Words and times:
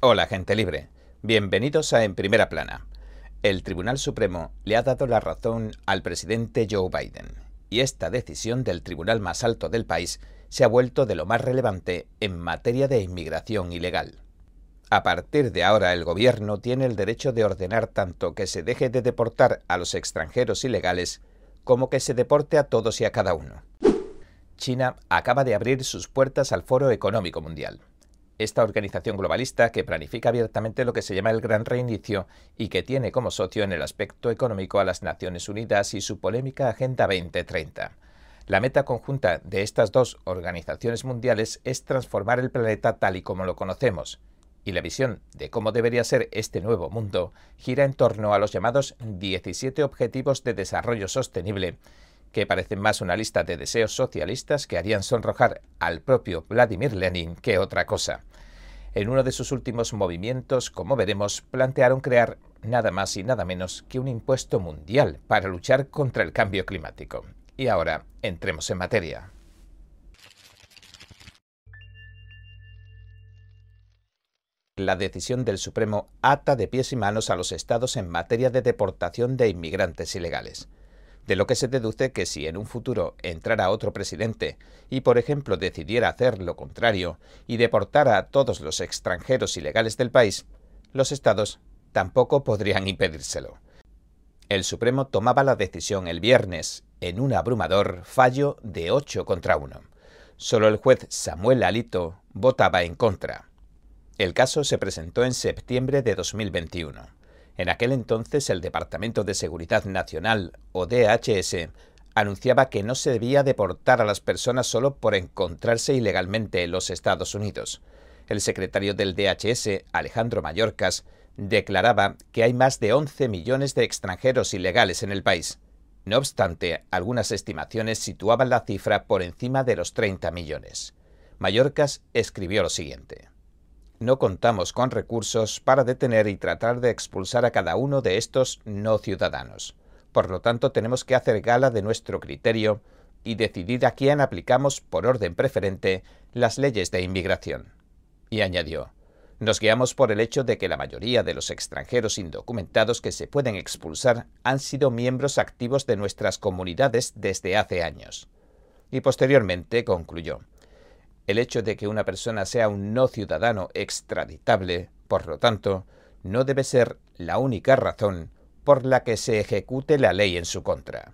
Hola 0.00 0.28
gente 0.28 0.54
libre, 0.54 0.90
bienvenidos 1.22 1.92
a 1.92 2.04
En 2.04 2.14
Primera 2.14 2.48
Plana. 2.48 2.86
El 3.42 3.64
Tribunal 3.64 3.98
Supremo 3.98 4.52
le 4.62 4.76
ha 4.76 4.82
dado 4.84 5.08
la 5.08 5.18
razón 5.18 5.72
al 5.86 6.02
presidente 6.02 6.68
Joe 6.70 6.88
Biden 6.88 7.26
y 7.68 7.80
esta 7.80 8.08
decisión 8.08 8.62
del 8.62 8.82
tribunal 8.82 9.18
más 9.18 9.42
alto 9.42 9.68
del 9.68 9.86
país 9.86 10.20
se 10.50 10.62
ha 10.62 10.68
vuelto 10.68 11.04
de 11.04 11.16
lo 11.16 11.26
más 11.26 11.40
relevante 11.40 12.06
en 12.20 12.38
materia 12.38 12.86
de 12.86 13.00
inmigración 13.00 13.72
ilegal. 13.72 14.20
A 14.88 15.02
partir 15.02 15.50
de 15.50 15.64
ahora 15.64 15.92
el 15.92 16.04
gobierno 16.04 16.58
tiene 16.58 16.86
el 16.86 16.94
derecho 16.94 17.32
de 17.32 17.44
ordenar 17.44 17.88
tanto 17.88 18.36
que 18.36 18.46
se 18.46 18.62
deje 18.62 18.90
de 18.90 19.02
deportar 19.02 19.62
a 19.66 19.78
los 19.78 19.96
extranjeros 19.96 20.62
ilegales 20.62 21.22
como 21.64 21.90
que 21.90 21.98
se 21.98 22.14
deporte 22.14 22.56
a 22.56 22.68
todos 22.68 23.00
y 23.00 23.04
a 23.04 23.10
cada 23.10 23.34
uno. 23.34 23.62
China 24.58 24.94
acaba 25.08 25.42
de 25.42 25.56
abrir 25.56 25.82
sus 25.82 26.06
puertas 26.06 26.52
al 26.52 26.62
Foro 26.62 26.92
Económico 26.92 27.40
Mundial 27.40 27.80
esta 28.38 28.62
organización 28.62 29.16
globalista 29.16 29.70
que 29.70 29.84
planifica 29.84 30.28
abiertamente 30.28 30.84
lo 30.84 30.92
que 30.92 31.02
se 31.02 31.14
llama 31.14 31.30
el 31.30 31.40
Gran 31.40 31.64
Reinicio 31.64 32.26
y 32.56 32.68
que 32.68 32.82
tiene 32.82 33.12
como 33.12 33.30
socio 33.30 33.64
en 33.64 33.72
el 33.72 33.82
aspecto 33.82 34.30
económico 34.30 34.78
a 34.78 34.84
las 34.84 35.02
Naciones 35.02 35.48
Unidas 35.48 35.94
y 35.94 36.00
su 36.00 36.20
polémica 36.20 36.68
Agenda 36.68 37.06
2030. 37.06 37.92
La 38.46 38.60
meta 38.60 38.84
conjunta 38.84 39.42
de 39.44 39.62
estas 39.62 39.92
dos 39.92 40.18
organizaciones 40.24 41.04
mundiales 41.04 41.60
es 41.64 41.84
transformar 41.84 42.38
el 42.38 42.50
planeta 42.50 42.96
tal 42.96 43.16
y 43.16 43.22
como 43.22 43.44
lo 43.44 43.56
conocemos, 43.56 44.20
y 44.64 44.72
la 44.72 44.80
visión 44.80 45.20
de 45.34 45.50
cómo 45.50 45.72
debería 45.72 46.04
ser 46.04 46.28
este 46.32 46.60
nuevo 46.60 46.90
mundo 46.90 47.32
gira 47.56 47.84
en 47.84 47.94
torno 47.94 48.34
a 48.34 48.38
los 48.38 48.52
llamados 48.52 48.96
17 49.00 49.82
Objetivos 49.82 50.44
de 50.44 50.54
Desarrollo 50.54 51.08
Sostenible, 51.08 51.76
que 52.32 52.46
parecen 52.46 52.80
más 52.80 53.00
una 53.00 53.16
lista 53.16 53.44
de 53.44 53.56
deseos 53.56 53.94
socialistas 53.94 54.66
que 54.66 54.78
harían 54.78 55.02
sonrojar 55.02 55.62
al 55.78 56.00
propio 56.00 56.44
Vladimir 56.48 56.94
Lenin 56.94 57.36
que 57.36 57.58
otra 57.58 57.86
cosa. 57.86 58.24
En 58.94 59.08
uno 59.08 59.22
de 59.22 59.32
sus 59.32 59.52
últimos 59.52 59.92
movimientos, 59.92 60.70
como 60.70 60.96
veremos, 60.96 61.42
plantearon 61.42 62.00
crear 62.00 62.38
nada 62.62 62.90
más 62.90 63.16
y 63.16 63.22
nada 63.22 63.44
menos 63.44 63.84
que 63.88 63.98
un 63.98 64.08
impuesto 64.08 64.60
mundial 64.60 65.20
para 65.26 65.48
luchar 65.48 65.88
contra 65.88 66.22
el 66.22 66.32
cambio 66.32 66.66
climático. 66.66 67.24
Y 67.56 67.68
ahora, 67.68 68.04
entremos 68.22 68.68
en 68.70 68.78
materia. 68.78 69.30
La 74.76 74.94
decisión 74.94 75.44
del 75.44 75.58
Supremo 75.58 76.08
ata 76.22 76.54
de 76.54 76.68
pies 76.68 76.92
y 76.92 76.96
manos 76.96 77.30
a 77.30 77.36
los 77.36 77.52
estados 77.52 77.96
en 77.96 78.08
materia 78.08 78.50
de 78.50 78.62
deportación 78.62 79.36
de 79.36 79.48
inmigrantes 79.48 80.14
ilegales 80.14 80.68
de 81.28 81.36
lo 81.36 81.46
que 81.46 81.56
se 81.56 81.68
deduce 81.68 82.10
que 82.10 82.24
si 82.24 82.46
en 82.46 82.56
un 82.56 82.64
futuro 82.64 83.14
entrara 83.22 83.68
otro 83.68 83.92
presidente 83.92 84.56
y, 84.88 85.02
por 85.02 85.18
ejemplo, 85.18 85.58
decidiera 85.58 86.08
hacer 86.08 86.40
lo 86.40 86.56
contrario 86.56 87.18
y 87.46 87.58
deportara 87.58 88.16
a 88.16 88.28
todos 88.28 88.60
los 88.60 88.80
extranjeros 88.80 89.58
ilegales 89.58 89.98
del 89.98 90.10
país, 90.10 90.46
los 90.94 91.12
estados 91.12 91.60
tampoco 91.92 92.44
podrían 92.44 92.88
impedírselo. 92.88 93.58
El 94.48 94.64
Supremo 94.64 95.06
tomaba 95.06 95.44
la 95.44 95.54
decisión 95.54 96.08
el 96.08 96.20
viernes 96.20 96.82
en 97.02 97.20
un 97.20 97.34
abrumador 97.34 98.04
fallo 98.04 98.56
de 98.62 98.90
8 98.90 99.26
contra 99.26 99.58
1. 99.58 99.82
Solo 100.38 100.66
el 100.66 100.78
juez 100.78 101.04
Samuel 101.10 101.62
Alito 101.62 102.22
votaba 102.32 102.84
en 102.84 102.94
contra. 102.94 103.50
El 104.16 104.32
caso 104.32 104.64
se 104.64 104.78
presentó 104.78 105.26
en 105.26 105.34
septiembre 105.34 106.00
de 106.00 106.14
2021. 106.14 107.17
En 107.58 107.68
aquel 107.68 107.90
entonces 107.90 108.50
el 108.50 108.60
Departamento 108.60 109.24
de 109.24 109.34
Seguridad 109.34 109.84
Nacional, 109.84 110.52
o 110.70 110.86
DHS, 110.86 111.68
anunciaba 112.14 112.70
que 112.70 112.84
no 112.84 112.94
se 112.94 113.10
debía 113.10 113.42
deportar 113.42 114.00
a 114.00 114.04
las 114.04 114.20
personas 114.20 114.68
solo 114.68 114.94
por 114.94 115.16
encontrarse 115.16 115.92
ilegalmente 115.92 116.62
en 116.62 116.70
los 116.70 116.88
Estados 116.88 117.34
Unidos. 117.34 117.82
El 118.28 118.40
secretario 118.40 118.94
del 118.94 119.16
DHS, 119.16 119.84
Alejandro 119.90 120.40
Mayorkas, 120.40 121.04
declaraba 121.36 122.14
que 122.30 122.44
hay 122.44 122.54
más 122.54 122.78
de 122.78 122.92
11 122.92 123.28
millones 123.28 123.74
de 123.74 123.82
extranjeros 123.82 124.54
ilegales 124.54 125.02
en 125.02 125.10
el 125.10 125.24
país. 125.24 125.58
No 126.04 126.18
obstante, 126.18 126.84
algunas 126.92 127.32
estimaciones 127.32 127.98
situaban 127.98 128.50
la 128.50 128.60
cifra 128.60 129.04
por 129.04 129.20
encima 129.20 129.64
de 129.64 129.74
los 129.74 129.94
30 129.94 130.30
millones. 130.30 130.94
Mayorkas 131.40 132.02
escribió 132.14 132.62
lo 132.62 132.70
siguiente 132.70 133.27
no 134.00 134.18
contamos 134.18 134.72
con 134.72 134.90
recursos 134.90 135.60
para 135.60 135.84
detener 135.84 136.28
y 136.28 136.36
tratar 136.36 136.80
de 136.80 136.90
expulsar 136.90 137.44
a 137.44 137.50
cada 137.50 137.76
uno 137.76 138.00
de 138.00 138.16
estos 138.16 138.60
no 138.64 138.98
ciudadanos. 138.98 139.74
Por 140.12 140.30
lo 140.30 140.40
tanto, 140.40 140.72
tenemos 140.72 141.04
que 141.04 141.14
hacer 141.14 141.40
gala 141.40 141.70
de 141.70 141.82
nuestro 141.82 142.20
criterio 142.20 142.80
y 143.24 143.34
decidir 143.34 143.84
a 143.86 143.92
quién 143.92 144.20
aplicamos 144.20 144.80
por 144.80 145.06
orden 145.06 145.34
preferente 145.34 146.02
las 146.32 146.58
leyes 146.58 146.90
de 146.90 147.02
inmigración. 147.02 147.72
Y 148.30 148.42
añadió, 148.42 148.90
nos 149.40 149.60
guiamos 149.60 149.94
por 149.94 150.10
el 150.10 150.20
hecho 150.20 150.44
de 150.44 150.58
que 150.58 150.68
la 150.68 150.76
mayoría 150.76 151.22
de 151.22 151.34
los 151.34 151.50
extranjeros 151.50 152.18
indocumentados 152.18 153.00
que 153.00 153.12
se 153.12 153.26
pueden 153.26 153.54
expulsar 153.54 154.26
han 154.42 154.58
sido 154.58 154.90
miembros 154.90 155.38
activos 155.38 155.86
de 155.86 155.96
nuestras 155.96 156.38
comunidades 156.38 157.12
desde 157.16 157.56
hace 157.56 157.82
años. 157.82 158.28
Y 158.90 159.00
posteriormente 159.00 159.84
concluyó, 159.84 160.40
el 161.28 161.38
hecho 161.38 161.62
de 161.62 161.76
que 161.76 161.86
una 161.86 162.04
persona 162.04 162.46
sea 162.46 162.70
un 162.70 162.94
no 162.94 163.06
ciudadano 163.06 163.68
extraditable, 163.74 164.88
por 165.08 165.26
lo 165.26 165.38
tanto, 165.38 165.86
no 166.22 166.44
debe 166.44 166.64
ser 166.64 166.96
la 167.16 167.36
única 167.36 167.76
razón 167.76 168.30
por 168.64 168.86
la 168.86 169.04
que 169.04 169.18
se 169.18 169.38
ejecute 169.38 169.98
la 169.98 170.14
ley 170.14 170.38
en 170.38 170.46
su 170.46 170.62
contra. 170.62 171.12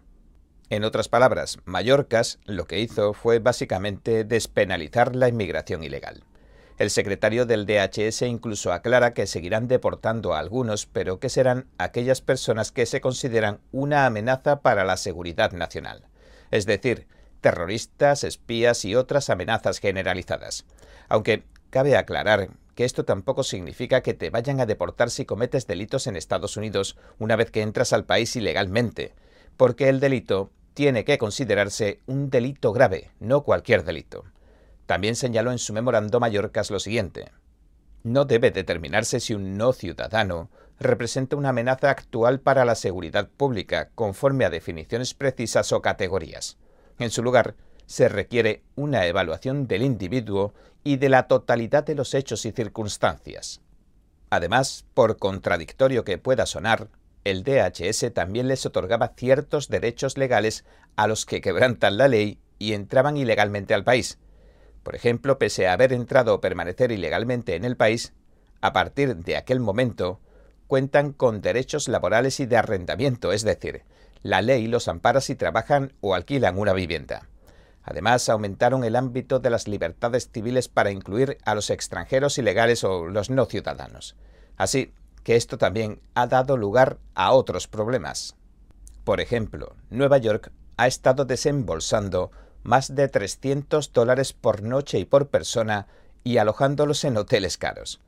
En 0.71 0.85
otras 0.85 1.09
palabras, 1.09 1.59
Mallorcas 1.65 2.39
lo 2.45 2.67
que 2.67 2.79
hizo 2.79 3.13
fue 3.13 3.41
básicamente 3.41 4.23
despenalizar 4.23 5.17
la 5.17 5.29
inmigración 5.29 5.83
ilegal. 5.83 6.23
El 6.79 6.91
secretario 6.91 7.45
del 7.45 7.67
DHS 7.67 8.23
incluso 8.23 8.73
aclara 8.73 9.15
que 9.15 9.27
seguirán 9.27 9.67
deportando 9.67 10.33
a 10.33 10.39
algunos, 10.39 10.87
pero 10.87 11.19
que 11.19 11.29
serán 11.29 11.67
aquellas 11.77 12.21
personas 12.21 12.71
que 12.71 12.87
se 12.87 13.01
consideran 13.01 13.59
una 13.73 14.07
amenaza 14.07 14.61
para 14.61 14.85
la 14.85 14.97
seguridad 14.97 15.51
nacional. 15.51 16.05
Es 16.53 16.67
decir, 16.67 17.09
terroristas, 17.45 18.25
espías 18.25 18.87
y 18.87 18.95
otras 18.95 19.29
amenazas 19.29 19.79
generalizadas. 19.79 20.65
Aunque 21.11 21.45
cabe 21.69 21.95
aclarar 21.95 22.49
que 22.75 22.87
esto 22.87 23.05
tampoco 23.05 23.43
significa 23.43 24.01
que 24.01 24.15
te 24.15 24.31
vayan 24.31 24.61
a 24.61 24.67
deportar 24.67 25.11
si 25.11 25.27
cometes 25.27 25.67
delitos 25.67 26.07
en 26.07 26.17
Estados 26.17 26.57
Unidos 26.57 26.97
una 27.19 27.37
vez 27.37 27.51
que 27.51 27.61
entras 27.61 27.93
al 27.93 28.07
país 28.07 28.35
ilegalmente, 28.35 29.13
porque 29.59 29.91
el 29.91 30.01
delito 30.01 30.53
tiene 30.73 31.05
que 31.05 31.19
considerarse 31.19 32.01
un 32.07 32.31
delito 32.31 32.73
grave, 32.73 33.11
no 33.21 33.43
cualquier 33.43 33.85
delito. 33.85 34.25
También 34.87 35.15
señaló 35.15 35.53
en 35.53 35.59
su 35.59 35.75
memorando 35.75 36.21
Mallorcas 36.21 36.71
lo 36.71 36.81
siguiente. 36.81 37.31
No 38.05 38.25
debe 38.25 38.53
determinarse 38.53 39.21
si 39.21 39.35
un 39.35 39.59
no 39.59 39.75
ciudadano 39.75 40.49
representa 40.81 41.37
una 41.37 41.51
amenaza 41.51 41.91
actual 41.91 42.41
para 42.41 42.65
la 42.65 42.75
seguridad 42.75 43.29
pública 43.29 43.91
conforme 43.95 44.47
a 44.47 44.51
definiciones 44.51 45.13
precisas 45.13 45.73
o 45.73 45.83
categorías. 45.83 46.57
En 46.99 47.11
su 47.11 47.23
lugar, 47.23 47.55
se 47.87 48.09
requiere 48.09 48.63
una 48.77 49.07
evaluación 49.07 49.67
del 49.67 49.83
individuo 49.83 50.55
y 50.85 50.97
de 50.97 51.09
la 51.09 51.27
totalidad 51.29 51.85
de 51.85 51.95
los 51.95 52.15
hechos 52.15 52.47
y 52.47 52.53
circunstancias. 52.53 53.61
Además, 54.31 54.87
por 54.95 55.19
contradictorio 55.19 56.05
que 56.05 56.19
pueda 56.19 56.47
sonar, 56.47 56.89
el 57.25 57.43
DHS 57.43 58.13
también 58.13 58.49
les 58.49 58.67
otorgaba 58.67 59.15
ciertos 59.17 59.69
derechos 59.69 60.19
legales 60.19 60.65
a 60.97 61.07
los 61.07 61.25
que 61.25 61.41
quebrantan 61.41 61.97
la 61.97 62.09
ley 62.09 62.39
y 62.59 62.75
entraban 62.75 63.17
ilegalmente 63.17 63.75
al 63.75 63.85
país. 63.85 64.19
Por 64.83 64.95
ejemplo, 64.95 65.39
pese 65.39 65.67
a 65.67 65.73
haber 65.73 65.93
entrado 65.93 66.35
o 66.35 66.41
permanecer 66.41 66.93
ilegalmente 66.93 67.55
en 67.55 67.65
el 67.65 67.77
país, 67.77 68.13
a 68.61 68.73
partir 68.73 69.17
de 69.17 69.37
aquel 69.37 69.61
momento, 69.61 70.21
cuentan 70.67 71.13
con 71.13 71.41
derechos 71.41 71.89
laborales 71.89 72.41
y 72.41 72.47
de 72.47 72.57
arrendamiento, 72.57 73.33
es 73.33 73.43
decir, 73.43 73.85
la 74.25 74.41
ley 74.43 74.67
los 74.67 74.89
ampara 74.89 75.21
si 75.21 75.37
trabajan 75.37 75.93
o 76.01 76.15
alquilan 76.15 76.59
una 76.59 76.73
vivienda. 76.73 77.29
Además, 77.83 78.31
aumentaron 78.31 78.83
el 78.83 78.97
ámbito 78.97 79.39
de 79.39 79.51
las 79.51 79.69
libertades 79.69 80.31
civiles 80.33 80.69
para 80.69 80.91
incluir 80.91 81.37
a 81.45 81.55
los 81.55 81.69
extranjeros 81.69 82.39
ilegales 82.39 82.83
o 82.85 83.07
los 83.07 83.29
no 83.29 83.45
ciudadanos. 83.45 84.17
Así 84.57 84.95
que 85.23 85.37
esto 85.37 85.59
también 85.59 86.01
ha 86.15 86.27
dado 86.27 86.57
lugar 86.57 86.97
a 87.15 87.33
otros 87.33 87.69
problemas. 87.69 88.35
Por 89.05 89.21
ejemplo, 89.21 89.77
Nueva 89.91 90.17
York 90.17 90.51
ha 90.79 90.87
estado 90.87 91.27
desembolsando 91.27 92.31
más 92.63 92.95
de 92.95 93.09
300 93.09 93.93
dólares 93.93 94.33
por 94.33 94.63
noche 94.63 94.99
y 94.99 95.05
por 95.05 95.29
persona 95.29 95.87
y 96.25 96.39
alojándolos 96.39 97.05
en 97.05 97.19
hoteles 97.19 97.59
caros. 97.59 98.01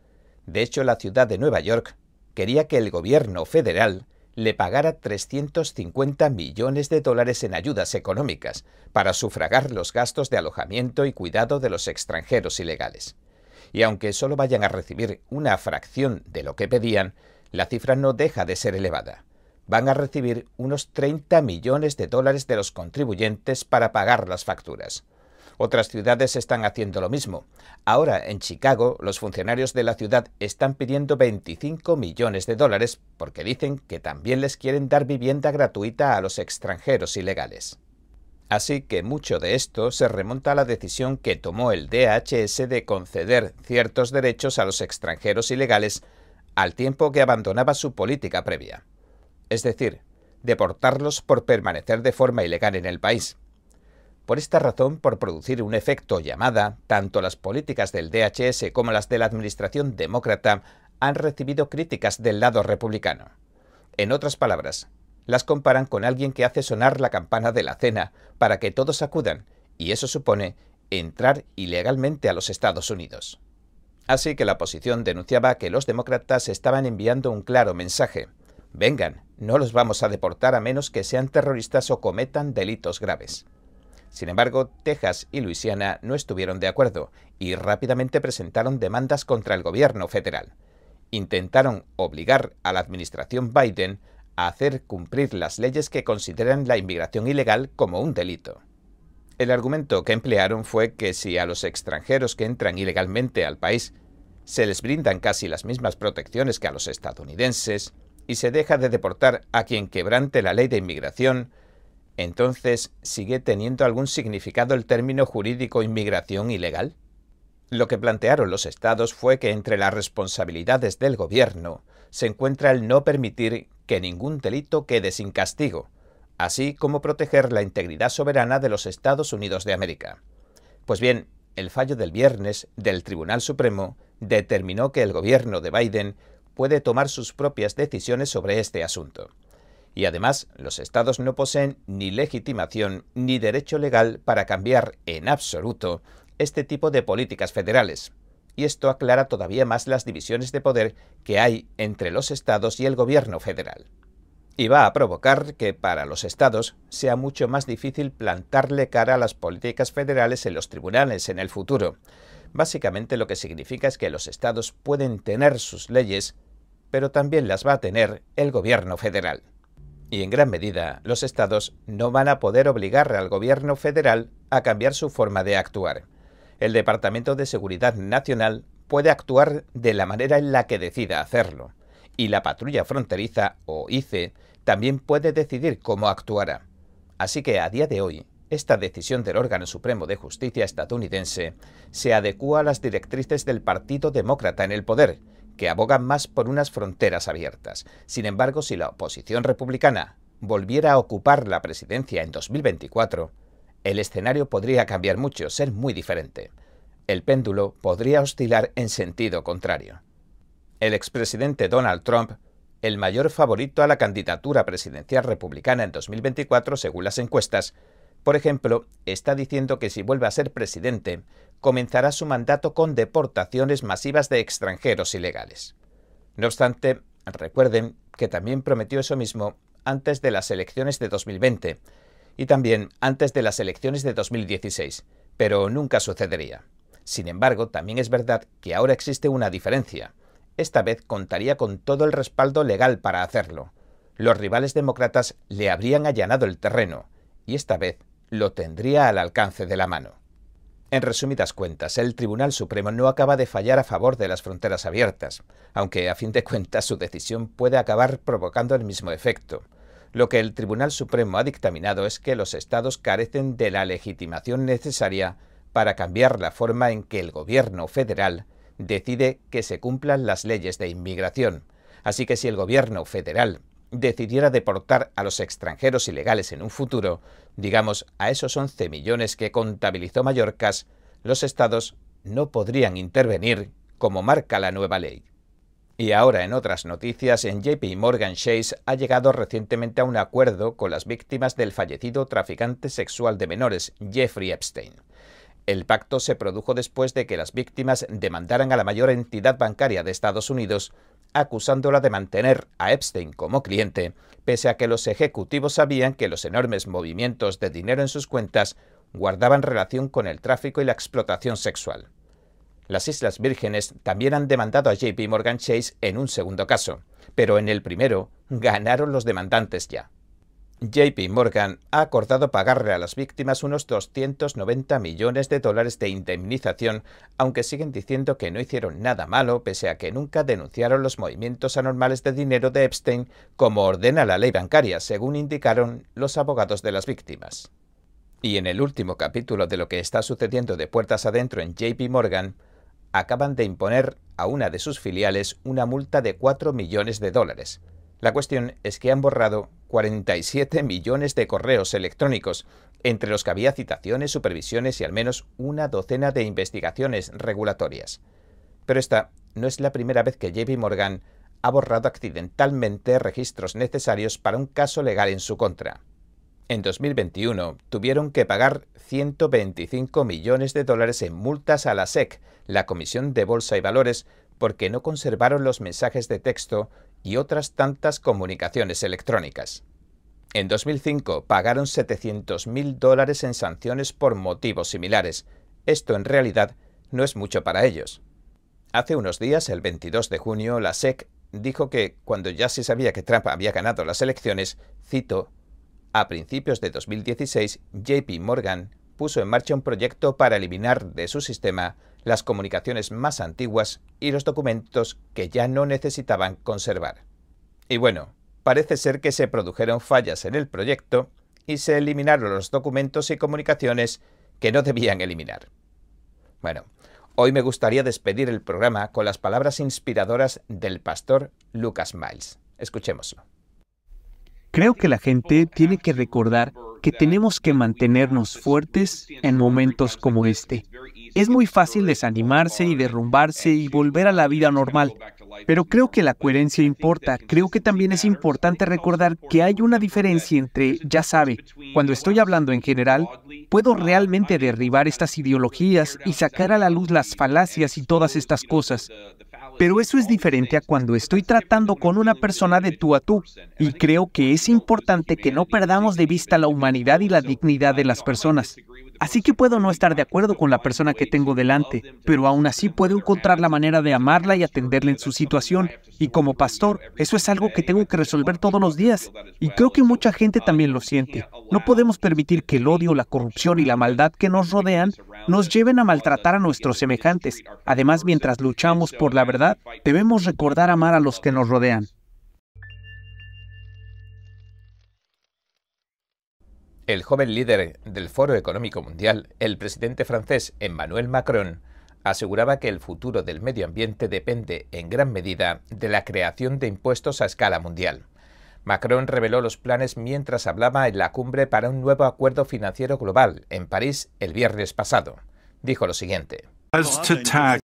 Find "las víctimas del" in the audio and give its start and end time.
290.91-291.72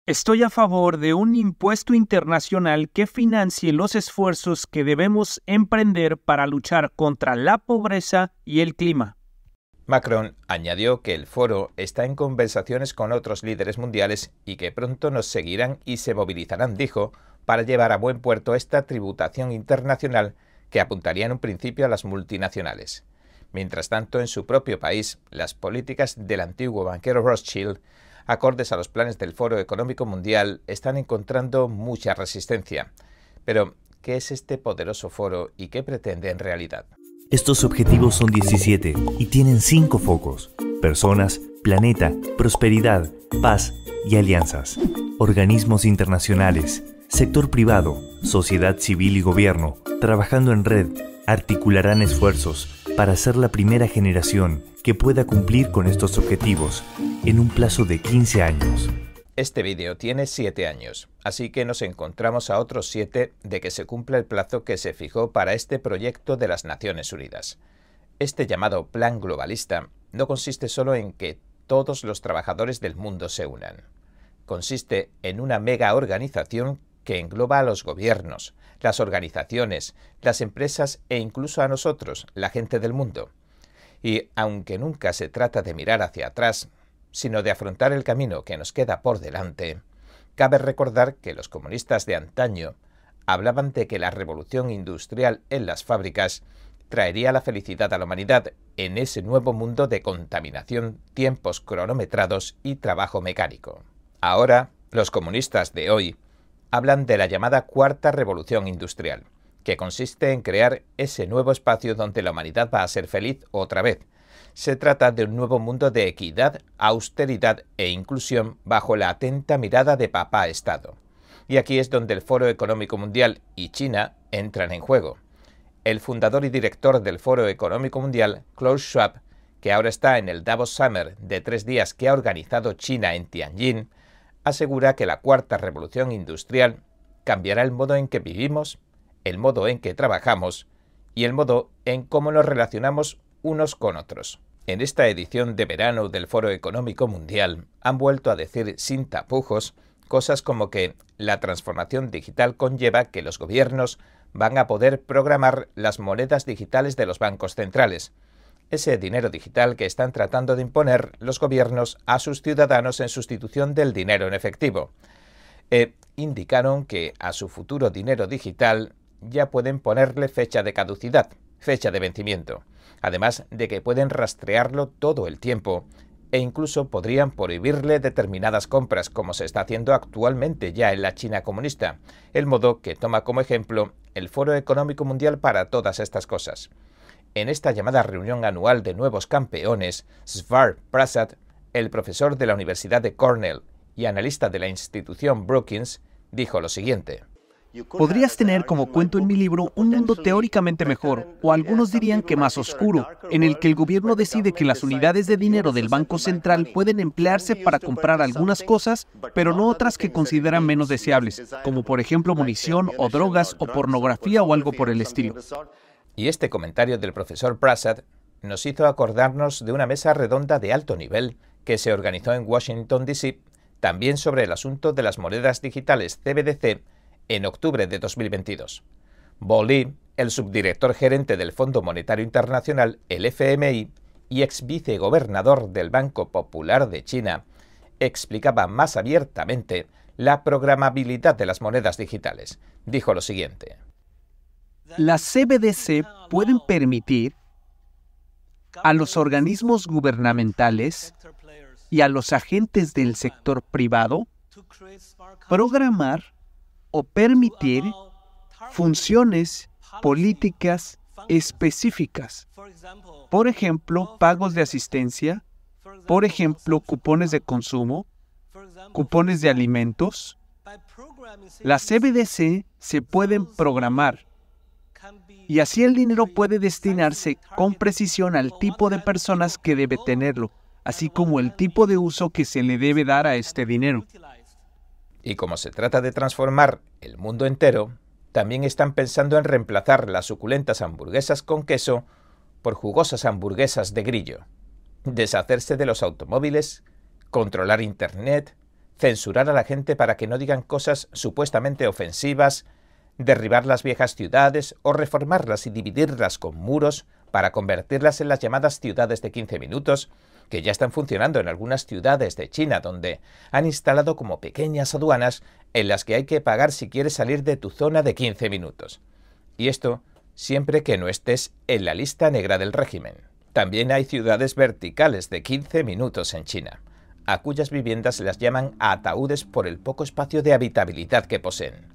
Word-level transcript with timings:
Estoy 0.06 0.42
a 0.42 0.48
favor 0.48 0.96
de 0.96 1.12
un 1.12 1.34
impuesto 1.34 1.92
internacional 1.92 2.88
que 2.88 3.06
financie 3.06 3.72
los 3.72 3.94
esfuerzos 3.94 4.66
que 4.66 4.84
debemos 4.84 5.42
emprender 5.44 6.16
para 6.16 6.46
luchar 6.46 6.92
contra 6.96 7.36
la 7.36 7.58
pobreza 7.58 8.32
y 8.46 8.60
el 8.60 8.74
clima. 8.74 9.18
Macron 9.84 10.34
añadió 10.48 11.02
que 11.02 11.14
el 11.14 11.26
foro 11.26 11.72
está 11.76 12.06
en 12.06 12.14
conversaciones 12.14 12.94
con 12.94 13.12
otros 13.12 13.42
líderes 13.42 13.76
mundiales 13.76 14.32
y 14.46 14.56
que 14.56 14.72
pronto 14.72 15.10
nos 15.10 15.26
seguirán 15.26 15.80
y 15.84 15.98
se 15.98 16.14
movilizarán, 16.14 16.76
dijo, 16.76 17.12
para 17.44 17.62
llevar 17.62 17.92
a 17.92 17.98
buen 17.98 18.20
puerto 18.20 18.54
esta 18.54 18.86
tributación 18.86 19.52
internacional 19.52 20.36
que 20.70 20.80
apuntaría 20.80 21.26
en 21.26 21.32
un 21.32 21.38
principio 21.38 21.84
a 21.84 21.88
las 21.88 22.06
multinacionales. 22.06 23.04
Mientras 23.52 23.90
tanto, 23.90 24.20
en 24.20 24.26
su 24.26 24.46
propio 24.46 24.80
país, 24.80 25.18
las 25.30 25.52
políticas 25.52 26.14
del 26.16 26.40
antiguo 26.40 26.84
banquero 26.84 27.20
Rothschild 27.20 27.78
acordes 28.26 28.72
a 28.72 28.76
los 28.76 28.88
planes 28.88 29.18
del 29.18 29.32
Foro 29.32 29.58
Económico 29.58 30.06
Mundial, 30.06 30.60
están 30.66 30.96
encontrando 30.96 31.68
mucha 31.68 32.14
resistencia. 32.14 32.92
Pero, 33.44 33.74
¿qué 34.00 34.16
es 34.16 34.30
este 34.30 34.58
poderoso 34.58 35.10
foro 35.10 35.50
y 35.56 35.68
qué 35.68 35.82
pretende 35.82 36.30
en 36.30 36.38
realidad? 36.38 36.86
Estos 37.30 37.64
objetivos 37.64 38.14
son 38.14 38.30
17 38.30 38.94
y 39.18 39.26
tienen 39.26 39.60
5 39.60 39.98
focos. 39.98 40.50
Personas, 40.82 41.40
planeta, 41.62 42.12
prosperidad, 42.36 43.10
paz 43.40 43.74
y 44.04 44.16
alianzas. 44.16 44.78
Organismos 45.18 45.84
internacionales, 45.84 46.84
sector 47.08 47.50
privado, 47.50 48.00
sociedad 48.22 48.78
civil 48.78 49.16
y 49.16 49.22
gobierno, 49.22 49.78
trabajando 50.00 50.52
en 50.52 50.64
red, 50.64 50.88
articularán 51.26 52.02
esfuerzos 52.02 52.81
para 52.96 53.16
ser 53.16 53.36
la 53.36 53.48
primera 53.48 53.88
generación 53.88 54.64
que 54.82 54.94
pueda 54.94 55.24
cumplir 55.24 55.70
con 55.70 55.86
estos 55.86 56.18
objetivos 56.18 56.84
en 57.24 57.38
un 57.38 57.48
plazo 57.48 57.84
de 57.84 58.00
15 58.00 58.42
años. 58.42 58.90
Este 59.34 59.62
vídeo 59.62 59.96
tiene 59.96 60.26
7 60.26 60.66
años, 60.66 61.08
así 61.24 61.50
que 61.50 61.64
nos 61.64 61.80
encontramos 61.80 62.50
a 62.50 62.58
otros 62.58 62.90
7 62.90 63.32
de 63.42 63.60
que 63.60 63.70
se 63.70 63.86
cumpla 63.86 64.18
el 64.18 64.26
plazo 64.26 64.64
que 64.64 64.76
se 64.76 64.92
fijó 64.92 65.32
para 65.32 65.54
este 65.54 65.78
proyecto 65.78 66.36
de 66.36 66.48
las 66.48 66.64
Naciones 66.64 67.12
Unidas. 67.12 67.58
Este 68.18 68.46
llamado 68.46 68.86
plan 68.86 69.20
globalista 69.20 69.88
no 70.12 70.26
consiste 70.26 70.68
solo 70.68 70.94
en 70.94 71.12
que 71.12 71.38
todos 71.66 72.04
los 72.04 72.20
trabajadores 72.20 72.80
del 72.80 72.94
mundo 72.94 73.30
se 73.30 73.46
unan. 73.46 73.84
Consiste 74.44 75.08
en 75.22 75.40
una 75.40 75.58
mega 75.58 75.94
organización 75.94 76.78
que 77.04 77.18
engloba 77.18 77.60
a 77.60 77.62
los 77.62 77.84
gobiernos, 77.84 78.54
las 78.82 79.00
organizaciones, 79.00 79.94
las 80.20 80.40
empresas 80.40 81.00
e 81.08 81.18
incluso 81.18 81.62
a 81.62 81.68
nosotros, 81.68 82.26
la 82.34 82.50
gente 82.50 82.78
del 82.80 82.92
mundo. 82.92 83.30
Y 84.02 84.28
aunque 84.34 84.78
nunca 84.78 85.12
se 85.12 85.28
trata 85.28 85.62
de 85.62 85.74
mirar 85.74 86.02
hacia 86.02 86.26
atrás, 86.28 86.68
sino 87.12 87.42
de 87.42 87.50
afrontar 87.50 87.92
el 87.92 88.04
camino 88.04 88.44
que 88.44 88.58
nos 88.58 88.72
queda 88.72 89.00
por 89.00 89.20
delante, 89.20 89.80
cabe 90.34 90.58
recordar 90.58 91.14
que 91.14 91.34
los 91.34 91.48
comunistas 91.48 92.06
de 92.06 92.16
antaño 92.16 92.74
hablaban 93.26 93.72
de 93.72 93.86
que 93.86 93.98
la 93.98 94.10
revolución 94.10 94.70
industrial 94.70 95.40
en 95.50 95.66
las 95.66 95.84
fábricas 95.84 96.42
traería 96.88 97.32
la 97.32 97.40
felicidad 97.40 97.92
a 97.94 97.98
la 97.98 98.04
humanidad 98.04 98.52
en 98.76 98.98
ese 98.98 99.22
nuevo 99.22 99.52
mundo 99.52 99.86
de 99.86 100.02
contaminación, 100.02 100.98
tiempos 101.14 101.60
cronometrados 101.60 102.56
y 102.62 102.76
trabajo 102.76 103.20
mecánico. 103.20 103.82
Ahora, 104.20 104.70
los 104.90 105.10
comunistas 105.10 105.72
de 105.72 105.90
hoy 105.90 106.16
hablan 106.72 107.04
de 107.04 107.18
la 107.18 107.26
llamada 107.26 107.66
cuarta 107.66 108.10
revolución 108.10 108.66
industrial, 108.66 109.24
que 109.62 109.76
consiste 109.76 110.32
en 110.32 110.40
crear 110.40 110.82
ese 110.96 111.26
nuevo 111.26 111.52
espacio 111.52 111.94
donde 111.94 112.22
la 112.22 112.30
humanidad 112.30 112.70
va 112.74 112.82
a 112.82 112.88
ser 112.88 113.08
feliz 113.08 113.44
otra 113.50 113.82
vez. 113.82 114.00
Se 114.54 114.74
trata 114.74 115.12
de 115.12 115.24
un 115.24 115.36
nuevo 115.36 115.58
mundo 115.58 115.90
de 115.90 116.08
equidad, 116.08 116.62
austeridad 116.78 117.64
e 117.76 117.90
inclusión 117.90 118.56
bajo 118.64 118.96
la 118.96 119.10
atenta 119.10 119.58
mirada 119.58 119.96
de 119.96 120.08
papá 120.08 120.48
Estado. 120.48 120.96
Y 121.46 121.58
aquí 121.58 121.78
es 121.78 121.90
donde 121.90 122.14
el 122.14 122.22
Foro 122.22 122.48
Económico 122.48 122.96
Mundial 122.96 123.42
y 123.54 123.68
China 123.68 124.14
entran 124.30 124.72
en 124.72 124.80
juego. 124.80 125.18
El 125.84 126.00
fundador 126.00 126.46
y 126.46 126.48
director 126.48 127.02
del 127.02 127.18
Foro 127.18 127.48
Económico 127.48 128.00
Mundial, 128.00 128.44
Klaus 128.54 128.82
Schwab, 128.82 129.20
que 129.60 129.72
ahora 129.72 129.90
está 129.90 130.16
en 130.16 130.30
el 130.30 130.42
Davos 130.42 130.70
Summer 130.70 131.16
de 131.18 131.42
tres 131.42 131.66
días 131.66 131.92
que 131.92 132.08
ha 132.08 132.14
organizado 132.14 132.72
China 132.72 133.14
en 133.14 133.26
Tianjin, 133.26 133.90
asegura 134.44 134.94
que 134.94 135.06
la 135.06 135.20
cuarta 135.20 135.58
revolución 135.58 136.12
industrial 136.12 136.82
cambiará 137.24 137.62
el 137.62 137.70
modo 137.70 137.96
en 137.96 138.08
que 138.08 138.18
vivimos, 138.18 138.78
el 139.24 139.38
modo 139.38 139.68
en 139.68 139.78
que 139.78 139.94
trabajamos 139.94 140.66
y 141.14 141.24
el 141.24 141.32
modo 141.32 141.70
en 141.84 142.02
cómo 142.02 142.32
nos 142.32 142.46
relacionamos 142.46 143.18
unos 143.42 143.76
con 143.76 143.96
otros. 143.96 144.40
En 144.66 144.80
esta 144.80 145.08
edición 145.08 145.56
de 145.56 145.64
verano 145.64 146.08
del 146.08 146.28
Foro 146.28 146.50
Económico 146.50 147.08
Mundial 147.08 147.66
han 147.80 147.98
vuelto 147.98 148.30
a 148.30 148.36
decir 148.36 148.74
sin 148.78 149.06
tapujos 149.06 149.74
cosas 150.08 150.42
como 150.42 150.70
que 150.70 150.94
la 151.18 151.40
transformación 151.40 152.10
digital 152.10 152.56
conlleva 152.56 153.06
que 153.06 153.22
los 153.22 153.38
gobiernos 153.38 153.98
van 154.32 154.58
a 154.58 154.66
poder 154.66 155.00
programar 155.02 155.68
las 155.74 155.98
monedas 155.98 156.46
digitales 156.46 156.96
de 156.96 157.06
los 157.06 157.18
bancos 157.18 157.54
centrales, 157.54 158.12
ese 158.72 158.96
dinero 158.96 159.28
digital 159.28 159.76
que 159.76 159.84
están 159.84 160.12
tratando 160.12 160.56
de 160.56 160.62
imponer 160.62 161.12
los 161.20 161.38
gobiernos 161.38 161.98
a 162.06 162.18
sus 162.18 162.40
ciudadanos 162.40 163.00
en 163.00 163.10
sustitución 163.10 163.74
del 163.74 163.92
dinero 163.92 164.26
en 164.26 164.32
efectivo. 164.32 164.90
E 165.70 165.92
indicaron 166.16 166.86
que 166.86 167.12
a 167.18 167.34
su 167.34 167.48
futuro 167.48 167.90
dinero 167.90 168.26
digital 168.26 168.94
ya 169.20 169.50
pueden 169.50 169.78
ponerle 169.78 170.28
fecha 170.28 170.62
de 170.62 170.72
caducidad, 170.72 171.28
fecha 171.58 171.90
de 171.90 172.00
vencimiento, 172.00 172.64
además 173.02 173.44
de 173.50 173.68
que 173.68 173.82
pueden 173.82 174.08
rastrearlo 174.08 174.88
todo 174.88 175.26
el 175.26 175.38
tiempo 175.38 175.84
e 176.30 176.38
incluso 176.38 176.88
podrían 176.88 177.30
prohibirle 177.30 178.00
determinadas 178.00 178.68
compras 178.68 179.10
como 179.10 179.34
se 179.34 179.44
está 179.44 179.60
haciendo 179.60 179.92
actualmente 179.92 180.72
ya 180.72 180.94
en 180.94 181.02
la 181.02 181.14
China 181.14 181.42
comunista, 181.42 181.98
el 182.32 182.46
modo 182.46 182.80
que 182.80 182.96
toma 182.96 183.22
como 183.22 183.42
ejemplo 183.42 183.92
el 184.14 184.30
Foro 184.30 184.54
Económico 184.54 185.04
Mundial 185.04 185.38
para 185.38 185.68
todas 185.68 186.00
estas 186.00 186.26
cosas. 186.26 186.70
En 187.34 187.48
esta 187.48 187.72
llamada 187.72 188.02
reunión 188.02 188.44
anual 188.44 188.82
de 188.82 188.92
nuevos 188.92 189.26
campeones, 189.26 190.04
Svar 190.24 190.76
Prasad, 190.90 191.30
el 191.72 191.88
profesor 191.88 192.36
de 192.36 192.44
la 192.44 192.54
Universidad 192.54 193.00
de 193.00 193.14
Cornell 193.14 193.62
y 193.96 194.04
analista 194.04 194.50
de 194.50 194.58
la 194.58 194.68
institución 194.68 195.46
Brookings, 195.46 196.02
dijo 196.30 196.60
lo 196.60 196.68
siguiente. 196.68 197.24
Podrías 197.88 198.36
tener, 198.36 198.66
como 198.66 198.92
cuento 198.92 199.16
en 199.16 199.26
mi 199.26 199.34
libro, 199.34 199.72
un 199.76 199.88
mundo 199.88 200.14
teóricamente 200.14 200.84
mejor, 200.84 201.26
o 201.40 201.54
algunos 201.54 201.90
dirían 201.90 202.20
que 202.20 202.36
más 202.36 202.58
oscuro, 202.58 203.08
en 203.30 203.42
el 203.42 203.58
que 203.58 203.68
el 203.68 203.74
gobierno 203.74 204.14
decide 204.14 204.52
que 204.52 204.66
las 204.66 204.82
unidades 204.82 205.26
de 205.26 205.38
dinero 205.38 205.72
del 205.72 205.88
Banco 205.88 206.18
Central 206.18 206.68
pueden 206.74 207.00
emplearse 207.00 207.56
para 207.56 207.78
comprar 207.78 208.20
algunas 208.20 208.62
cosas, 208.62 209.08
pero 209.34 209.56
no 209.56 209.68
otras 209.68 209.96
que 209.96 210.12
consideran 210.12 210.66
menos 210.66 210.88
deseables, 210.88 211.42
como 211.64 211.82
por 211.82 211.98
ejemplo 211.98 212.34
munición 212.34 212.90
o 212.98 213.08
drogas 213.08 213.56
o 213.58 213.66
pornografía 213.66 214.42
o 214.42 214.52
algo 214.52 214.72
por 214.72 214.90
el 214.90 215.00
estilo. 215.00 215.36
Y 216.16 216.28
este 216.28 216.50
comentario 216.50 216.98
del 216.98 217.12
profesor 217.12 217.58
Prasad 217.58 218.00
nos 218.42 218.66
hizo 218.66 218.86
acordarnos 218.86 219.64
de 219.64 219.72
una 219.72 219.86
mesa 219.86 220.14
redonda 220.14 220.58
de 220.58 220.72
alto 220.72 220.96
nivel 220.96 221.36
que 221.64 221.78
se 221.78 221.92
organizó 221.92 222.34
en 222.34 222.44
Washington, 222.46 223.06
D.C., 223.06 223.38
también 223.80 224.16
sobre 224.16 224.44
el 224.44 224.52
asunto 224.52 224.92
de 224.92 225.02
las 225.02 225.18
monedas 225.18 225.60
digitales 225.60 226.20
CBDC 226.22 226.82
en 227.28 227.46
octubre 227.46 227.86
de 227.86 227.98
2022. 227.98 228.84
Bo 229.40 229.64
Li, 229.64 229.92
el 230.16 230.30
subdirector 230.30 230.94
gerente 230.94 231.36
del 231.36 231.52
Fondo 231.52 231.82
Monetario 231.82 232.24
Internacional, 232.24 233.00
el 233.08 233.26
FMI, 233.26 233.90
y 234.28 234.42
ex 234.42 234.64
vicegobernador 234.66 235.70
del 235.70 235.90
Banco 235.90 236.30
Popular 236.30 236.88
de 236.88 237.04
China, 237.04 237.44
explicaba 238.00 238.66
más 238.66 238.96
abiertamente 238.96 239.86
la 240.16 240.42
programabilidad 240.44 241.34
de 241.34 241.46
las 241.46 241.60
monedas 241.60 241.96
digitales. 241.96 242.58
Dijo 242.86 243.14
lo 243.14 243.20
siguiente. 243.20 243.76
Las 244.98 245.22
CBDC 245.32 246.04
pueden 246.28 246.58
permitir 246.66 247.34
a 248.82 248.92
los 248.92 249.16
organismos 249.16 249.86
gubernamentales 249.86 251.14
y 251.90 252.00
a 252.00 252.08
los 252.08 252.32
agentes 252.32 252.94
del 252.94 253.16
sector 253.16 253.62
privado 253.62 254.26
programar 255.48 256.34
o 256.90 257.02
permitir 257.02 257.84
funciones 258.70 259.70
políticas 260.00 260.98
específicas. 261.28 262.48
Por 263.30 263.48
ejemplo, 263.48 264.16
pagos 264.18 264.54
de 264.54 264.62
asistencia, 264.62 265.44
por 266.06 266.24
ejemplo, 266.24 266.80
cupones 266.80 267.30
de 267.30 267.40
consumo, 267.40 268.06
cupones 268.92 269.40
de 269.40 269.50
alimentos. 269.50 270.38
Las 271.60 271.86
CBDC 271.86 272.64
se 272.78 273.02
pueden 273.02 273.46
programar 273.46 274.26
y 275.48 275.60
así 275.60 275.84
el 275.84 275.94
dinero 275.94 276.26
puede 276.26 276.58
destinarse 276.58 277.38
con 277.56 277.74
precisión 277.74 278.36
al 278.36 278.58
tipo 278.58 278.90
de 278.90 278.98
personas 278.98 279.58
que 279.58 279.76
debe 279.76 279.98
tenerlo, 280.04 280.50
así 280.84 281.08
como 281.10 281.40
el 281.40 281.54
tipo 281.54 281.86
de 281.86 281.98
uso 281.98 282.30
que 282.30 282.44
se 282.44 282.62
le 282.62 282.78
debe 282.78 283.04
dar 283.04 283.26
a 283.26 283.36
este 283.36 283.66
dinero. 283.66 284.04
Y 285.22 285.36
como 285.36 285.56
se 285.56 285.70
trata 285.70 286.00
de 286.00 286.12
transformar 286.12 286.80
el 287.00 287.16
mundo 287.16 287.46
entero, 287.46 287.92
también 288.32 288.64
están 288.64 288.94
pensando 288.94 289.38
en 289.38 289.44
reemplazar 289.44 290.08
las 290.08 290.26
suculentas 290.26 290.82
hamburguesas 290.82 291.42
con 291.42 291.64
queso 291.64 292.04
por 292.62 292.74
jugosas 292.74 293.24
hamburguesas 293.24 293.94
de 293.94 294.02
grillo, 294.02 294.46
deshacerse 295.04 295.76
de 295.76 295.86
los 295.86 296.02
automóviles, 296.02 296.82
controlar 297.30 297.80
Internet, 297.80 298.56
censurar 298.98 299.50
a 299.50 299.52
la 299.52 299.64
gente 299.64 299.96
para 299.96 300.16
que 300.16 300.26
no 300.26 300.38
digan 300.38 300.62
cosas 300.62 301.08
supuestamente 301.12 301.86
ofensivas, 301.86 302.64
derribar 303.18 303.66
las 303.66 303.82
viejas 303.82 304.14
ciudades 304.14 304.74
o 304.82 304.92
reformarlas 304.92 305.66
y 305.66 305.70
dividirlas 305.70 306.38
con 306.38 306.56
muros 306.56 307.06
para 307.30 307.52
convertirlas 307.52 308.20
en 308.20 308.28
las 308.28 308.40
llamadas 308.40 308.80
ciudades 308.80 309.22
de 309.22 309.30
15 309.30 309.58
minutos, 309.58 310.10
que 310.48 310.62
ya 310.62 310.70
están 310.70 310.92
funcionando 310.92 311.40
en 311.40 311.48
algunas 311.48 311.86
ciudades 311.86 312.36
de 312.36 312.50
China, 312.50 312.80
donde 312.80 313.20
han 313.50 313.66
instalado 313.66 314.16
como 314.16 314.40
pequeñas 314.40 314.94
aduanas 314.94 315.42
en 315.72 315.88
las 315.88 316.04
que 316.04 316.14
hay 316.14 316.24
que 316.24 316.40
pagar 316.40 316.72
si 316.72 316.88
quieres 316.88 317.14
salir 317.14 317.42
de 317.42 317.56
tu 317.56 317.70
zona 317.70 318.02
de 318.02 318.14
15 318.14 318.50
minutos. 318.50 319.00
Y 319.56 319.68
esto 319.68 320.02
siempre 320.34 320.82
que 320.82 320.98
no 320.98 321.08
estés 321.08 321.52
en 321.66 321.84
la 321.84 321.94
lista 321.94 322.30
negra 322.30 322.58
del 322.58 322.72
régimen. 322.72 323.14
También 323.52 323.92
hay 323.92 324.04
ciudades 324.04 324.54
verticales 324.54 325.28
de 325.28 325.42
15 325.42 325.84
minutos 325.84 326.32
en 326.34 326.44
China, 326.44 326.80
a 327.26 327.42
cuyas 327.42 327.70
viviendas 327.70 328.16
se 328.16 328.24
las 328.24 328.38
llaman 328.38 328.74
ataúdes 328.78 329.44
por 329.44 329.66
el 329.66 329.78
poco 329.78 330.04
espacio 330.04 330.42
de 330.42 330.54
habitabilidad 330.54 331.26
que 331.26 331.38
poseen. 331.38 331.92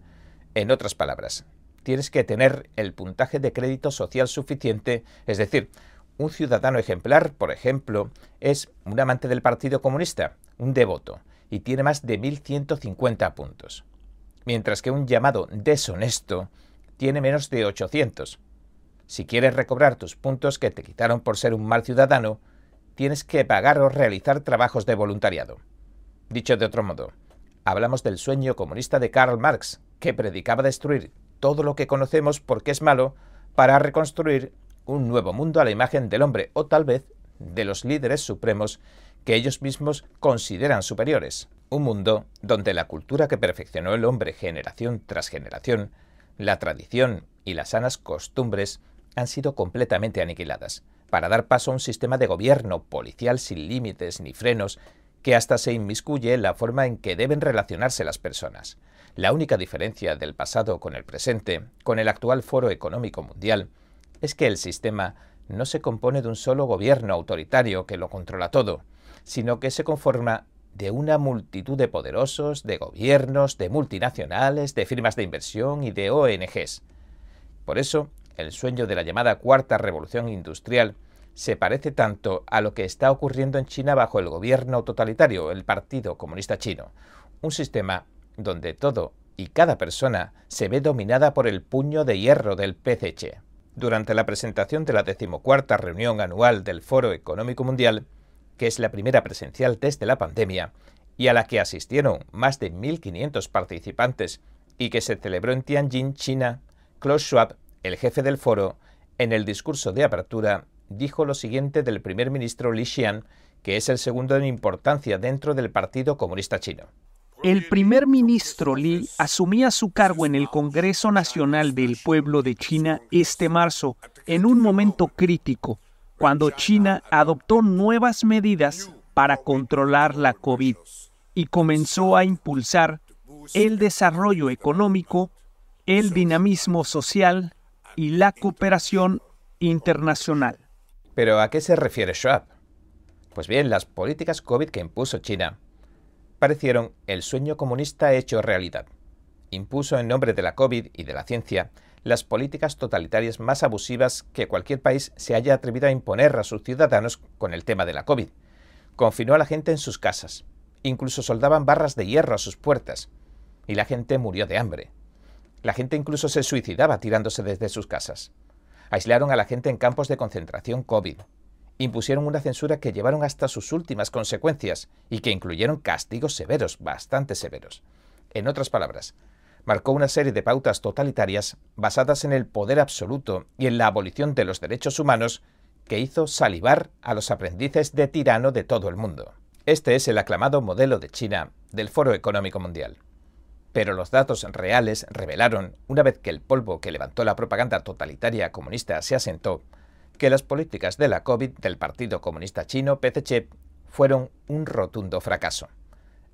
En 0.58 0.72
otras 0.72 0.96
palabras, 0.96 1.46
tienes 1.84 2.10
que 2.10 2.24
tener 2.24 2.72
el 2.78 2.92
puntaje 2.92 3.38
de 3.38 3.54
crédito 3.54 3.92
social 3.92 4.28
suficiente, 4.28 5.04
es 5.28 5.38
decir, 5.38 5.70
un 6.18 6.32
ciudadano 6.32 6.80
ejemplar, 6.80 7.34
por 7.34 7.52
ejemplo, 7.52 8.10
es 8.40 8.72
un 8.84 9.00
amante 9.00 9.28
del 9.28 9.44
Partido 9.44 9.84
Comunista, 9.84 10.36
un 10.58 10.74
devoto, 10.74 11.20
y 11.52 11.60
tiene 11.60 11.84
más 11.84 12.08
de 12.08 12.20
1.150 12.20 13.36
puntos. 13.36 13.84
Mientras 14.46 14.82
que 14.82 14.90
un 14.90 15.06
llamado 15.06 15.48
deshonesto 15.52 16.50
tiene 16.98 17.22
menos 17.22 17.52
de 17.52 17.64
800. 17.64 18.40
Si 19.06 19.26
quieres 19.28 19.54
recobrar 19.54 19.96
tus 19.96 20.16
puntos 20.16 20.58
que 20.58 20.72
te 20.72 20.82
quitaron 20.82 21.20
por 21.20 21.38
ser 21.38 21.54
un 21.54 21.68
mal 21.68 21.84
ciudadano, 21.84 22.40
tienes 22.96 23.24
que 23.24 23.46
pagar 23.46 23.78
o 23.78 23.90
realizar 23.90 24.40
trabajos 24.40 24.88
de 24.88 24.96
voluntariado. 24.96 25.60
Dicho 26.30 26.58
de 26.58 26.66
otro 26.66 26.82
modo, 26.82 27.12
hablamos 27.68 28.02
del 28.02 28.18
sueño 28.18 28.56
comunista 28.56 28.98
de 28.98 29.12
Karl 29.12 29.38
Marx, 29.38 29.82
que 30.00 30.14
predicaba 30.14 30.64
destruir 30.64 31.12
todo 31.42 31.64
lo 31.64 31.76
que 31.76 31.86
conocemos 31.86 32.40
porque 32.40 32.72
es 32.72 32.82
malo 32.82 33.14
para 33.56 33.78
reconstruir 33.78 34.54
un 34.86 35.10
nuevo 35.10 35.34
mundo 35.34 35.60
a 35.60 35.66
la 35.66 35.72
imagen 35.72 36.08
del 36.08 36.22
hombre 36.22 36.50
o 36.54 36.68
tal 36.68 36.86
vez 36.86 37.04
de 37.40 37.66
los 37.66 37.84
líderes 37.84 38.22
supremos 38.22 38.80
que 39.26 39.36
ellos 39.36 39.62
mismos 39.62 40.06
consideran 40.22 40.82
superiores. 40.82 41.50
Un 41.70 41.84
mundo 41.84 42.26
donde 42.42 42.74
la 42.74 42.88
cultura 42.88 43.28
que 43.28 43.38
perfeccionó 43.38 43.94
el 43.94 44.06
hombre 44.06 44.32
generación 44.32 45.04
tras 45.06 45.28
generación, 45.28 45.92
la 46.38 46.60
tradición 46.60 47.26
y 47.44 47.54
las 47.54 47.72
sanas 47.72 47.98
costumbres 47.98 48.80
han 49.18 49.28
sido 49.28 49.56
completamente 49.56 50.22
aniquiladas, 50.22 50.84
para 51.10 51.28
dar 51.28 51.48
paso 51.48 51.72
a 51.72 51.74
un 51.74 51.82
sistema 51.82 52.18
de 52.18 52.28
gobierno 52.28 52.84
policial 52.84 53.40
sin 53.40 53.68
límites 53.68 54.22
ni 54.22 54.34
frenos 54.34 54.80
que 55.28 55.36
hasta 55.36 55.58
se 55.58 55.74
inmiscuye 55.74 56.34
en 56.34 56.42
la 56.42 56.54
forma 56.54 56.86
en 56.86 56.96
que 56.96 57.18
deben 57.18 57.42
relacionarse 57.42 58.06
las 58.06 58.18
personas. 58.18 58.78
La 59.18 59.34
única 59.34 59.58
diferencia 59.58 60.16
del 60.16 60.34
pasado 60.34 60.80
con 60.80 60.96
el 60.96 61.04
presente, 61.04 61.66
con 61.84 62.00
el 62.00 62.08
actual 62.08 62.44
foro 62.44 62.70
económico 62.70 63.24
mundial, 63.24 63.68
es 64.22 64.36
que 64.36 64.48
el 64.48 64.56
sistema 64.56 65.16
no 65.50 65.66
se 65.66 65.82
compone 65.82 66.22
de 66.22 66.30
un 66.30 66.38
solo 66.38 66.64
gobierno 66.64 67.14
autoritario 67.14 67.86
que 67.86 67.98
lo 67.98 68.08
controla 68.08 68.52
todo, 68.52 68.84
sino 69.26 69.60
que 69.60 69.70
se 69.70 69.84
conforma 69.84 70.46
de 70.74 70.92
una 70.92 71.18
multitud 71.18 71.78
de 71.78 71.90
poderosos, 71.90 72.64
de 72.64 72.78
gobiernos, 72.78 73.58
de 73.58 73.68
multinacionales, 73.68 74.76
de 74.76 74.86
firmas 74.86 75.18
de 75.18 75.24
inversión 75.24 75.84
y 75.84 75.92
de 75.92 76.10
ONGs. 76.10 76.84
Por 77.66 77.80
eso, 77.80 78.10
el 78.38 78.54
sueño 78.54 78.88
de 78.88 78.96
la 78.96 79.02
llamada 79.02 79.40
cuarta 79.40 79.78
revolución 79.78 80.30
industrial 80.30 80.96
se 81.38 81.56
parece 81.56 81.92
tanto 81.92 82.44
a 82.48 82.62
lo 82.62 82.74
que 82.74 82.84
está 82.84 83.12
ocurriendo 83.12 83.60
en 83.60 83.68
China 83.68 83.94
bajo 83.94 84.18
el 84.18 84.28
gobierno 84.28 84.84
totalitario, 84.84 85.52
el 85.52 85.66
Partido 85.66 86.18
Comunista 86.18 86.58
Chino, 86.58 86.92
un 87.42 87.52
sistema 87.52 88.08
donde 88.38 88.74
todo 88.74 89.14
y 89.38 89.50
cada 89.50 89.78
persona 89.78 90.34
se 90.48 90.68
ve 90.68 90.82
dominada 90.82 91.36
por 91.36 91.48
el 91.48 91.62
puño 91.62 92.06
de 92.06 92.18
hierro 92.18 92.56
del 92.56 92.76
PCC. 92.76 93.40
Durante 93.76 94.16
la 94.16 94.26
presentación 94.26 94.84
de 94.84 94.94
la 94.94 95.04
decimocuarta 95.04 95.78
reunión 95.78 96.22
anual 96.22 96.64
del 96.64 96.82
Foro 96.82 97.14
Económico 97.14 97.64
Mundial, 97.64 98.08
que 98.58 98.66
es 98.66 98.80
la 98.80 98.90
primera 98.90 99.24
presencial 99.24 99.78
desde 99.80 100.08
la 100.08 100.18
pandemia, 100.18 100.74
y 101.18 101.28
a 101.28 101.34
la 101.34 101.44
que 101.44 101.60
asistieron 101.60 102.26
más 102.32 102.60
de 102.60 102.74
1.500 102.74 103.48
participantes 103.52 104.42
y 104.80 104.90
que 104.90 105.02
se 105.02 105.18
celebró 105.18 105.52
en 105.52 105.62
Tianjin, 105.62 106.16
China, 106.16 106.62
Klaus 106.98 107.22
Schwab, 107.22 107.58
el 107.84 107.96
jefe 107.96 108.24
del 108.24 108.40
foro, 108.40 108.80
en 109.20 109.34
el 109.34 109.46
discurso 109.46 109.94
de 109.94 110.04
apertura, 110.04 110.66
dijo 110.90 111.26
lo 111.26 111.34
siguiente 111.34 111.84
del 111.84 112.02
primer 112.02 112.32
ministro 112.32 112.72
Li 112.72 112.86
Xian, 112.86 113.26
que 113.64 113.78
es 113.78 113.90
el 113.90 113.98
segundo 113.98 114.36
en 114.36 114.46
importancia 114.46 115.18
dentro 115.18 115.54
del 115.54 115.72
Partido 115.72 116.18
Comunista 116.18 116.60
Chino. 116.60 116.86
El 117.44 117.68
primer 117.68 118.08
ministro 118.08 118.76
Li 118.76 119.08
asumía 119.20 119.70
su 119.70 119.92
cargo 119.92 120.26
en 120.26 120.34
el 120.34 120.50
Congreso 120.50 121.12
Nacional 121.12 121.76
del 121.76 121.98
Pueblo 122.04 122.42
de 122.42 122.56
China 122.56 123.02
este 123.12 123.48
marzo, 123.48 123.96
en 124.26 124.46
un 124.46 124.60
momento 124.60 125.08
crítico, 125.08 125.80
cuando 126.18 126.50
China 126.50 127.04
adoptó 127.12 127.62
nuevas 127.62 128.24
medidas 128.24 128.92
para 129.14 129.38
controlar 129.38 130.16
la 130.16 130.34
COVID 130.34 130.78
y 131.36 131.46
comenzó 131.46 132.16
a 132.16 132.24
impulsar 132.24 133.02
el 133.54 133.78
desarrollo 133.78 134.50
económico, 134.50 135.30
el 135.86 136.12
dinamismo 136.12 136.84
social 136.84 137.54
y 137.96 138.10
la 138.10 138.32
cooperación 138.32 139.22
internacional. 139.60 140.67
¿Pero 141.18 141.42
a 141.42 141.50
qué 141.50 141.62
se 141.62 141.76
refiere 141.76 142.14
Schwab? 142.14 142.44
Pues 143.34 143.48
bien, 143.48 143.72
las 143.72 143.88
políticas 143.88 144.44
COVID 144.44 144.70
que 144.70 144.82
impuso 144.82 145.18
China 145.18 145.58
parecieron 146.38 146.94
el 147.08 147.24
sueño 147.24 147.58
comunista 147.58 148.14
hecho 148.14 148.44
realidad. 148.44 148.86
Impuso 149.50 149.98
en 149.98 150.08
nombre 150.08 150.34
de 150.34 150.44
la 150.44 150.54
COVID 150.54 150.90
y 150.94 151.04
de 151.06 151.14
la 151.14 151.24
ciencia 151.24 151.72
las 152.04 152.24
políticas 152.24 152.78
totalitarias 152.78 153.40
más 153.40 153.64
abusivas 153.64 154.28
que 154.32 154.48
cualquier 154.48 154.80
país 154.80 155.12
se 155.16 155.34
haya 155.34 155.56
atrevido 155.56 155.88
a 155.88 155.92
imponer 155.92 156.36
a 156.36 156.44
sus 156.44 156.62
ciudadanos 156.62 157.18
con 157.40 157.56
el 157.56 157.66
tema 157.66 157.88
de 157.88 157.94
la 157.94 158.06
COVID. 158.06 158.30
Confinó 158.96 159.34
a 159.34 159.40
la 159.40 159.48
gente 159.48 159.72
en 159.72 159.80
sus 159.80 159.98
casas. 159.98 160.46
Incluso 160.84 161.24
soldaban 161.24 161.66
barras 161.66 161.96
de 161.96 162.06
hierro 162.06 162.36
a 162.36 162.38
sus 162.38 162.58
puertas. 162.58 163.10
Y 163.66 163.74
la 163.74 163.86
gente 163.86 164.20
murió 164.20 164.46
de 164.46 164.60
hambre. 164.60 164.92
La 165.64 165.74
gente 165.74 165.96
incluso 165.96 166.30
se 166.30 166.44
suicidaba 166.44 167.00
tirándose 167.00 167.42
desde 167.42 167.70
sus 167.70 167.88
casas. 167.88 168.32
Aislaron 168.90 169.32
a 169.32 169.36
la 169.36 169.46
gente 169.46 169.70
en 169.70 169.78
campos 169.78 170.08
de 170.08 170.18
concentración 170.18 170.84
COVID 170.84 171.20
impusieron 171.78 172.26
una 172.26 172.40
censura 172.40 172.80
que 172.80 172.92
llevaron 172.92 173.24
hasta 173.24 173.48
sus 173.48 173.72
últimas 173.72 174.12
consecuencias 174.12 174.90
y 175.10 175.20
que 175.20 175.32
incluyeron 175.32 175.78
castigos 175.78 176.36
severos, 176.36 176.78
bastante 176.80 177.36
severos. 177.36 177.84
En 178.34 178.48
otras 178.48 178.70
palabras, 178.70 179.16
marcó 179.66 179.92
una 179.92 180.08
serie 180.08 180.32
de 180.32 180.44
pautas 180.44 180.82
totalitarias 180.82 181.58
basadas 181.76 182.24
en 182.24 182.34
el 182.34 182.46
poder 182.46 182.80
absoluto 182.80 183.46
y 183.58 183.68
en 183.68 183.78
la 183.78 183.88
abolición 183.88 184.34
de 184.34 184.46
los 184.46 184.60
derechos 184.60 185.00
humanos 185.00 185.44
que 185.86 186.00
hizo 186.00 186.28
salivar 186.28 186.90
a 187.02 187.14
los 187.14 187.32
aprendices 187.32 187.94
de 187.94 188.08
tirano 188.08 188.52
de 188.52 188.64
todo 188.64 188.90
el 188.90 188.96
mundo. 188.96 189.34
Este 189.66 189.96
es 189.96 190.08
el 190.08 190.18
aclamado 190.18 190.62
modelo 190.62 191.00
de 191.00 191.10
China 191.10 191.52
del 191.72 191.90
Foro 191.90 192.14
Económico 192.14 192.60
Mundial. 192.60 192.98
Pero 193.78 193.94
los 193.94 194.10
datos 194.10 194.42
reales 194.42 195.06
revelaron, 195.12 195.76
una 195.86 196.02
vez 196.02 196.18
que 196.18 196.32
el 196.32 196.42
polvo 196.42 196.82
que 196.82 196.90
levantó 196.90 197.24
la 197.24 197.36
propaganda 197.36 197.82
totalitaria 197.82 198.52
comunista 198.52 199.00
se 199.04 199.14
asentó, 199.14 199.62
que 200.18 200.32
las 200.32 200.42
políticas 200.42 200.98
de 200.98 201.08
la 201.08 201.22
COVID 201.22 201.52
del 201.60 201.78
Partido 201.78 202.20
Comunista 202.20 202.66
Chino, 202.66 203.00
PCC, 203.00 203.48
fueron 203.88 204.32
un 204.48 204.66
rotundo 204.66 205.22
fracaso. 205.22 205.68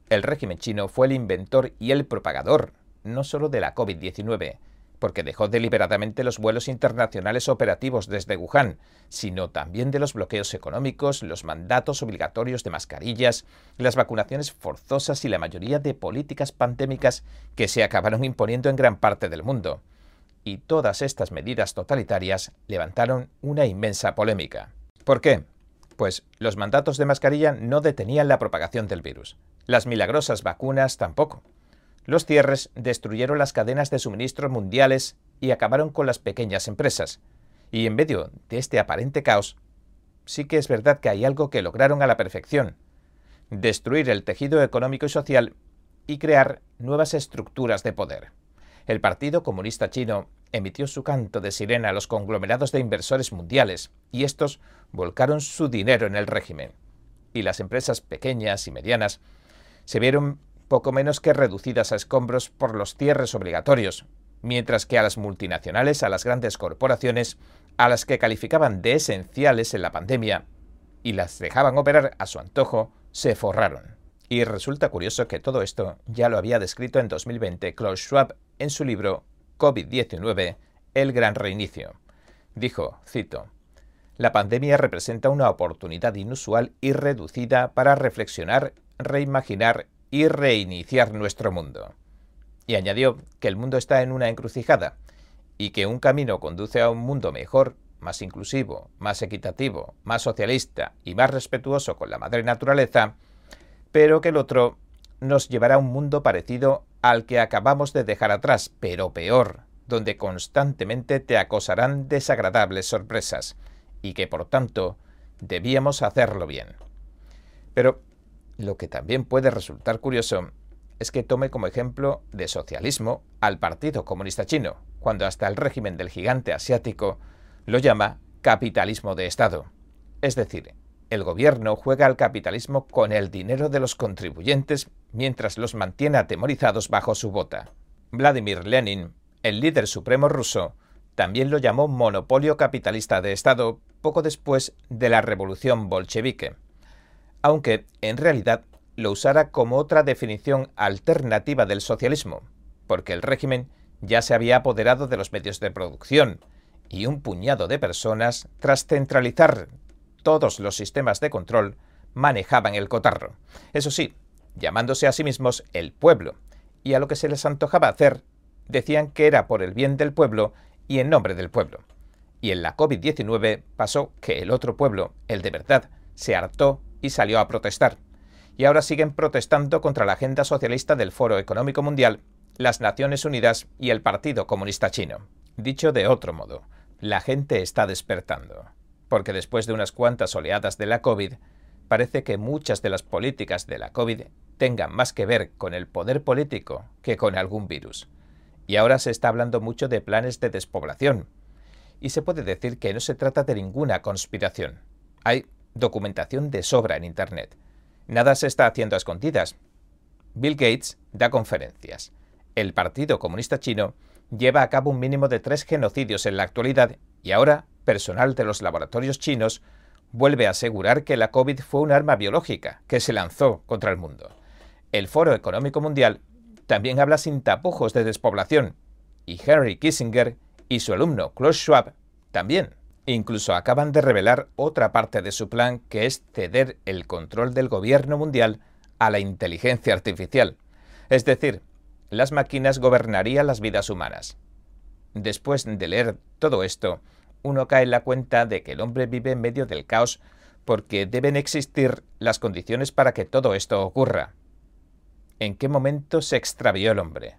El 0.08 0.24
régimen 0.24 0.58
chino 0.58 0.88
fue 0.88 1.08
el 1.08 1.12
inventor 1.12 1.74
y 1.80 1.92
el 1.92 2.06
propagador 2.06 2.72
no 3.04 3.26
solo 3.26 3.50
de 3.50 3.60
la 3.60 3.76
COVID-19, 3.76 4.60
porque 5.04 5.24
dejó 5.24 5.50
deliberadamente 5.50 6.24
los 6.24 6.40
vuelos 6.40 6.70
internacionales 6.70 7.50
operativos 7.50 8.08
desde 8.08 8.38
Wuhan, 8.38 8.78
sino 9.10 9.50
también 9.50 9.92
de 9.92 10.00
los 10.00 10.14
bloqueos 10.14 10.54
económicos, 10.54 11.24
los 11.24 11.44
mandatos 11.44 12.02
obligatorios 12.02 12.64
de 12.64 12.70
mascarillas, 12.70 13.44
las 13.78 13.98
vacunaciones 13.98 14.54
forzosas 14.54 15.26
y 15.26 15.28
la 15.28 15.40
mayoría 15.40 15.80
de 15.80 15.94
políticas 15.94 16.54
pandémicas 16.54 17.26
que 17.56 17.68
se 17.68 17.84
acabaron 17.84 18.24
imponiendo 18.24 18.70
en 18.70 18.78
gran 18.78 18.96
parte 18.96 19.28
del 19.28 19.44
mundo 19.44 19.82
y 20.46 20.60
todas 20.60 21.02
estas 21.02 21.34
medidas 21.34 21.74
totalitarias 21.74 22.54
levantaron 22.68 23.28
una 23.42 23.66
inmensa 23.66 24.16
polémica. 24.16 24.70
¿Por 25.04 25.20
qué? 25.20 25.44
Pues 25.98 26.24
los 26.40 26.56
mandatos 26.56 26.96
de 26.96 27.04
mascarilla 27.04 27.52
no 27.52 27.82
detenían 27.82 28.30
la 28.30 28.40
propagación 28.40 28.88
del 28.88 29.02
virus. 29.02 29.36
Las 29.66 29.86
milagrosas 29.86 30.44
vacunas 30.44 30.96
tampoco. 30.96 31.44
Los 32.06 32.26
cierres 32.26 32.70
destruyeron 32.76 33.38
las 33.38 33.54
cadenas 33.54 33.90
de 33.90 34.00
suministro 34.00 34.50
mundiales 34.50 35.16
y 35.40 35.52
acabaron 35.52 35.90
con 35.90 36.06
las 36.06 36.20
pequeñas 36.20 36.68
empresas. 36.68 37.20
Y 37.72 37.86
en 37.86 37.96
medio 37.96 38.32
de 38.50 38.58
este 38.58 38.80
aparente 38.80 39.24
caos, 39.24 39.58
sí 40.26 40.46
que 40.46 40.58
es 40.58 40.68
verdad 40.68 41.00
que 41.00 41.10
hay 41.10 41.26
algo 41.26 41.50
que 41.50 41.62
lograron 41.62 42.02
a 42.02 42.08
la 42.08 42.18
perfección. 42.18 42.76
Destruir 43.50 44.10
el 44.10 44.24
tejido 44.24 44.62
económico 44.62 45.06
y 45.06 45.10
social 45.10 45.56
y 46.08 46.18
crear 46.18 46.62
nuevas 46.80 47.14
estructuras 47.14 47.84
de 47.84 47.94
poder 47.94 48.32
el 48.86 49.00
Partido 49.00 49.44
Comunista 49.44 49.90
Chino 49.90 50.28
emitió 50.52 50.88
su 50.88 51.04
canto 51.04 51.40
de 51.40 51.52
sirena 51.52 51.90
a 51.90 51.94
los 51.94 52.08
conglomerados 52.08 52.72
de 52.72 52.80
inversores 52.80 53.32
mundiales 53.32 53.92
y 54.12 54.24
estos 54.24 54.60
volcaron 54.92 55.42
su 55.42 55.70
dinero 55.70 56.06
en 56.06 56.16
el 56.16 56.28
régimen. 56.28 56.74
Y 57.34 57.44
las 57.44 57.60
empresas 57.60 58.02
pequeñas 58.02 58.68
y 58.68 58.72
medianas 58.72 59.22
se 59.86 60.00
vieron 60.00 60.40
poco 60.68 60.92
menos 60.92 61.20
que 61.20 61.34
reducidas 61.34 61.92
a 61.92 61.96
escombros 61.96 62.50
por 62.50 62.76
los 62.76 62.96
cierres 62.96 63.36
obligatorios, 63.36 64.06
mientras 64.42 64.86
que 64.86 64.98
a 64.98 65.04
las 65.04 65.18
multinacionales, 65.18 66.04
a 66.04 66.10
las 66.10 66.24
grandes 66.24 66.58
corporaciones, 66.58 67.38
a 67.78 67.90
las 67.90 68.06
que 68.06 68.20
calificaban 68.20 68.82
de 68.82 68.94
esenciales 68.94 69.74
en 69.74 69.82
la 69.82 69.92
pandemia 69.92 70.46
y 71.02 71.14
las 71.14 71.40
dejaban 71.40 71.78
operar 71.78 72.16
a 72.18 72.26
su 72.26 72.40
antojo, 72.40 72.92
se 73.12 73.36
forraron. 73.36 73.96
Y 74.30 74.46
resulta 74.46 74.90
curioso 74.90 75.28
que 75.28 75.40
todo 75.40 75.62
esto 75.62 75.98
ya 76.06 76.30
lo 76.30 76.38
había 76.38 76.60
descrito 76.60 77.00
en 77.00 77.08
2020 77.08 77.76
Klaus 77.76 78.02
Schwab 78.02 78.36
en 78.58 78.70
su 78.70 78.86
libro 78.86 79.24
COVID-19, 79.58 80.58
El 80.94 81.12
Gran 81.12 81.36
Reinicio. 81.36 81.94
Dijo, 82.56 83.00
cito, 83.08 83.48
La 84.18 84.32
pandemia 84.32 84.78
representa 84.78 85.30
una 85.30 85.50
oportunidad 85.50 86.16
inusual 86.16 86.74
y 86.82 86.94
reducida 86.94 87.74
para 87.74 87.96
reflexionar, 87.96 88.74
reimaginar 88.98 89.88
y 90.14 90.28
reiniciar 90.28 91.12
nuestro 91.12 91.52
mundo. 91.52 91.96
Y 92.68 92.76
añadió 92.76 93.18
que 93.40 93.48
el 93.48 93.56
mundo 93.56 93.78
está 93.78 94.04
en 94.04 94.12
una 94.12 94.30
encrucijada 94.30 94.98
y 95.58 95.72
que 95.72 95.88
un 95.88 95.98
camino 95.98 96.40
conduce 96.40 96.82
a 96.82 96.92
un 96.92 97.00
mundo 97.00 97.32
mejor, 97.32 97.76
más 98.00 98.22
inclusivo, 98.22 98.92
más 99.00 99.24
equitativo, 99.24 99.96
más 100.04 100.22
socialista 100.22 100.94
y 101.04 101.16
más 101.16 101.32
respetuoso 101.32 101.98
con 101.98 102.12
la 102.12 102.20
madre 102.20 102.44
naturaleza, 102.44 103.16
pero 103.92 104.22
que 104.22 104.30
el 104.30 104.38
otro 104.38 104.78
nos 105.20 105.50
llevará 105.50 105.76
a 105.76 105.80
un 105.80 105.88
mundo 105.88 106.22
parecido 106.22 106.86
al 107.02 107.26
que 107.26 107.40
acabamos 107.40 107.92
de 107.92 108.04
dejar 108.04 108.30
atrás, 108.30 108.72
pero 108.80 109.14
peor, 109.14 109.62
donde 109.88 110.16
constantemente 110.18 111.22
te 111.22 111.40
acosarán 111.40 112.08
desagradables 112.08 112.86
sorpresas, 112.86 113.56
y 114.04 114.14
que 114.14 114.28
por 114.28 114.46
tanto 114.46 114.96
debíamos 115.40 116.04
hacerlo 116.04 116.46
bien. 116.46 116.68
Pero 117.74 118.04
lo 118.58 118.78
que 118.78 118.88
también 118.88 119.26
puede 119.26 119.52
resultar 119.52 120.00
curioso 120.00 120.52
es 121.00 121.12
que 121.12 121.24
tome 121.24 121.50
como 121.50 121.68
ejemplo 121.68 122.22
de 122.32 122.48
socialismo 122.48 123.24
al 123.42 123.60
Partido 123.60 124.06
Comunista 124.06 124.46
Chino, 124.46 124.78
cuando 125.00 125.26
hasta 125.26 125.48
el 125.48 125.56
régimen 125.56 125.98
del 125.98 126.10
gigante 126.10 126.54
asiático 126.54 127.20
lo 127.66 127.80
llama 127.80 128.20
capitalismo 128.42 129.16
de 129.16 129.26
Estado. 129.26 129.66
Es 130.22 130.36
decir, 130.36 130.76
el 131.10 131.24
gobierno 131.24 131.76
juega 131.76 132.06
al 132.06 132.16
capitalismo 132.16 132.88
con 132.88 133.12
el 133.12 133.30
dinero 133.30 133.70
de 133.70 133.80
los 133.80 133.96
contribuyentes 133.96 134.90
mientras 135.12 135.58
los 135.58 135.76
mantiene 135.76 136.18
atemorizados 136.18 136.90
bajo 136.90 137.16
su 137.16 137.32
bota. 137.32 137.72
Vladimir 138.12 138.66
Lenin, 138.66 139.14
el 139.44 139.60
líder 139.60 139.88
supremo 139.88 140.30
ruso, 140.30 140.76
también 141.16 141.50
lo 141.52 141.58
llamó 141.58 141.88
monopolio 141.88 142.58
capitalista 142.58 143.22
de 143.22 143.34
Estado 143.34 143.80
poco 144.02 144.22
después 144.22 144.74
de 144.90 145.10
la 145.10 145.22
revolución 145.22 145.90
bolchevique, 145.90 146.56
aunque 147.44 147.86
en 148.02 148.18
realidad 148.18 148.64
lo 148.96 149.12
usara 149.12 149.52
como 149.52 149.78
otra 149.78 150.02
definición 150.02 150.72
alternativa 150.76 151.66
del 151.66 151.82
socialismo, 151.82 152.42
porque 152.88 153.14
el 153.14 153.22
régimen 153.22 153.70
ya 154.02 154.22
se 154.22 154.34
había 154.34 154.58
apoderado 154.58 155.08
de 155.08 155.18
los 155.18 155.32
medios 155.32 155.60
de 155.60 155.70
producción, 155.70 156.40
y 156.90 157.06
un 157.06 157.22
puñado 157.22 157.68
de 157.68 157.80
personas, 157.80 158.48
tras 158.60 158.86
centralizar 158.86 159.68
todos 160.22 160.60
los 160.60 160.76
sistemas 160.76 161.20
de 161.20 161.30
control 161.30 161.76
manejaban 162.14 162.76
el 162.76 162.88
cotarro. 162.88 163.34
Eso 163.74 163.92
sí, 163.92 164.14
llamándose 164.56 165.08
a 165.08 165.12
sí 165.12 165.24
mismos 165.24 165.64
el 165.74 165.92
pueblo, 165.92 166.36
y 166.84 166.94
a 166.94 167.00
lo 167.00 167.08
que 167.08 167.16
se 167.16 167.30
les 167.30 167.46
antojaba 167.46 167.90
hacer, 167.90 168.22
decían 168.68 169.12
que 169.12 169.28
era 169.28 169.48
por 169.48 169.64
el 169.64 169.74
bien 169.74 169.98
del 169.98 170.14
pueblo 170.14 170.54
y 170.88 171.00
en 171.00 171.10
nombre 171.10 171.36
del 171.36 171.50
pueblo. 171.50 171.80
Y 172.40 172.52
en 172.52 172.62
la 172.62 172.78
COVID-19 172.78 173.64
pasó 173.76 174.12
que 174.22 174.40
el 174.40 174.52
otro 174.52 174.78
pueblo, 174.78 175.14
el 175.28 175.42
de 175.42 175.52
verdad, 175.52 175.90
se 176.16 176.36
hartó 176.36 176.82
y 177.04 177.12
salió 177.12 177.38
a 177.40 177.48
protestar. 177.48 177.98
Y 178.58 178.66
ahora 178.66 178.82
siguen 178.82 179.14
protestando 179.14 179.82
contra 179.82 180.06
la 180.06 180.14
agenda 180.14 180.44
socialista 180.46 180.96
del 180.96 181.12
Foro 181.12 181.38
Económico 181.38 181.84
Mundial, 181.84 182.22
las 182.58 182.82
Naciones 182.82 183.26
Unidas 183.26 183.68
y 183.78 183.90
el 183.90 184.02
Partido 184.02 184.48
Comunista 184.48 184.90
Chino. 184.90 185.28
Dicho 185.58 185.92
de 185.92 186.08
otro 186.08 186.34
modo, 186.34 186.64
la 187.00 187.20
gente 187.20 187.62
está 187.62 187.86
despertando, 187.88 188.72
porque 189.10 189.34
después 189.34 189.68
de 189.68 189.74
unas 189.74 189.92
cuantas 189.92 190.34
oleadas 190.36 190.78
de 190.78 190.86
la 190.86 191.02
COVID, 191.02 191.34
parece 191.90 192.24
que 192.24 192.38
muchas 192.38 192.82
de 192.82 192.90
las 192.90 193.04
políticas 193.04 193.68
de 193.68 193.80
la 193.80 193.92
COVID 193.92 194.22
tengan 194.58 194.96
más 194.96 195.12
que 195.12 195.26
ver 195.26 195.52
con 195.58 195.74
el 195.74 195.88
poder 195.88 196.24
político 196.24 196.86
que 197.02 197.18
con 197.18 197.38
algún 197.38 197.68
virus. 197.68 198.08
Y 198.66 198.78
ahora 198.78 198.98
se 198.98 199.12
está 199.12 199.28
hablando 199.28 199.60
mucho 199.60 199.90
de 199.90 200.00
planes 200.00 200.40
de 200.40 200.50
despoblación. 200.50 201.28
Y 202.00 202.12
se 202.12 202.22
puede 202.22 202.44
decir 202.44 202.80
que 202.80 202.94
no 202.94 203.02
se 203.02 203.16
trata 203.16 203.44
de 203.44 203.56
ninguna 203.56 204.02
conspiración. 204.02 204.80
Hay 205.26 205.48
documentación 205.74 206.52
de 206.52 206.64
sobra 206.64 206.98
en 206.98 207.04
Internet. 207.04 207.56
Nada 208.08 208.36
se 208.36 208.48
está 208.48 208.68
haciendo 208.68 208.96
a 208.96 208.98
escondidas. 208.98 209.56
Bill 210.34 210.56
Gates 210.56 210.98
da 211.12 211.30
conferencias. 211.30 212.12
El 212.56 212.74
Partido 212.74 213.20
Comunista 213.20 213.60
Chino 213.60 213.94
lleva 214.38 214.62
a 214.62 214.70
cabo 214.70 214.92
un 214.92 215.00
mínimo 215.00 215.28
de 215.28 215.40
tres 215.40 215.64
genocidios 215.64 216.26
en 216.26 216.38
la 216.38 216.44
actualidad 216.44 216.98
y 217.22 217.32
ahora 217.32 217.66
personal 217.86 218.36
de 218.36 218.44
los 218.44 218.62
laboratorios 218.62 219.20
chinos 219.20 219.62
vuelve 220.12 220.48
a 220.48 220.52
asegurar 220.52 221.04
que 221.04 221.18
la 221.18 221.32
COVID 221.32 221.60
fue 221.60 221.82
un 221.82 221.92
arma 221.92 222.16
biológica 222.16 222.82
que 222.88 223.00
se 223.00 223.14
lanzó 223.14 223.62
contra 223.66 223.92
el 223.92 223.98
mundo. 223.98 224.30
El 224.92 225.08
Foro 225.08 225.34
Económico 225.34 225.82
Mundial 225.82 226.22
también 226.68 227.00
habla 227.00 227.18
sin 227.18 227.42
tapujos 227.42 227.94
de 227.94 228.04
despoblación 228.04 228.76
y 229.26 229.40
Henry 229.44 229.78
Kissinger 229.78 230.38
y 230.70 230.80
su 230.82 230.94
alumno 230.94 231.34
Klaus 231.34 231.58
Schwab 231.58 231.94
también. 232.32 232.76
Incluso 233.06 233.54
acaban 233.54 233.92
de 233.92 234.02
revelar 234.02 234.48
otra 234.56 234.92
parte 234.92 235.22
de 235.22 235.32
su 235.32 235.50
plan 235.50 235.80
que 235.90 236.06
es 236.06 236.24
ceder 236.34 236.78
el 236.86 237.06
control 237.06 237.54
del 237.54 237.68
gobierno 237.68 238.18
mundial 238.18 238.62
a 238.98 239.10
la 239.10 239.20
inteligencia 239.20 239.94
artificial. 239.94 240.58
Es 241.10 241.26
decir, 241.26 241.62
las 242.10 242.32
máquinas 242.32 242.80
gobernarían 242.80 243.48
las 243.48 243.60
vidas 243.60 243.90
humanas. 243.90 244.38
Después 245.14 245.66
de 245.66 245.88
leer 245.88 246.18
todo 246.40 246.64
esto, 246.64 247.02
uno 247.42 247.68
cae 247.68 247.84
en 247.84 247.92
la 247.92 248.04
cuenta 248.04 248.46
de 248.46 248.64
que 248.64 248.72
el 248.72 248.82
hombre 248.82 249.06
vive 249.06 249.32
en 249.32 249.42
medio 249.42 249.66
del 249.66 249.86
caos 249.86 250.22
porque 250.64 251.06
deben 251.06 251.36
existir 251.36 252.04
las 252.20 252.40
condiciones 252.40 252.94
para 252.94 253.14
que 253.14 253.26
todo 253.26 253.54
esto 253.54 253.84
ocurra. 253.84 254.34
¿En 255.40 255.56
qué 255.56 255.68
momento 255.68 256.22
se 256.22 256.38
extravió 256.38 256.94
el 256.94 257.00
hombre? 257.00 257.38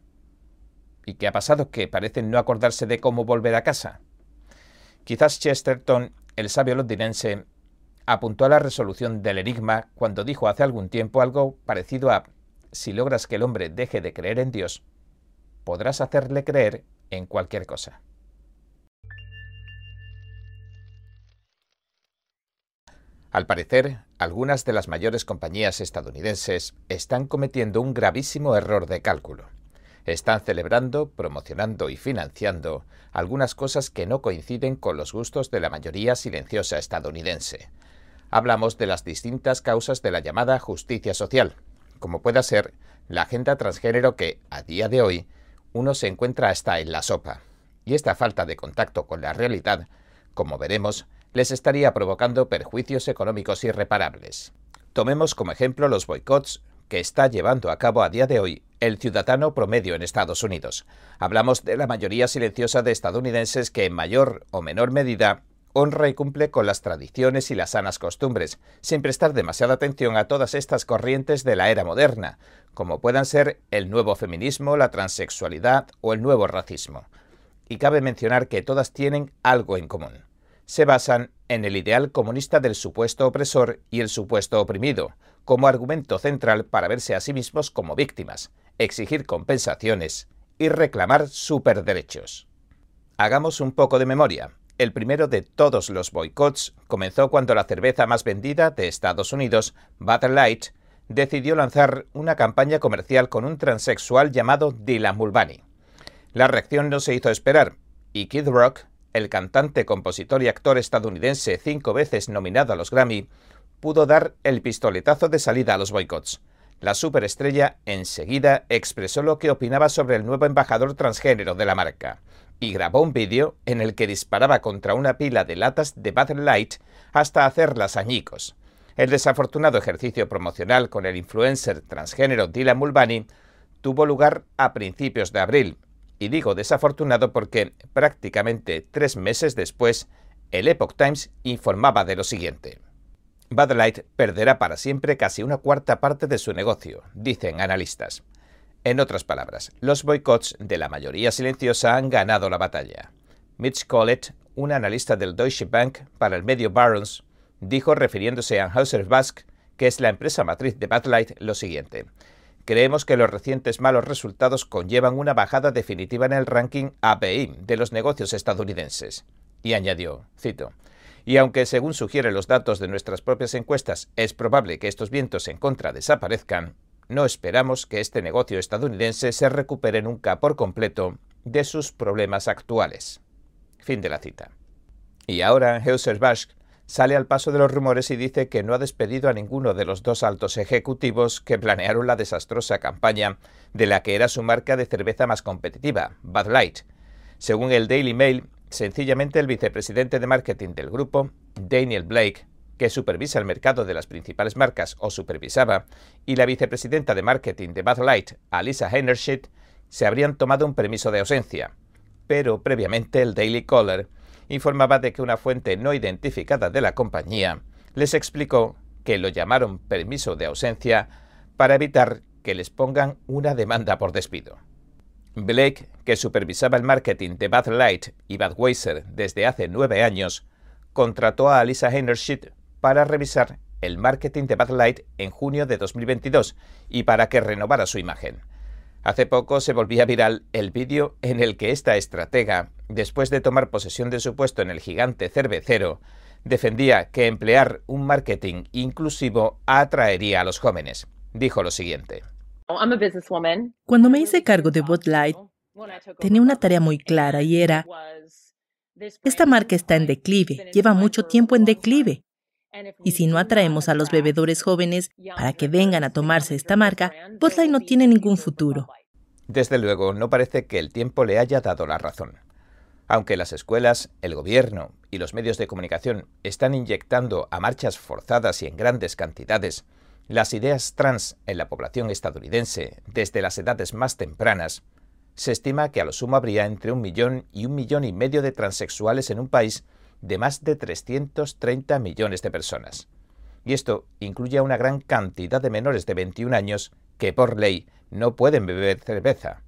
¿Y 1.07 1.14
qué 1.14 1.27
ha 1.27 1.33
pasado 1.33 1.70
que 1.70 1.88
parecen 1.88 2.31
no 2.31 2.38
acordarse 2.38 2.87
de 2.87 3.00
cómo 3.00 3.24
volver 3.24 3.55
a 3.55 3.64
casa? 3.64 4.00
Quizás 5.05 5.38
Chesterton, 5.38 6.12
el 6.37 6.49
sabio 6.49 6.75
londinense, 6.75 7.45
apuntó 8.07 8.47
a 8.47 8.49
la 8.49 8.59
resolución 8.59 9.23
del 9.23 9.38
enigma 9.38 9.88
cuando 9.95 10.25
dijo 10.25 10.49
hace 10.49 10.62
algún 10.62 10.88
tiempo 10.88 11.21
algo 11.21 11.57
parecido 11.67 12.11
a 12.11 12.25
si 12.73 12.93
logras 12.93 13.27
que 13.27 13.37
el 13.37 13.43
hombre 13.43 13.69
deje 13.69 14.01
de 14.01 14.12
creer 14.12 14.38
en 14.38 14.51
Dios, 14.51 14.83
podrás 15.64 16.01
hacerle 16.01 16.43
creer 16.43 16.85
en 17.11 17.27
cualquier 17.27 17.67
cosa. 17.67 18.01
Al 23.31 23.47
parecer, 23.47 23.99
algunas 24.19 24.64
de 24.64 24.73
las 24.73 24.88
mayores 24.88 25.25
compañías 25.25 25.81
estadounidenses 25.81 26.75
están 26.88 27.27
cometiendo 27.27 27.81
un 27.81 27.93
gravísimo 27.93 28.57
error 28.57 28.87
de 28.87 29.03
cálculo. 29.03 29.54
Están 30.07 30.40
celebrando, 30.43 31.09
promocionando 31.09 31.88
y 31.88 31.97
financiando 31.97 32.85
algunas 33.12 33.55
cosas 33.55 33.90
que 33.90 34.07
no 34.07 34.21
coinciden 34.21 34.77
con 34.77 34.97
los 34.97 35.12
gustos 35.12 35.51
de 35.51 35.61
la 35.61 35.71
mayoría 35.71 36.14
silenciosa 36.14 36.79
estadounidense. 36.79 37.71
Hablamos 38.31 38.77
de 38.77 38.87
las 38.87 39.05
distintas 39.05 39.62
causas 39.62 40.03
de 40.03 40.11
la 40.11 40.21
llamada 40.21 40.59
justicia 40.59 41.14
social, 41.14 41.55
como 42.01 42.21
pueda 42.21 42.43
ser 42.43 42.75
la 43.09 43.23
agenda 43.23 43.57
transgénero 43.57 44.17
que, 44.17 44.40
a 44.51 44.62
día 44.62 44.88
de 44.88 45.01
hoy, 45.01 45.27
uno 45.73 45.95
se 45.95 46.09
encuentra 46.09 46.51
hasta 46.51 46.81
en 46.81 46.93
la 46.93 47.03
sopa. 47.03 47.40
Y 47.85 47.95
esta 47.95 48.14
falta 48.14 48.47
de 48.47 48.57
contacto 48.57 49.07
con 49.07 49.21
la 49.21 49.33
realidad, 49.33 49.88
como 50.35 50.59
veremos, 50.59 51.07
les 51.33 51.51
estaría 51.51 51.95
provocando 51.95 52.49
perjuicios 52.49 53.09
económicos 53.09 53.64
irreparables. 53.64 54.53
Tomemos 54.93 55.35
como 55.35 55.53
ejemplo 55.53 55.88
los 55.88 56.07
boicots 56.07 56.62
que 56.88 57.01
está 57.01 57.27
llevando 57.27 57.70
a 57.70 57.79
cabo 57.79 58.03
a 58.03 58.11
día 58.11 58.27
de 58.27 58.40
hoy 58.40 58.62
el 58.81 58.99
ciudadano 58.99 59.55
promedio 59.55 59.94
en 59.94 60.03
Estados 60.03 60.42
Unidos. 60.42 60.87
Hablamos 61.18 61.64
de 61.64 61.77
la 61.77 61.87
mayoría 61.87 62.29
silenciosa 62.29 62.83
de 62.83 62.92
estadounidenses 62.92 63.70
que 63.70 63.87
en 63.87 63.94
mayor 63.94 64.44
o 64.51 64.62
menor 64.62 64.90
medida 64.90 65.42
honra 65.75 66.09
y 66.09 66.14
cumple 66.14 66.51
con 66.51 66.66
las 66.66 66.83
tradiciones 66.83 67.51
y 67.51 67.55
las 67.55 67.70
sanas 67.70 67.99
costumbres, 67.99 68.59
sin 68.81 69.03
prestar 69.03 69.35
demasiada 69.35 69.75
atención 69.75 70.16
a 70.16 70.29
todas 70.29 70.55
estas 70.55 70.85
corrientes 70.85 71.42
de 71.44 71.57
la 71.57 71.70
era 71.70 71.85
moderna, 71.85 72.38
como 72.75 73.01
puedan 73.01 73.27
ser 73.27 73.61
el 73.70 73.90
nuevo 73.90 74.14
feminismo, 74.14 74.77
la 74.77 74.90
transexualidad 74.90 75.88
o 76.01 76.14
el 76.14 76.23
nuevo 76.23 76.47
racismo. 76.47 77.05
Y 77.68 77.79
cabe 77.79 78.01
mencionar 78.01 78.47
que 78.47 78.62
todas 78.62 78.92
tienen 78.92 79.33
algo 79.42 79.77
en 79.77 79.88
común. 79.88 80.25
Se 80.64 80.85
basan 80.85 81.31
en 81.49 81.65
el 81.65 81.77
ideal 81.77 82.11
comunista 82.11 82.61
del 82.61 82.75
supuesto 82.75 83.27
opresor 83.27 83.81
y 83.91 84.01
el 84.01 84.09
supuesto 84.09 84.61
oprimido, 84.61 85.13
como 85.45 85.67
argumento 85.69 86.19
central 86.19 86.65
para 86.65 86.89
verse 86.89 87.15
a 87.15 87.21
sí 87.21 87.33
mismos 87.33 87.71
como 87.71 87.95
víctimas, 87.95 88.51
exigir 88.79 89.27
compensaciones 89.27 90.29
y 90.59 90.69
reclamar 90.69 91.29
superderechos. 91.29 92.47
Hagamos 93.17 93.61
un 93.61 93.73
poco 93.73 93.99
de 93.99 94.07
memoria. 94.07 94.53
El 94.77 94.93
primero 94.93 95.29
de 95.29 95.43
todos 95.43 95.91
los 95.91 96.11
boicots 96.11 96.75
comenzó 96.89 97.31
cuando 97.31 97.55
la 97.55 97.65
cerveza 97.65 98.07
más 98.07 98.25
vendida 98.25 98.71
de 98.71 98.89
Estados 98.89 99.33
Unidos, 99.33 99.75
Bud 99.99 100.25
Light, 100.31 100.67
decidió 101.09 101.55
lanzar 101.55 102.07
una 102.13 102.35
campaña 102.35 102.81
comercial 102.81 103.29
con 103.29 103.45
un 103.45 103.59
transexual 103.59 104.33
llamado 104.33 104.73
Dylan 104.73 105.17
Mulvaney. 105.17 105.63
La 106.33 106.49
reacción 106.49 106.89
no 106.89 106.99
se 106.99 107.15
hizo 107.15 107.31
esperar, 107.31 107.77
y 108.13 108.27
Kid 108.27 108.49
Rock, 108.49 108.81
el 109.14 109.31
cantante, 109.31 109.87
compositor 109.87 110.42
y 110.42 110.48
actor 110.48 110.77
estadounidense 110.77 111.57
cinco 111.57 111.94
veces 111.94 112.29
nominado 112.29 112.74
a 112.74 112.77
los 112.77 112.90
Grammy, 112.90 113.29
pudo 113.81 114.05
dar 114.05 114.35
el 114.44 114.61
pistoletazo 114.61 115.29
de 115.29 115.38
salida 115.38 115.74
a 115.74 115.79
los 115.79 115.90
boicots. 115.90 116.42
La 116.81 116.94
superestrella 116.94 117.79
enseguida 117.87 118.64
expresó 118.68 119.22
lo 119.22 119.38
que 119.38 119.50
opinaba 119.50 119.88
sobre 119.88 120.16
el 120.16 120.27
nuevo 120.27 120.44
embajador 120.44 120.94
transgénero 120.94 121.55
de 121.55 121.64
la 121.64 121.74
marca 121.74 122.20
y 122.61 122.72
grabó 122.72 123.00
un 123.00 123.12
vídeo 123.12 123.57
en 123.66 123.81
el 123.81 123.94
que 123.94 124.07
disparaba 124.07 124.61
contra 124.61 124.94
una 124.94 125.16
pila 125.16 125.44
de 125.44 125.57
latas 125.57 125.94
de 125.96 126.11
Bud 126.11 126.31
Light 126.38 126.74
hasta 127.12 127.46
hacerlas 127.46 127.96
añicos. 127.96 128.57
El 128.96 129.11
desafortunado 129.11 129.79
ejercicio 129.79 130.29
promocional 130.29 130.88
con 130.88 131.07
el 131.07 131.16
influencer 131.16 131.81
transgénero 131.81 132.48
Dylan 132.48 132.79
Mulvaney 132.79 133.27
tuvo 133.81 134.07
lugar 134.07 134.44
a 134.57 134.72
principios 134.72 135.33
de 135.33 135.40
abril, 135.40 135.79
y 136.18 136.29
digo 136.29 136.55
desafortunado 136.55 137.33
porque 137.33 137.74
prácticamente 137.92 138.87
tres 138.90 139.16
meses 139.16 139.55
después, 139.55 140.09
el 140.50 140.68
Epoch 140.68 140.94
Times 140.96 141.31
informaba 141.42 142.05
de 142.05 142.16
lo 142.16 142.24
siguiente. 142.24 142.79
Bud 143.50 143.72
Light 143.72 144.00
perderá 144.16 144.59
para 144.59 144.77
siempre 144.77 145.16
casi 145.16 145.42
una 145.42 145.59
cuarta 145.59 146.00
parte 146.00 146.27
de 146.27 146.38
su 146.38 146.53
negocio, 146.53 147.03
dicen 147.14 147.61
analistas. 147.61 148.22
En 148.85 149.00
otras 149.00 149.24
palabras, 149.24 149.72
los 149.81 150.03
boicots 150.03 150.57
de 150.59 150.79
la 150.79 150.88
mayoría 150.88 151.31
silenciosa 151.31 151.96
han 151.96 152.11
ganado 152.11 152.50
la 152.50 152.59
batalla. 152.59 153.12
Mitch 153.57 153.87
Collett, 153.87 154.35
un 154.57 154.72
analista 154.72 155.16
del 155.16 155.37
Deutsche 155.37 155.64
Bank 155.64 156.00
para 156.18 156.37
el 156.37 156.42
medio 156.42 156.70
Barons, 156.70 157.22
dijo 157.61 157.94
refiriéndose 157.94 158.61
a 158.61 158.66
Anheuser-Busch, 158.66 159.44
que 159.77 159.87
es 159.87 160.00
la 160.00 160.09
empresa 160.09 160.44
matriz 160.44 160.79
de 160.79 160.87
Bud 160.87 161.07
Light, 161.07 161.33
lo 161.40 161.55
siguiente. 161.55 162.07
Creemos 162.64 163.05
que 163.05 163.16
los 163.16 163.29
recientes 163.29 163.81
malos 163.81 164.05
resultados 164.05 164.64
conllevan 164.64 165.18
una 165.18 165.35
bajada 165.35 165.70
definitiva 165.70 166.27
en 166.27 166.33
el 166.33 166.46
ranking 166.46 166.90
API 167.03 167.57
de 167.61 167.77
los 167.77 167.92
negocios 167.92 168.33
estadounidenses. 168.33 169.27
Y 169.62 169.74
añadió, 169.74 170.24
cito, 170.38 170.72
y 171.27 171.37
aunque 171.38 171.66
según 171.66 171.94
sugieren 171.94 172.35
los 172.35 172.46
datos 172.46 172.79
de 172.79 172.88
nuestras 172.88 173.22
propias 173.22 173.55
encuestas 173.55 174.11
es 174.16 174.35
probable 174.35 174.79
que 174.79 174.88
estos 174.88 175.11
vientos 175.11 175.48
en 175.48 175.59
contra 175.59 175.92
desaparezcan, 175.92 176.74
no 177.09 177.24
esperamos 177.24 177.87
que 177.87 178.00
este 178.00 178.22
negocio 178.22 178.59
estadounidense 178.59 179.33
se 179.33 179.48
recupere 179.48 180.03
nunca 180.03 180.40
por 180.40 180.57
completo 180.57 181.18
de 181.44 181.64
sus 181.64 181.92
problemas 181.92 182.48
actuales. 182.48 183.20
Fin 183.79 184.00
de 184.00 184.09
la 184.09 184.18
cita. 184.18 184.50
Y 185.27 185.42
ahora 185.42 185.77
Anheuser-Busch 185.77 186.48
sale 186.87 187.16
al 187.16 187.27
paso 187.27 187.53
de 187.53 187.59
los 187.59 187.70
rumores 187.70 188.11
y 188.11 188.16
dice 188.16 188.49
que 188.49 188.62
no 188.62 188.75
ha 188.75 188.79
despedido 188.79 189.29
a 189.29 189.33
ninguno 189.33 189.75
de 189.75 189.85
los 189.85 190.03
dos 190.03 190.23
altos 190.23 190.57
ejecutivos 190.57 191.40
que 191.40 191.59
planearon 191.59 192.07
la 192.07 192.16
desastrosa 192.16 192.79
campaña 192.79 193.38
de 193.73 193.87
la 193.87 194.03
que 194.03 194.14
era 194.14 194.29
su 194.29 194.42
marca 194.42 194.77
de 194.77 194.87
cerveza 194.87 195.27
más 195.27 195.42
competitiva, 195.42 196.12
Bud 196.23 196.47
Light. 196.47 196.81
Según 197.38 197.73
el 197.73 197.88
Daily 197.88 198.14
Mail, 198.14 198.44
sencillamente 198.70 199.40
el 199.40 199.47
vicepresidente 199.47 200.20
de 200.20 200.27
marketing 200.27 200.75
del 200.75 200.90
grupo, 200.90 201.31
Daniel 201.55 202.05
Blake, 202.05 202.47
que 202.79 202.90
supervisa 202.90 203.38
el 203.38 203.44
mercado 203.44 203.85
de 203.85 203.94
las 203.94 204.07
principales 204.07 204.57
marcas 204.57 204.97
o 204.99 205.11
supervisaba, 205.11 205.87
y 206.27 206.37
la 206.37 206.47
vicepresidenta 206.47 207.14
de 207.14 207.23
marketing 207.23 207.70
de 207.70 207.83
Bud 207.83 208.05
Light, 208.05 208.33
Alisa 208.51 208.88
Heinerschmidt, 208.88 209.47
se 209.88 210.07
habrían 210.07 210.37
tomado 210.37 210.66
un 210.66 210.75
permiso 210.75 211.11
de 211.11 211.20
ausencia. 211.20 211.73
pero 212.27 212.62
previamente 212.62 213.23
el 213.23 213.35
Daily 213.35 213.64
Caller 213.64 214.09
informaba 214.49 214.99
de 214.99 215.13
que 215.13 215.23
una 215.23 215.37
fuente 215.37 215.77
no 215.77 215.95
identificada 215.95 216.71
de 216.71 216.81
la 216.81 216.95
compañía 216.95 217.63
les 217.95 218.15
explicó 218.15 218.77
que 219.05 219.19
lo 219.19 219.29
llamaron 219.29 219.79
permiso 219.79 220.37
de 220.37 220.47
ausencia 220.47 221.09
para 221.57 221.75
evitar 221.75 222.23
que 222.43 222.55
les 222.55 222.71
pongan 222.71 223.19
una 223.27 223.55
demanda 223.55 223.99
por 223.99 224.13
despido. 224.13 224.59
Blake, 225.35 225.89
que 226.05 226.17
supervisaba 226.17 226.77
el 226.77 226.85
marketing 226.85 227.37
de 227.37 227.49
Bud 227.49 227.67
Light 227.69 228.09
y 228.29 228.39
Budweiser 228.39 229.05
desde 229.07 229.47
hace 229.47 229.69
nueve 229.69 230.03
años, 230.03 230.47
contrató 230.93 231.49
a 231.49 231.61
Alisa 231.61 231.89
Heinerschmidt 231.89 232.51
para 232.81 233.05
revisar 233.05 233.59
el 233.81 233.99
marketing 233.99 234.47
de 234.47 234.57
Bud 234.57 234.71
Light 234.71 235.01
en 235.19 235.31
junio 235.31 235.67
de 235.67 235.77
2022 235.77 236.57
y 236.89 237.03
para 237.03 237.29
que 237.29 237.41
renovara 237.41 237.87
su 237.87 237.99
imagen. 237.99 238.43
Hace 239.05 239.27
poco 239.27 239.61
se 239.61 239.75
volvía 239.75 240.07
viral 240.07 240.45
el 240.55 240.71
vídeo 240.71 241.17
en 241.21 241.40
el 241.40 241.59
que 241.59 241.71
esta 241.71 241.97
estratega, 241.97 242.71
después 242.88 243.29
de 243.29 243.43
tomar 243.43 243.69
posesión 243.69 244.09
de 244.09 244.19
su 244.19 244.35
puesto 244.35 244.62
en 244.62 244.71
el 244.71 244.81
gigante 244.81 245.29
cervecero, 245.29 246.01
defendía 246.45 247.11
que 247.11 247.27
emplear 247.27 247.83
un 247.87 248.07
marketing 248.07 248.64
inclusivo 248.73 249.61
atraería 249.67 250.40
a 250.40 250.45
los 250.45 250.59
jóvenes. 250.59 251.07
Dijo 251.35 251.62
lo 251.62 251.71
siguiente. 251.71 252.23
Cuando 253.85 254.09
me 254.09 254.21
hice 254.21 254.43
cargo 254.43 254.71
de 254.71 254.81
Bud 254.81 255.05
Light, 255.05 255.37
tenía 256.19 256.40
una 256.40 256.57
tarea 256.57 256.81
muy 256.81 256.97
clara 256.97 257.43
y 257.43 257.61
era, 257.61 257.85
esta 259.23 259.45
marca 259.45 259.77
está 259.77 259.97
en 259.97 260.07
declive, 260.07 260.71
lleva 260.73 260.95
mucho 260.95 261.25
tiempo 261.25 261.57
en 261.57 261.67
declive. 261.67 262.24
Y 263.03 263.13
si 263.13 263.27
no 263.27 263.39
atraemos 263.39 263.89
a 263.89 263.95
los 263.95 264.11
bebedores 264.11 264.63
jóvenes 264.63 265.11
para 265.37 265.53
que 265.53 265.69
vengan 265.69 266.05
a 266.05 266.13
tomarse 266.13 266.55
esta 266.55 266.77
marca, 266.77 267.13
Light 267.57 267.71
no 267.71 267.81
tiene 267.81 268.07
ningún 268.07 268.37
futuro. 268.37 268.89
Desde 269.47 269.79
luego, 269.79 270.15
no 270.15 270.31
parece 270.31 270.67
que 270.67 270.79
el 270.79 270.93
tiempo 270.93 271.25
le 271.25 271.39
haya 271.39 271.61
dado 271.61 271.87
la 271.87 271.99
razón. 271.99 272.39
Aunque 273.07 273.37
las 273.37 273.53
escuelas, 273.53 274.11
el 274.23 274.35
gobierno 274.35 274.93
y 275.11 275.19
los 275.19 275.35
medios 275.35 275.59
de 275.59 275.67
comunicación 275.67 276.27
están 276.43 276.75
inyectando 276.75 277.49
a 277.51 277.61
marchas 277.61 277.99
forzadas 277.99 278.63
y 278.63 278.67
en 278.67 278.77
grandes 278.77 279.15
cantidades 279.15 279.85
las 280.29 280.55
ideas 280.55 280.95
trans 280.95 281.37
en 281.47 281.59
la 281.59 281.69
población 281.69 282.11
estadounidense 282.11 283.03
desde 283.07 283.43
las 283.43 283.59
edades 283.59 283.93
más 283.93 284.17
tempranas, 284.17 284.83
se 285.35 285.53
estima 285.53 285.91
que 285.91 286.01
a 286.01 286.05
lo 286.05 286.13
sumo 286.13 286.37
habría 286.37 286.65
entre 286.65 286.93
un 286.93 287.01
millón 287.01 287.45
y 287.53 287.67
un 287.67 287.75
millón 287.75 288.05
y 288.05 288.13
medio 288.13 288.41
de 288.41 288.53
transexuales 288.53 289.31
en 289.31 289.41
un 289.41 289.49
país 289.49 289.85
de 290.27 290.39
más 290.39 290.65
de 290.65 290.75
330 290.75 291.99
millones 291.99 292.41
de 292.41 292.51
personas. 292.51 293.09
Y 293.65 293.75
esto 293.75 294.07
incluye 294.21 294.59
a 294.59 294.63
una 294.63 294.79
gran 294.79 295.01
cantidad 295.01 295.61
de 295.61 295.71
menores 295.71 296.07
de 296.07 296.15
21 296.15 296.57
años 296.57 296.93
que 297.19 297.33
por 297.33 297.59
ley 297.59 297.87
no 298.11 298.35
pueden 298.35 298.65
beber 298.65 299.01
cerveza. 299.01 299.63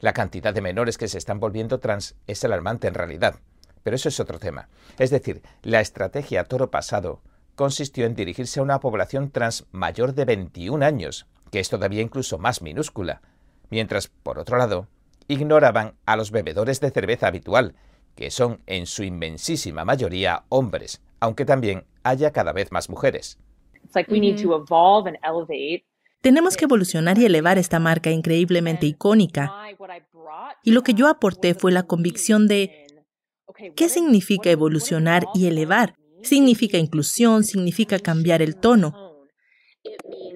La 0.00 0.12
cantidad 0.12 0.52
de 0.52 0.60
menores 0.60 0.98
que 0.98 1.08
se 1.08 1.18
están 1.18 1.40
volviendo 1.40 1.80
trans 1.80 2.14
es 2.26 2.44
alarmante 2.44 2.88
en 2.88 2.94
realidad. 2.94 3.36
Pero 3.82 3.96
eso 3.96 4.08
es 4.08 4.20
otro 4.20 4.38
tema. 4.38 4.68
Es 4.98 5.10
decir, 5.10 5.42
la 5.62 5.80
estrategia 5.80 6.44
toro 6.44 6.70
pasado 6.70 7.22
consistió 7.54 8.04
en 8.04 8.14
dirigirse 8.14 8.60
a 8.60 8.62
una 8.62 8.80
población 8.80 9.30
trans 9.30 9.66
mayor 9.72 10.14
de 10.14 10.24
21 10.24 10.84
años, 10.84 11.26
que 11.50 11.60
es 11.60 11.68
todavía 11.68 12.02
incluso 12.02 12.38
más 12.38 12.62
minúscula, 12.62 13.22
mientras, 13.70 14.08
por 14.08 14.38
otro 14.38 14.58
lado, 14.58 14.88
ignoraban 15.28 15.94
a 16.04 16.16
los 16.16 16.30
bebedores 16.30 16.80
de 16.80 16.90
cerveza 16.90 17.28
habitual, 17.28 17.74
que 18.14 18.30
son 18.30 18.60
en 18.66 18.86
su 18.86 19.02
inmensísima 19.04 19.84
mayoría 19.84 20.44
hombres, 20.48 21.02
aunque 21.20 21.44
también 21.44 21.84
haya 22.02 22.32
cada 22.32 22.52
vez 22.52 22.72
más 22.72 22.88
mujeres. 22.88 23.38
Tenemos 26.20 26.56
que 26.56 26.64
evolucionar 26.66 27.18
y 27.18 27.24
elevar 27.24 27.58
esta 27.58 27.80
marca 27.80 28.10
increíblemente 28.10 28.86
icónica. 28.86 29.52
Y 30.62 30.70
lo 30.70 30.82
que 30.82 30.94
yo 30.94 31.08
aporté 31.08 31.54
fue 31.54 31.72
la 31.72 31.82
convicción 31.82 32.46
de 32.46 32.86
¿qué 33.74 33.88
significa 33.88 34.50
evolucionar 34.50 35.26
y 35.34 35.46
elevar? 35.46 35.94
Significa 36.22 36.78
inclusión, 36.78 37.42
significa 37.42 37.98
cambiar 37.98 38.40
el 38.40 38.56
tono. 38.56 38.94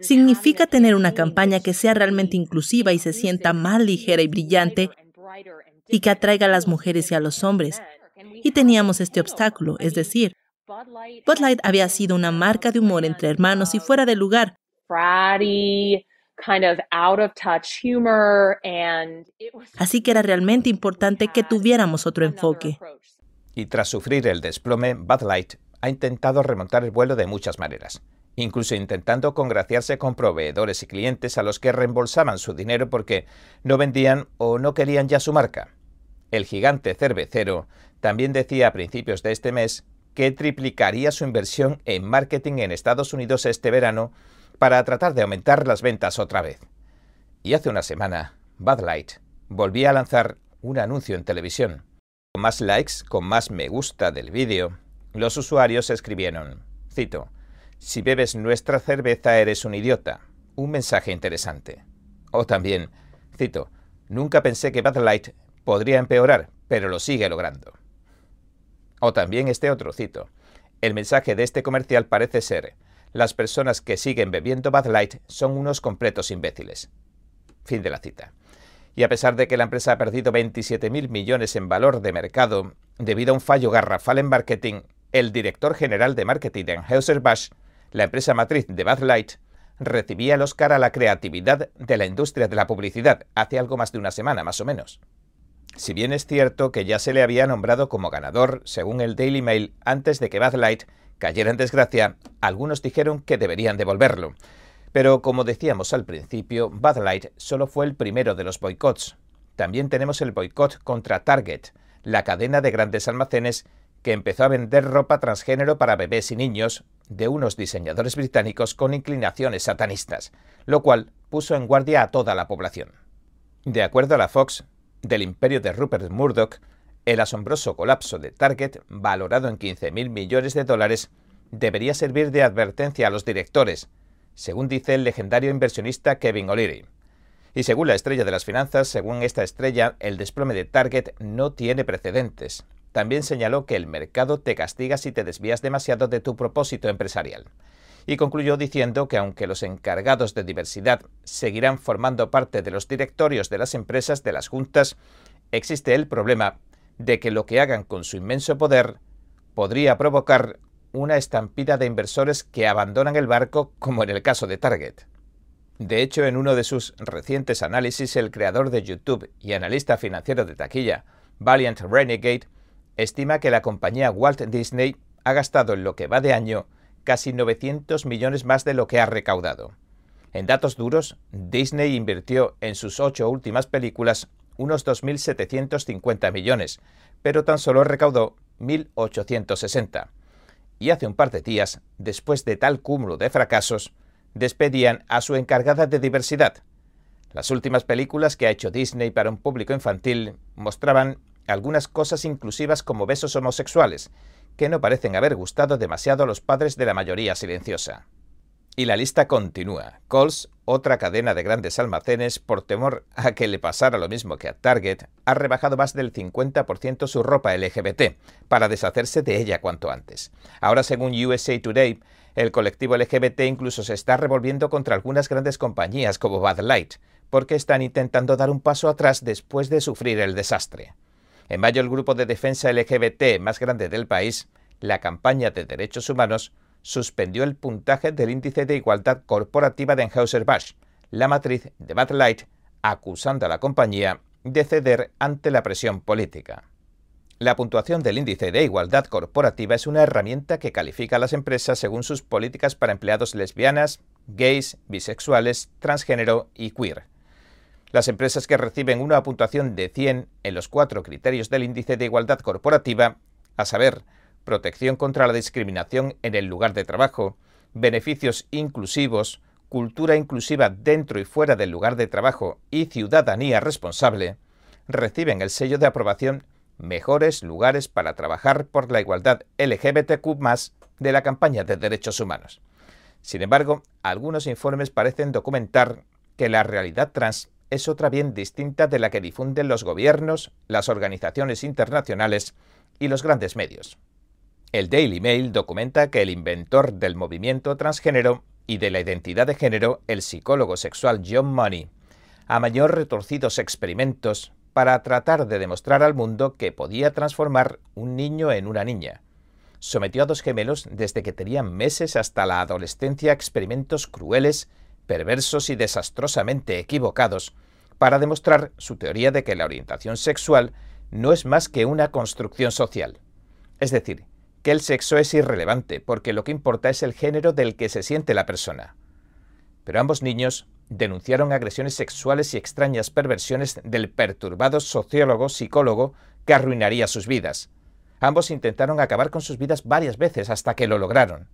Significa 0.01 0.67
tener 0.67 0.97
una 0.97 1.15
campaña 1.15 1.61
que 1.61 1.73
sea 1.73 1.95
realmente 1.95 2.37
inclusiva 2.37 2.93
y 2.93 2.99
se 2.99 3.13
sienta 3.13 3.53
más 3.53 3.81
ligera 3.81 4.23
y 4.23 4.27
brillante 4.27 4.91
y 5.89 6.01
que 6.01 6.11
atraiga 6.11 6.47
a 6.47 6.51
las 6.51 6.67
mujeres 6.67 7.11
y 7.11 7.15
a 7.15 7.21
los 7.21 7.45
hombres. 7.45 7.83
Y 8.43 8.53
teníamos 8.53 9.01
este 9.01 9.21
obstáculo, 9.21 9.77
es 9.79 9.95
decir, 9.95 10.37
Bud 10.67 11.39
Light 11.41 11.61
había 11.63 11.89
sido 11.89 12.17
una 12.17 12.33
marca 12.33 12.73
de 12.73 12.81
humor 12.81 13.05
entre 13.05 13.29
hermanos 13.29 13.75
y 13.75 13.81
fuera 13.81 14.05
de 14.05 14.17
lugar. 14.17 14.57
Así 19.79 20.03
que 20.03 20.11
era 20.11 20.23
realmente 20.23 20.69
importante 20.69 21.29
que 21.29 21.43
tuviéramos 21.43 22.07
otro 22.07 22.25
enfoque. 22.27 22.79
Y 23.55 23.67
tras 23.67 23.89
sufrir 23.89 24.27
el 24.27 24.41
desplome, 24.41 24.95
Bud 24.95 25.23
Light 25.23 25.55
ha 25.81 25.89
intentado 25.89 26.43
remontar 26.43 26.85
el 26.85 26.91
vuelo 26.91 27.17
de 27.17 27.27
muchas 27.27 27.59
maneras, 27.59 28.03
incluso 28.35 28.75
intentando 28.75 29.35
congraciarse 29.35 29.99
con 29.99 30.15
proveedores 30.15 30.83
y 30.83 30.87
clientes 30.87 31.39
a 31.39 31.43
los 31.43 31.61
que 31.61 31.73
reembolsaban 31.73 32.39
su 32.39 32.55
dinero 32.55 32.91
porque 32.91 33.27
no 33.63 33.79
vendían 33.79 34.29
o 34.37 34.59
no 34.59 34.75
querían 34.75 35.09
ya 35.09 35.21
su 35.21 35.33
marca. 35.33 35.76
El 36.31 36.45
gigante 36.45 36.95
cervecero 36.95 37.67
también 38.01 38.33
decía 38.33 38.69
a 38.69 38.73
principios 38.73 39.23
de 39.23 39.33
este 39.33 39.53
mes 39.53 39.85
que 40.15 40.31
triplicaría 40.31 41.13
su 41.13 41.25
inversión 41.25 41.83
en 41.85 42.05
marketing 42.05 42.59
en 42.59 42.73
Estados 42.73 43.13
Unidos 43.13 43.47
este 43.47 43.71
verano 43.71 44.13
para 44.59 44.83
tratar 44.85 45.15
de 45.15 45.23
aumentar 45.23 45.67
las 45.67 45.83
ventas 45.83 46.19
otra 46.19 46.43
vez. 46.43 46.61
Y 47.43 47.55
hace 47.55 47.69
una 47.69 47.83
semana, 47.83 48.35
Bud 48.59 48.81
Light 48.81 49.13
volvía 49.49 49.91
a 49.91 49.93
lanzar 49.93 50.39
un 50.63 50.79
anuncio 50.79 51.17
en 51.17 51.25
televisión. 51.25 51.85
Con 52.33 52.43
más 52.43 52.61
likes, 52.61 52.95
con 53.09 53.25
más 53.25 53.51
me 53.51 53.69
gusta 53.69 54.11
del 54.11 54.31
vídeo, 54.31 54.79
los 55.13 55.37
usuarios 55.37 55.91
escribieron, 55.91 56.63
cito, 56.93 57.29
si 57.79 58.03
bebes 58.03 58.35
nuestra 58.35 58.81
cerveza 58.81 59.39
eres 59.39 59.65
un 59.65 59.75
idiota. 59.75 60.21
Un 60.55 60.71
mensaje 60.71 61.13
interesante. 61.13 61.85
O 62.33 62.47
también, 62.47 62.91
cito, 63.37 63.71
nunca 64.09 64.43
pensé 64.43 64.73
que 64.73 64.83
Bud 64.83 64.97
Light 64.97 65.29
podría 65.67 65.99
empeorar, 65.99 66.49
pero 66.69 66.89
lo 66.89 67.01
sigue 67.01 67.29
logrando. 67.29 67.73
O 69.01 69.13
también 69.13 69.49
este 69.49 69.69
otro, 69.69 69.93
cito, 69.93 70.29
el 70.81 70.95
mensaje 70.95 71.35
de 71.35 71.43
este 71.43 71.65
comercial 71.65 72.07
parece 72.07 72.41
ser, 72.41 72.77
las 73.13 73.35
personas 73.35 73.81
que 73.81 73.97
siguen 73.97 74.31
bebiendo 74.31 74.71
Bud 74.71 74.87
Light 74.87 75.17
son 75.27 75.57
unos 75.59 75.81
completos 75.81 76.31
imbéciles. 76.31 76.89
Fin 77.65 77.83
de 77.83 77.91
la 77.91 77.99
cita. 77.99 78.33
Y 78.95 79.03
a 79.03 79.09
pesar 79.09 79.35
de 79.35 79.49
que 79.49 79.57
la 79.57 79.65
empresa 79.65 79.91
ha 79.91 79.99
perdido 79.99 80.31
27.000 80.31 81.09
millones 81.09 81.57
en 81.57 81.69
valor 81.69 82.01
de 82.01 82.13
mercado 82.13 82.75
debido 82.99 83.33
a 83.33 83.35
un 83.35 83.41
fallo 83.41 83.73
garrafal 83.73 84.19
en 84.19 84.27
marketing, 84.27 84.83
el 85.11 85.33
director 85.33 85.75
general 85.75 86.15
de 86.15 86.27
marketing 86.27 86.65
de 86.65 86.79
Anheuser-Busch, 86.79 87.51
la 87.91 88.05
empresa 88.05 88.35
matriz 88.35 88.67
de 88.69 88.85
Bud 88.85 89.01
Light, 89.01 89.33
recibía 89.81 90.35
el 90.37 90.43
Oscar 90.43 90.73
a 90.73 90.79
la 90.79 90.93
creatividad 90.93 91.71
de 91.75 91.97
la 91.97 92.07
industria 92.07 92.47
de 92.47 92.55
la 92.55 92.69
publicidad 92.69 93.27
hace 93.35 93.59
algo 93.59 93.77
más 93.77 93.91
de 93.91 93.99
una 93.99 94.13
semana, 94.13 94.45
más 94.45 94.61
o 94.61 94.65
menos. 94.65 95.01
Si 95.77 95.93
bien 95.93 96.13
es 96.15 96.27
cierto 96.27 96.73
que 96.73 96.87
ya 96.87 96.99
se 96.99 97.13
le 97.13 97.23
había 97.23 97.47
nombrado 97.47 97.89
como 97.91 98.09
ganador, 98.09 98.63
según 98.65 99.03
el 99.03 99.15
Daily 99.15 99.43
Mail, 99.43 99.75
antes 99.85 100.21
de 100.21 100.31
que 100.31 100.41
Bud 100.41 100.55
Light 100.55 100.85
cayera 101.19 101.51
en 101.51 101.59
desgracia, 101.59 102.17
algunos 102.41 102.81
dijeron 102.81 103.21
que 103.21 103.37
deberían 103.37 103.77
devolverlo. 103.77 104.35
Pero 104.93 105.21
como 105.21 105.45
decíamos 105.45 105.93
al 105.93 106.07
principio, 106.07 106.71
Bud 106.71 106.97
Light 106.97 107.27
solo 107.37 107.67
fue 107.67 107.85
el 107.85 107.95
primero 107.95 108.35
de 108.35 108.45
los 108.45 108.59
boicots. 108.59 109.17
También 109.55 109.91
tenemos 109.91 110.23
el 110.23 110.33
boicot 110.33 110.83
contra 110.83 111.25
Target, 111.25 111.73
la 112.03 112.25
cadena 112.25 112.63
de 112.63 112.71
grandes 112.71 113.07
almacenes 113.07 113.67
que 114.03 114.13
empezó 114.13 114.45
a 114.45 114.49
vender 114.49 114.85
ropa 114.85 115.21
transgénero 115.21 115.79
para 115.79 115.97
bebés 115.97 116.31
y 116.31 116.37
niños 116.37 116.85
de 117.09 117.29
unos 117.29 117.57
diseñadores 117.57 118.17
británicos 118.17 118.75
con 118.75 118.95
inclinaciones 118.95 119.65
satanistas, 119.65 120.33
lo 120.65 120.83
cual 120.83 121.13
puso 121.29 121.55
en 121.55 121.67
guardia 121.67 122.03
a 122.03 122.11
toda 122.11 122.35
la 122.35 122.49
población. 122.49 122.93
De 123.65 123.83
acuerdo 123.83 124.15
a 124.15 124.19
la 124.19 124.29
Fox, 124.29 124.65
del 125.03 125.23
imperio 125.23 125.61
de 125.61 125.73
Rupert 125.73 126.11
Murdoch, 126.11 126.57
el 127.05 127.21
asombroso 127.21 127.77
colapso 127.77 128.19
de 128.19 128.33
Target, 128.33 128.79
valorado 128.89 129.49
en 129.49 129.59
15.000 129.59 130.09
millones 130.09 130.55
de 130.55 130.65
dólares, 130.65 131.11
debería 131.51 131.95
servir 131.95 132.31
de 132.31 132.43
advertencia 132.43 133.07
a 133.07 133.11
los 133.11 133.25
directores, 133.25 133.89
según 134.35 134.69
dice 134.69 134.95
el 134.95 135.05
legendario 135.05 135.51
inversionista 135.51 136.19
Kevin 136.19 136.51
O'Leary. 136.51 136.85
Y 137.55 137.63
según 137.63 137.89
la 137.89 137.95
estrella 137.95 138.25
de 138.25 138.31
las 138.31 138.45
finanzas, 138.45 138.89
según 138.89 139.23
esta 139.23 139.43
estrella, 139.43 139.97
el 139.99 140.19
desplome 140.19 140.53
de 140.53 140.67
Target 140.67 141.15
no 141.21 141.53
tiene 141.53 141.85
precedentes. 141.85 142.65
También 142.93 143.23
señaló 143.23 143.65
que 143.65 143.77
el 143.77 143.87
mercado 143.87 144.41
te 144.41 144.55
castiga 144.55 144.99
si 144.99 145.13
te 145.13 145.25
desvías 145.25 145.63
demasiado 145.63 146.09
de 146.09 146.21
tu 146.21 146.37
propósito 146.37 146.89
empresarial. 146.89 147.47
Y 148.07 148.17
concluyó 148.17 148.57
diciendo 148.57 149.09
que 149.09 149.17
aunque 149.17 149.49
los 149.49 149.63
encargados 149.63 150.35
de 150.35 150.45
diversidad 150.45 151.01
seguirán 151.25 151.79
formando 151.79 152.31
parte 152.31 152.63
de 152.63 152.71
los 152.71 152.87
directorios 152.87 153.51
de 153.51 153.59
las 153.59 153.75
empresas 153.75 154.23
de 154.23 154.33
las 154.33 154.49
juntas, 154.49 154.97
existe 155.51 155.95
el 155.95 156.07
problema 156.07 156.59
de 156.99 157.19
que 157.19 157.31
lo 157.31 157.47
que 157.47 157.61
hagan 157.61 157.83
con 157.83 158.05
su 158.05 158.17
inmenso 158.17 158.57
poder 158.59 159.01
podría 159.55 159.99
provocar 159.99 160.61
una 160.93 161.17
estampida 161.17 161.79
de 161.79 161.87
inversores 161.87 162.45
que 162.45 162.67
abandonan 162.67 163.17
el 163.17 163.27
barco 163.27 163.73
como 163.79 164.03
en 164.03 164.11
el 164.11 164.23
caso 164.23 164.47
de 164.47 164.57
Target. 164.57 164.95
De 165.79 166.01
hecho, 166.01 166.25
en 166.25 166.37
uno 166.37 166.55
de 166.55 166.65
sus 166.65 166.95
recientes 166.97 167.63
análisis, 167.63 168.17
el 168.17 168.31
creador 168.31 168.71
de 168.71 168.83
YouTube 168.83 169.31
y 169.41 169.53
analista 169.53 169.99
financiero 169.99 170.47
de 170.47 170.55
taquilla, 170.55 171.05
Valiant 171.39 171.81
Renegade, 171.81 172.49
estima 172.97 173.41
que 173.41 173.51
la 173.51 173.61
compañía 173.61 174.11
Walt 174.11 174.41
Disney 174.43 174.97
ha 175.25 175.35
gastado 175.35 175.75
en 175.75 175.85
lo 175.85 175.95
que 175.95 176.07
va 176.07 176.23
de 176.23 176.33
año 176.33 176.67
casi 177.07 177.33
900 177.33 178.05
millones 178.05 178.45
más 178.45 178.67
de 178.67 178.75
lo 178.75 178.87
que 178.87 179.01
ha 179.01 179.07
recaudado. 179.07 179.73
En 180.35 180.45
datos 180.45 180.77
duros, 180.77 181.17
Disney 181.33 181.97
invirtió 181.97 182.57
en 182.61 182.75
sus 182.75 183.01
ocho 183.01 183.31
últimas 183.31 183.67
películas 183.67 184.29
unos 184.59 184.85
2.750 184.85 186.33
millones, 186.33 186.81
pero 187.23 187.45
tan 187.45 187.59
solo 187.59 187.85
recaudó 187.85 188.37
1.860. 188.61 190.09
Y 190.79 190.91
hace 190.91 191.07
un 191.07 191.15
par 191.15 191.31
de 191.31 191.41
días, 191.41 191.81
después 191.97 192.45
de 192.45 192.57
tal 192.57 192.81
cúmulo 192.81 193.17
de 193.17 193.31
fracasos, 193.31 193.95
despedían 194.35 195.05
a 195.09 195.23
su 195.23 195.37
encargada 195.37 195.87
de 195.87 196.01
diversidad. 196.01 196.63
Las 197.33 197.51
últimas 197.51 197.85
películas 197.85 198.37
que 198.37 198.47
ha 198.47 198.51
hecho 198.51 198.71
Disney 198.71 199.11
para 199.11 199.31
un 199.31 199.39
público 199.39 199.73
infantil 199.73 200.35
mostraban 200.55 201.19
algunas 201.47 201.89
cosas 201.89 202.25
inclusivas 202.25 202.83
como 202.83 203.07
besos 203.07 203.37
homosexuales, 203.37 204.11
que 204.57 204.69
no 204.69 204.81
parecen 204.81 205.17
haber 205.17 205.37
gustado 205.37 205.79
demasiado 205.79 206.25
a 206.25 206.27
los 206.27 206.41
padres 206.41 206.77
de 206.77 206.87
la 206.87 206.95
mayoría 206.95 207.35
silenciosa. 207.35 208.07
Y 208.75 208.85
la 208.85 208.97
lista 208.97 209.27
continúa. 209.27 210.01
Coles, 210.07 210.51
otra 210.67 210.99
cadena 210.99 211.33
de 211.33 211.43
grandes 211.43 211.79
almacenes, 211.79 212.39
por 212.39 212.61
temor 212.61 213.05
a 213.15 213.33
que 213.33 213.49
le 213.49 213.59
pasara 213.59 213.97
lo 213.97 214.09
mismo 214.09 214.37
que 214.37 214.49
a 214.49 214.53
Target, 214.53 215.05
ha 215.25 215.35
rebajado 215.35 215.77
más 215.79 215.95
del 215.95 216.13
50% 216.13 217.07
su 217.07 217.23
ropa 217.23 217.57
LGBT, 217.57 218.19
para 218.49 218.69
deshacerse 218.69 219.23
de 219.23 219.41
ella 219.41 219.63
cuanto 219.63 219.91
antes. 219.91 220.31
Ahora, 220.61 220.83
según 220.83 221.13
USA 221.13 221.59
Today, 221.61 222.01
el 222.35 222.51
colectivo 222.51 222.99
LGBT 222.99 223.41
incluso 223.41 223.83
se 223.83 223.95
está 223.95 224.19
revolviendo 224.19 224.69
contra 224.69 224.95
algunas 224.95 225.31
grandes 225.31 225.57
compañías 225.57 226.19
como 226.19 226.41
Bud 226.41 226.61
Light, 226.61 226.97
porque 227.31 227.55
están 227.55 227.81
intentando 227.81 228.37
dar 228.37 228.51
un 228.51 228.61
paso 228.61 228.91
atrás 228.91 229.25
después 229.25 229.71
de 229.71 229.81
sufrir 229.81 230.21
el 230.21 230.35
desastre. 230.35 230.93
En 231.49 231.61
mayo, 231.61 231.81
el 231.81 231.89
grupo 231.89 232.15
de 232.15 232.27
defensa 232.27 232.73
LGBT 232.73 233.39
más 233.41 233.61
grande 233.61 233.89
del 233.89 234.07
país, 234.07 234.49
la 234.81 235.01
campaña 235.01 235.51
de 235.51 235.65
derechos 235.65 236.11
humanos, 236.11 236.53
suspendió 236.83 237.45
el 237.45 237.57
puntaje 237.57 238.13
del 238.13 238.31
índice 238.31 238.67
de 238.67 238.77
igualdad 238.77 239.23
corporativa 239.27 239.97
de 239.97 240.05
Anheuser-Busch, 240.05 240.75
la 241.11 241.29
matriz 241.29 241.71
de 241.79 241.95
Bud 241.95 242.11
Light, 242.11 242.43
acusando 242.83 243.47
a 243.47 243.49
la 243.49 243.59
compañía 243.59 244.21
de 244.45 244.65
ceder 244.65 245.11
ante 245.19 245.51
la 245.51 245.63
presión 245.63 246.01
política. 246.01 246.65
La 247.39 247.55
puntuación 247.55 248.03
del 248.03 248.19
índice 248.19 248.51
de 248.51 248.63
igualdad 248.63 249.05
corporativa 249.05 249.75
es 249.75 249.87
una 249.87 250.03
herramienta 250.03 250.59
que 250.59 250.73
califica 250.73 251.17
a 251.17 251.19
las 251.19 251.33
empresas 251.33 251.79
según 251.79 252.03
sus 252.03 252.23
políticas 252.23 252.75
para 252.75 252.93
empleados 252.93 253.35
lesbianas, 253.35 254.01
gays, 254.27 254.79
bisexuales, 254.89 255.69
transgénero 255.79 256.49
y 256.55 256.71
queer. 256.71 257.05
Las 257.93 258.09
empresas 258.09 258.47
que 258.47 258.57
reciben 258.57 259.01
una 259.01 259.23
puntuación 259.23 259.77
de 259.77 259.89
100 259.89 260.29
en 260.43 260.55
los 260.55 260.69
cuatro 260.69 261.03
criterios 261.03 261.51
del 261.51 261.63
índice 261.63 261.97
de 261.97 262.05
igualdad 262.05 262.41
corporativa, 262.41 263.19
a 263.57 263.65
saber, 263.65 264.03
protección 264.45 264.97
contra 264.97 265.27
la 265.27 265.33
discriminación 265.33 266.17
en 266.23 266.35
el 266.35 266.47
lugar 266.47 266.73
de 266.73 266.85
trabajo, 266.85 267.37
beneficios 267.75 268.47
inclusivos, 268.51 269.41
cultura 269.69 270.17
inclusiva 270.17 270.71
dentro 270.71 271.21
y 271.21 271.25
fuera 271.25 271.57
del 271.57 271.71
lugar 271.71 271.97
de 271.97 272.07
trabajo 272.07 272.59
y 272.71 272.87
ciudadanía 272.87 273.61
responsable, 273.61 274.37
reciben 274.89 275.43
el 275.43 275.51
sello 275.51 275.79
de 275.79 275.87
aprobación 275.87 276.45
Mejores 276.79 277.43
lugares 277.43 277.89
para 277.89 278.15
trabajar 278.17 278.67
por 278.67 278.93
la 278.93 279.01
igualdad 279.01 279.41
LGBTQ 279.57 280.27
de 280.99 281.13
la 281.13 281.23
campaña 281.23 281.65
de 281.65 281.79
derechos 281.79 282.21
humanos. 282.21 282.61
Sin 283.23 283.41
embargo, 283.41 283.83
algunos 284.03 284.47
informes 284.47 284.91
parecen 284.91 285.33
documentar 285.33 286.05
que 286.37 286.51
la 286.51 286.63
realidad 286.65 287.13
trans 287.13 287.49
es 287.71 287.89
otra 287.89 288.11
bien 288.11 288.35
distinta 288.35 288.87
de 288.87 288.99
la 288.99 289.11
que 289.11 289.21
difunden 289.21 289.69
los 289.69 289.85
gobiernos, 289.85 290.53
las 290.69 290.89
organizaciones 290.89 291.65
internacionales 291.65 292.55
y 292.99 293.09
los 293.09 293.23
grandes 293.23 293.57
medios. 293.57 293.99
El 294.73 294.89
Daily 294.89 295.21
Mail 295.21 295.53
documenta 295.53 296.11
que 296.11 296.23
el 296.23 296.31
inventor 296.31 296.93
del 296.95 297.17
movimiento 297.17 297.77
transgénero 297.77 298.45
y 298.67 298.79
de 298.79 298.91
la 298.91 299.01
identidad 299.01 299.47
de 299.47 299.55
género, 299.55 300.01
el 300.07 300.23
psicólogo 300.23 300.77
sexual 300.77 301.23
John 301.27 301.47
Money, 301.47 301.89
a 302.47 302.61
mayor 302.61 302.95
retorcidos 302.95 303.59
experimentos 303.59 304.53
para 304.73 305.03
tratar 305.03 305.47
de 305.47 305.59
demostrar 305.59 306.03
al 306.03 306.15
mundo 306.15 306.57
que 306.57 306.73
podía 306.73 307.13
transformar 307.13 307.79
un 307.95 308.17
niño 308.17 308.53
en 308.53 308.67
una 308.67 308.85
niña. 308.85 309.23
Sometió 309.79 310.25
a 310.25 310.27
dos 310.27 310.43
gemelos 310.43 310.89
desde 310.91 311.23
que 311.23 311.33
tenían 311.33 311.73
meses 311.73 312.17
hasta 312.17 312.45
la 312.45 312.61
adolescencia 312.61 313.31
a 313.31 313.35
experimentos 313.35 314.07
crueles, 314.07 314.69
perversos 315.07 315.71
y 315.71 315.77
desastrosamente 315.77 316.79
equivocados, 316.79 317.55
para 317.99 318.19
demostrar 318.19 318.73
su 318.77 318.97
teoría 318.97 319.31
de 319.31 319.45
que 319.45 319.57
la 319.57 319.65
orientación 319.65 320.17
sexual 320.17 320.73
no 321.11 321.33
es 321.33 321.47
más 321.47 321.69
que 321.69 321.85
una 321.85 322.11
construcción 322.11 322.73
social. 322.73 323.21
Es 323.81 323.91
decir, 323.91 324.25
que 324.63 324.73
el 324.73 324.81
sexo 324.81 325.17
es 325.17 325.33
irrelevante, 325.33 326.01
porque 326.01 326.33
lo 326.33 326.45
que 326.45 326.51
importa 326.51 326.91
es 326.91 327.03
el 327.03 327.13
género 327.13 327.53
del 327.53 327.77
que 327.77 327.89
se 327.89 328.03
siente 328.03 328.35
la 328.35 328.47
persona. 328.47 328.97
Pero 329.85 330.01
ambos 330.01 330.23
niños 330.23 330.67
denunciaron 330.89 331.53
agresiones 331.53 331.95
sexuales 331.95 332.53
y 332.53 332.57
extrañas 332.57 333.11
perversiones 333.11 333.81
del 333.85 334.11
perturbado 334.11 334.81
sociólogo 334.81 335.49
psicólogo 335.49 336.15
que 336.45 336.55
arruinaría 336.55 337.07
sus 337.07 337.27
vidas. 337.27 337.71
Ambos 338.21 338.51
intentaron 338.51 339.01
acabar 339.01 339.31
con 339.31 339.43
sus 339.43 339.59
vidas 339.59 339.85
varias 339.85 340.17
veces 340.17 340.51
hasta 340.51 340.75
que 340.75 340.87
lo 340.87 340.99
lograron. 340.99 341.49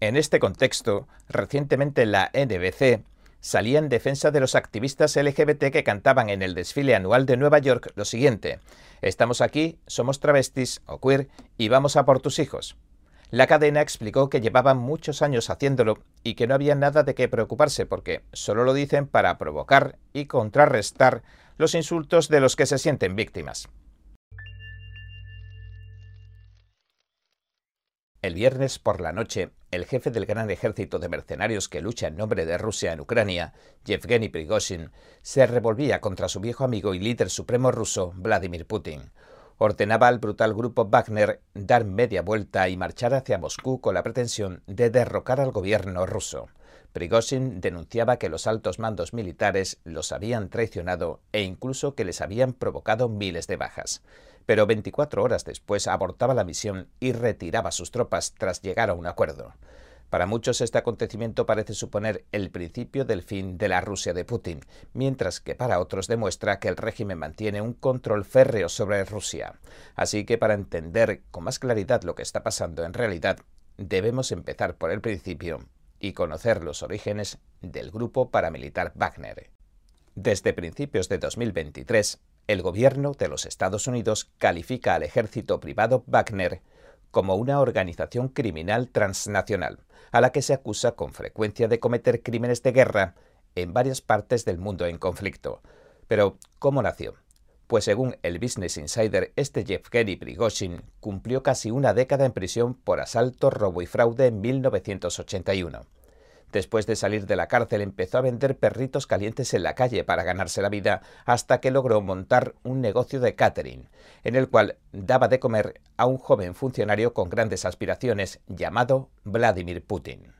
En 0.00 0.16
este 0.16 0.38
contexto, 0.38 1.08
recientemente 1.28 2.06
la 2.06 2.30
NBC 2.32 3.02
salía 3.40 3.78
en 3.78 3.88
defensa 3.88 4.30
de 4.30 4.40
los 4.40 4.54
activistas 4.54 5.16
LGBT 5.16 5.70
que 5.72 5.84
cantaban 5.84 6.28
en 6.30 6.42
el 6.42 6.54
desfile 6.54 6.94
anual 6.94 7.26
de 7.26 7.36
Nueva 7.36 7.58
York 7.58 7.92
lo 7.94 8.04
siguiente, 8.04 8.60
Estamos 9.00 9.40
aquí, 9.40 9.78
somos 9.86 10.18
travestis 10.18 10.82
o 10.86 10.98
queer 11.00 11.28
y 11.56 11.68
vamos 11.68 11.96
a 11.96 12.04
por 12.04 12.20
tus 12.20 12.38
hijos. 12.38 12.76
La 13.30 13.46
cadena 13.46 13.80
explicó 13.80 14.28
que 14.28 14.40
llevaban 14.40 14.78
muchos 14.78 15.22
años 15.22 15.50
haciéndolo 15.50 15.98
y 16.24 16.34
que 16.34 16.46
no 16.46 16.54
había 16.54 16.74
nada 16.74 17.02
de 17.02 17.14
qué 17.14 17.28
preocuparse 17.28 17.86
porque 17.86 18.22
solo 18.32 18.64
lo 18.64 18.74
dicen 18.74 19.06
para 19.06 19.38
provocar 19.38 19.98
y 20.12 20.24
contrarrestar 20.24 21.22
los 21.58 21.74
insultos 21.74 22.28
de 22.28 22.40
los 22.40 22.56
que 22.56 22.66
se 22.66 22.78
sienten 22.78 23.14
víctimas. 23.16 23.68
El 28.20 28.34
viernes 28.34 28.80
por 28.80 29.00
la 29.00 29.12
noche, 29.12 29.50
el 29.70 29.84
jefe 29.84 30.10
del 30.10 30.26
gran 30.26 30.50
ejército 30.50 30.98
de 30.98 31.08
mercenarios 31.08 31.68
que 31.68 31.80
lucha 31.80 32.08
en 32.08 32.16
nombre 32.16 32.46
de 32.46 32.58
Rusia 32.58 32.92
en 32.92 32.98
Ucrania, 32.98 33.52
Yevgeny 33.84 34.28
Prigozhin, 34.28 34.90
se 35.22 35.46
revolvía 35.46 36.00
contra 36.00 36.28
su 36.28 36.40
viejo 36.40 36.64
amigo 36.64 36.94
y 36.94 36.98
líder 36.98 37.30
supremo 37.30 37.70
ruso, 37.70 38.12
Vladimir 38.16 38.66
Putin. 38.66 39.12
Ordenaba 39.58 40.08
al 40.08 40.18
brutal 40.18 40.54
grupo 40.54 40.88
Wagner 40.88 41.40
dar 41.54 41.84
media 41.84 42.22
vuelta 42.22 42.68
y 42.68 42.76
marchar 42.76 43.12
hacia 43.14 43.38
Moscú 43.38 43.80
con 43.80 43.94
la 43.94 44.02
pretensión 44.02 44.62
de 44.66 44.90
derrocar 44.90 45.40
al 45.40 45.50
gobierno 45.50 46.06
ruso. 46.06 46.48
Prigozhin 46.92 47.60
denunciaba 47.60 48.16
que 48.16 48.28
los 48.28 48.46
altos 48.46 48.78
mandos 48.78 49.12
militares 49.12 49.78
los 49.84 50.12
habían 50.12 50.48
traicionado 50.48 51.20
e 51.32 51.42
incluso 51.42 51.94
que 51.94 52.04
les 52.04 52.20
habían 52.20 52.54
provocado 52.54 53.08
miles 53.08 53.46
de 53.46 53.56
bajas 53.56 54.02
pero 54.48 54.66
24 54.66 55.22
horas 55.22 55.44
después 55.44 55.86
abortaba 55.86 56.32
la 56.32 56.42
misión 56.42 56.88
y 57.00 57.12
retiraba 57.12 57.70
sus 57.70 57.90
tropas 57.90 58.32
tras 58.32 58.62
llegar 58.62 58.88
a 58.88 58.94
un 58.94 59.06
acuerdo. 59.06 59.52
Para 60.10 60.24
muchos 60.24 60.62
este 60.62 60.78
acontecimiento 60.78 61.44
parece 61.44 61.74
suponer 61.74 62.24
el 62.32 62.50
principio 62.50 63.04
del 63.04 63.22
fin 63.22 63.58
de 63.58 63.68
la 63.68 63.82
Rusia 63.82 64.14
de 64.14 64.24
Putin, 64.24 64.60
mientras 64.94 65.40
que 65.40 65.54
para 65.54 65.80
otros 65.80 66.06
demuestra 66.06 66.58
que 66.60 66.68
el 66.68 66.76
régimen 66.76 67.18
mantiene 67.18 67.60
un 67.60 67.74
control 67.74 68.24
férreo 68.24 68.70
sobre 68.70 69.04
Rusia. 69.04 69.58
Así 69.96 70.24
que 70.24 70.38
para 70.38 70.54
entender 70.54 71.22
con 71.30 71.44
más 71.44 71.58
claridad 71.58 72.02
lo 72.04 72.14
que 72.14 72.22
está 72.22 72.42
pasando 72.42 72.84
en 72.84 72.94
realidad, 72.94 73.38
debemos 73.76 74.32
empezar 74.32 74.76
por 74.76 74.90
el 74.90 75.02
principio 75.02 75.58
y 76.00 76.12
conocer 76.12 76.64
los 76.64 76.82
orígenes 76.82 77.38
del 77.60 77.90
grupo 77.90 78.30
paramilitar 78.30 78.92
Wagner. 78.94 79.50
Desde 80.14 80.54
principios 80.54 81.08
de 81.08 81.18
2023, 81.18 82.18
el 82.46 82.62
gobierno 82.62 83.12
de 83.12 83.28
los 83.28 83.44
Estados 83.44 83.86
Unidos 83.86 84.30
califica 84.38 84.94
al 84.94 85.02
ejército 85.02 85.60
privado 85.60 86.02
Wagner 86.06 86.62
como 87.10 87.36
una 87.36 87.60
organización 87.60 88.28
criminal 88.28 88.88
transnacional, 88.88 89.80
a 90.12 90.20
la 90.20 90.30
que 90.30 90.42
se 90.42 90.54
acusa 90.54 90.92
con 90.92 91.12
frecuencia 91.12 91.68
de 91.68 91.80
cometer 91.80 92.22
crímenes 92.22 92.62
de 92.62 92.72
guerra 92.72 93.14
en 93.54 93.72
varias 93.72 94.00
partes 94.00 94.44
del 94.44 94.58
mundo 94.58 94.86
en 94.86 94.98
conflicto. 94.98 95.62
Pero, 96.06 96.38
¿cómo 96.58 96.82
nació? 96.82 97.14
Pues 97.66 97.84
según 97.84 98.16
el 98.22 98.38
Business 98.38 98.78
Insider, 98.78 99.32
este 99.36 99.62
Yevgeny 99.64 100.16
Prigozhin 100.16 100.82
cumplió 101.00 101.42
casi 101.42 101.70
una 101.70 101.92
década 101.92 102.24
en 102.24 102.32
prisión 102.32 102.74
por 102.74 103.00
asalto, 103.00 103.50
robo 103.50 103.82
y 103.82 103.86
fraude 103.86 104.26
en 104.26 104.40
1981. 104.40 105.82
Después 106.52 106.86
de 106.86 106.96
salir 106.96 107.26
de 107.26 107.36
la 107.36 107.46
cárcel 107.46 107.82
empezó 107.82 108.18
a 108.18 108.22
vender 108.22 108.56
perritos 108.56 109.06
calientes 109.06 109.52
en 109.52 109.62
la 109.62 109.74
calle 109.74 110.04
para 110.04 110.22
ganarse 110.22 110.62
la 110.62 110.70
vida 110.70 111.02
hasta 111.26 111.60
que 111.60 111.70
logró 111.70 112.00
montar 112.00 112.54
un 112.62 112.80
negocio 112.80 113.20
de 113.20 113.34
catering, 113.34 113.88
en 114.24 114.34
el 114.34 114.48
cual 114.48 114.78
daba 114.92 115.28
de 115.28 115.40
comer 115.40 115.80
a 115.96 116.06
un 116.06 116.16
joven 116.16 116.54
funcionario 116.54 117.12
con 117.12 117.28
grandes 117.28 117.64
aspiraciones 117.64 118.40
llamado 118.46 119.10
Vladimir 119.24 119.84
Putin. 119.84 120.32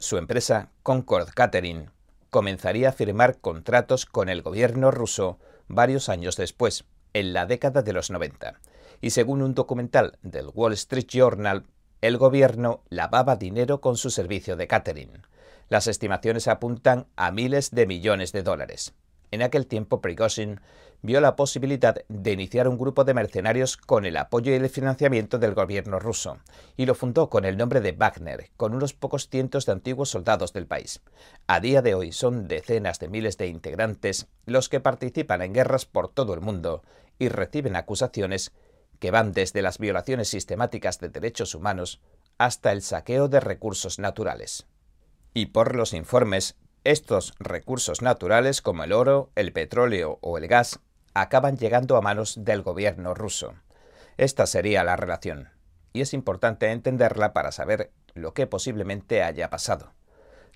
Su 0.00 0.16
empresa, 0.16 0.70
Concord 0.82 1.30
Catering, 1.30 1.90
comenzaría 2.30 2.90
a 2.90 2.92
firmar 2.92 3.38
contratos 3.38 4.06
con 4.06 4.28
el 4.28 4.42
gobierno 4.42 4.90
ruso 4.90 5.38
varios 5.66 6.08
años 6.08 6.36
después, 6.36 6.84
en 7.14 7.32
la 7.32 7.46
década 7.46 7.82
de 7.82 7.92
los 7.92 8.10
90. 8.10 8.60
Y 9.00 9.10
según 9.10 9.42
un 9.42 9.54
documental 9.54 10.18
del 10.22 10.50
Wall 10.54 10.72
Street 10.74 11.06
Journal, 11.06 11.64
el 12.00 12.16
gobierno 12.16 12.82
lavaba 12.88 13.36
dinero 13.36 13.80
con 13.80 13.96
su 13.96 14.10
servicio 14.10 14.56
de 14.56 14.66
catering. 14.66 15.22
Las 15.68 15.86
estimaciones 15.86 16.48
apuntan 16.48 17.06
a 17.16 17.30
miles 17.32 17.72
de 17.72 17.86
millones 17.86 18.32
de 18.32 18.42
dólares. 18.42 18.94
En 19.30 19.42
aquel 19.42 19.66
tiempo, 19.66 20.00
Prigozhin 20.00 20.60
vio 21.02 21.20
la 21.20 21.36
posibilidad 21.36 21.96
de 22.08 22.32
iniciar 22.32 22.66
un 22.66 22.78
grupo 22.78 23.04
de 23.04 23.14
mercenarios 23.14 23.76
con 23.76 24.04
el 24.04 24.16
apoyo 24.16 24.52
y 24.52 24.54
el 24.54 24.68
financiamiento 24.68 25.38
del 25.38 25.54
gobierno 25.54 25.98
ruso, 25.98 26.38
y 26.76 26.86
lo 26.86 26.94
fundó 26.94 27.28
con 27.28 27.44
el 27.44 27.56
nombre 27.56 27.80
de 27.80 27.92
Wagner, 27.92 28.50
con 28.56 28.74
unos 28.74 28.94
pocos 28.94 29.28
cientos 29.28 29.66
de 29.66 29.72
antiguos 29.72 30.10
soldados 30.10 30.52
del 30.52 30.66
país. 30.66 31.00
A 31.46 31.60
día 31.60 31.82
de 31.82 31.94
hoy 31.94 32.12
son 32.12 32.48
decenas 32.48 32.98
de 32.98 33.08
miles 33.08 33.36
de 33.36 33.48
integrantes 33.48 34.26
los 34.46 34.68
que 34.68 34.80
participan 34.80 35.42
en 35.42 35.52
guerras 35.52 35.84
por 35.84 36.08
todo 36.08 36.34
el 36.34 36.40
mundo 36.40 36.82
y 37.18 37.28
reciben 37.28 37.76
acusaciones 37.76 38.52
que 38.98 39.10
van 39.10 39.32
desde 39.32 39.62
las 39.62 39.78
violaciones 39.78 40.28
sistemáticas 40.28 40.98
de 40.98 41.08
derechos 41.08 41.54
humanos 41.54 42.00
hasta 42.38 42.72
el 42.72 42.82
saqueo 42.82 43.28
de 43.28 43.40
recursos 43.40 43.98
naturales. 43.98 44.66
Y 45.34 45.46
por 45.46 45.74
los 45.74 45.92
informes, 45.92 46.56
estos 46.84 47.34
recursos 47.38 48.02
naturales 48.02 48.62
como 48.62 48.84
el 48.84 48.92
oro, 48.92 49.30
el 49.34 49.52
petróleo 49.52 50.18
o 50.22 50.38
el 50.38 50.48
gas 50.48 50.80
acaban 51.14 51.56
llegando 51.56 51.96
a 51.96 52.00
manos 52.00 52.44
del 52.44 52.62
gobierno 52.62 53.14
ruso. 53.14 53.54
Esta 54.16 54.46
sería 54.46 54.84
la 54.84 54.96
relación, 54.96 55.50
y 55.92 56.00
es 56.00 56.14
importante 56.14 56.70
entenderla 56.70 57.32
para 57.32 57.52
saber 57.52 57.92
lo 58.14 58.34
que 58.34 58.46
posiblemente 58.46 59.22
haya 59.22 59.50
pasado. 59.50 59.92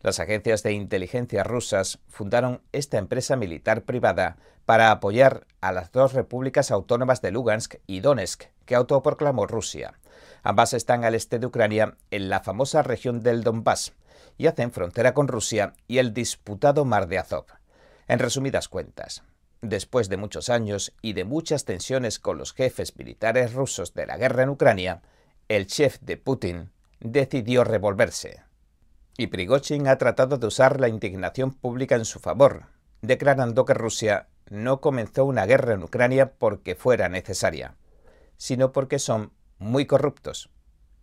Las 0.02 0.18
agencias 0.18 0.64
de 0.64 0.72
inteligencia 0.72 1.44
rusas 1.44 2.00
fundaron 2.08 2.60
esta 2.72 2.98
empresa 2.98 3.36
militar 3.36 3.84
privada 3.84 4.36
para 4.66 4.90
apoyar 4.90 5.46
a 5.60 5.70
las 5.70 5.92
dos 5.92 6.12
repúblicas 6.12 6.72
autónomas 6.72 7.22
de 7.22 7.30
Lugansk 7.30 7.76
y 7.86 8.00
Donetsk 8.00 8.44
que 8.66 8.74
autoproclamó 8.74 9.46
Rusia. 9.46 9.94
Ambas 10.42 10.72
están 10.72 11.04
al 11.04 11.14
este 11.14 11.38
de 11.38 11.46
Ucrania, 11.46 11.96
en 12.10 12.28
la 12.28 12.40
famosa 12.40 12.82
región 12.82 13.20
del 13.20 13.44
Donbass, 13.44 13.92
y 14.38 14.48
hacen 14.48 14.72
frontera 14.72 15.14
con 15.14 15.28
Rusia 15.28 15.74
y 15.86 15.98
el 15.98 16.12
disputado 16.12 16.84
Mar 16.84 17.06
de 17.06 17.18
Azov. 17.18 17.46
En 18.08 18.18
resumidas 18.18 18.68
cuentas, 18.68 19.22
después 19.60 20.08
de 20.08 20.16
muchos 20.16 20.48
años 20.48 20.92
y 21.00 21.12
de 21.12 21.24
muchas 21.24 21.64
tensiones 21.64 22.18
con 22.18 22.38
los 22.38 22.52
jefes 22.52 22.96
militares 22.96 23.52
rusos 23.52 23.94
de 23.94 24.06
la 24.06 24.16
guerra 24.16 24.42
en 24.42 24.48
Ucrania, 24.48 25.02
el 25.48 25.68
chef 25.68 26.00
de 26.00 26.16
Putin 26.16 26.72
decidió 26.98 27.62
revolverse. 27.62 28.42
Y 29.16 29.26
Prigozhin 29.26 29.88
ha 29.88 29.98
tratado 29.98 30.38
de 30.38 30.46
usar 30.46 30.80
la 30.80 30.88
indignación 30.88 31.52
pública 31.52 31.96
en 31.96 32.04
su 32.04 32.18
favor, 32.18 32.66
declarando 33.02 33.64
que 33.64 33.74
Rusia 33.74 34.28
no 34.48 34.80
comenzó 34.80 35.24
una 35.24 35.46
guerra 35.46 35.74
en 35.74 35.82
Ucrania 35.82 36.32
porque 36.32 36.74
fuera 36.74 37.08
necesaria, 37.08 37.76
sino 38.36 38.72
porque 38.72 38.98
son 38.98 39.32
muy 39.58 39.86
corruptos, 39.86 40.50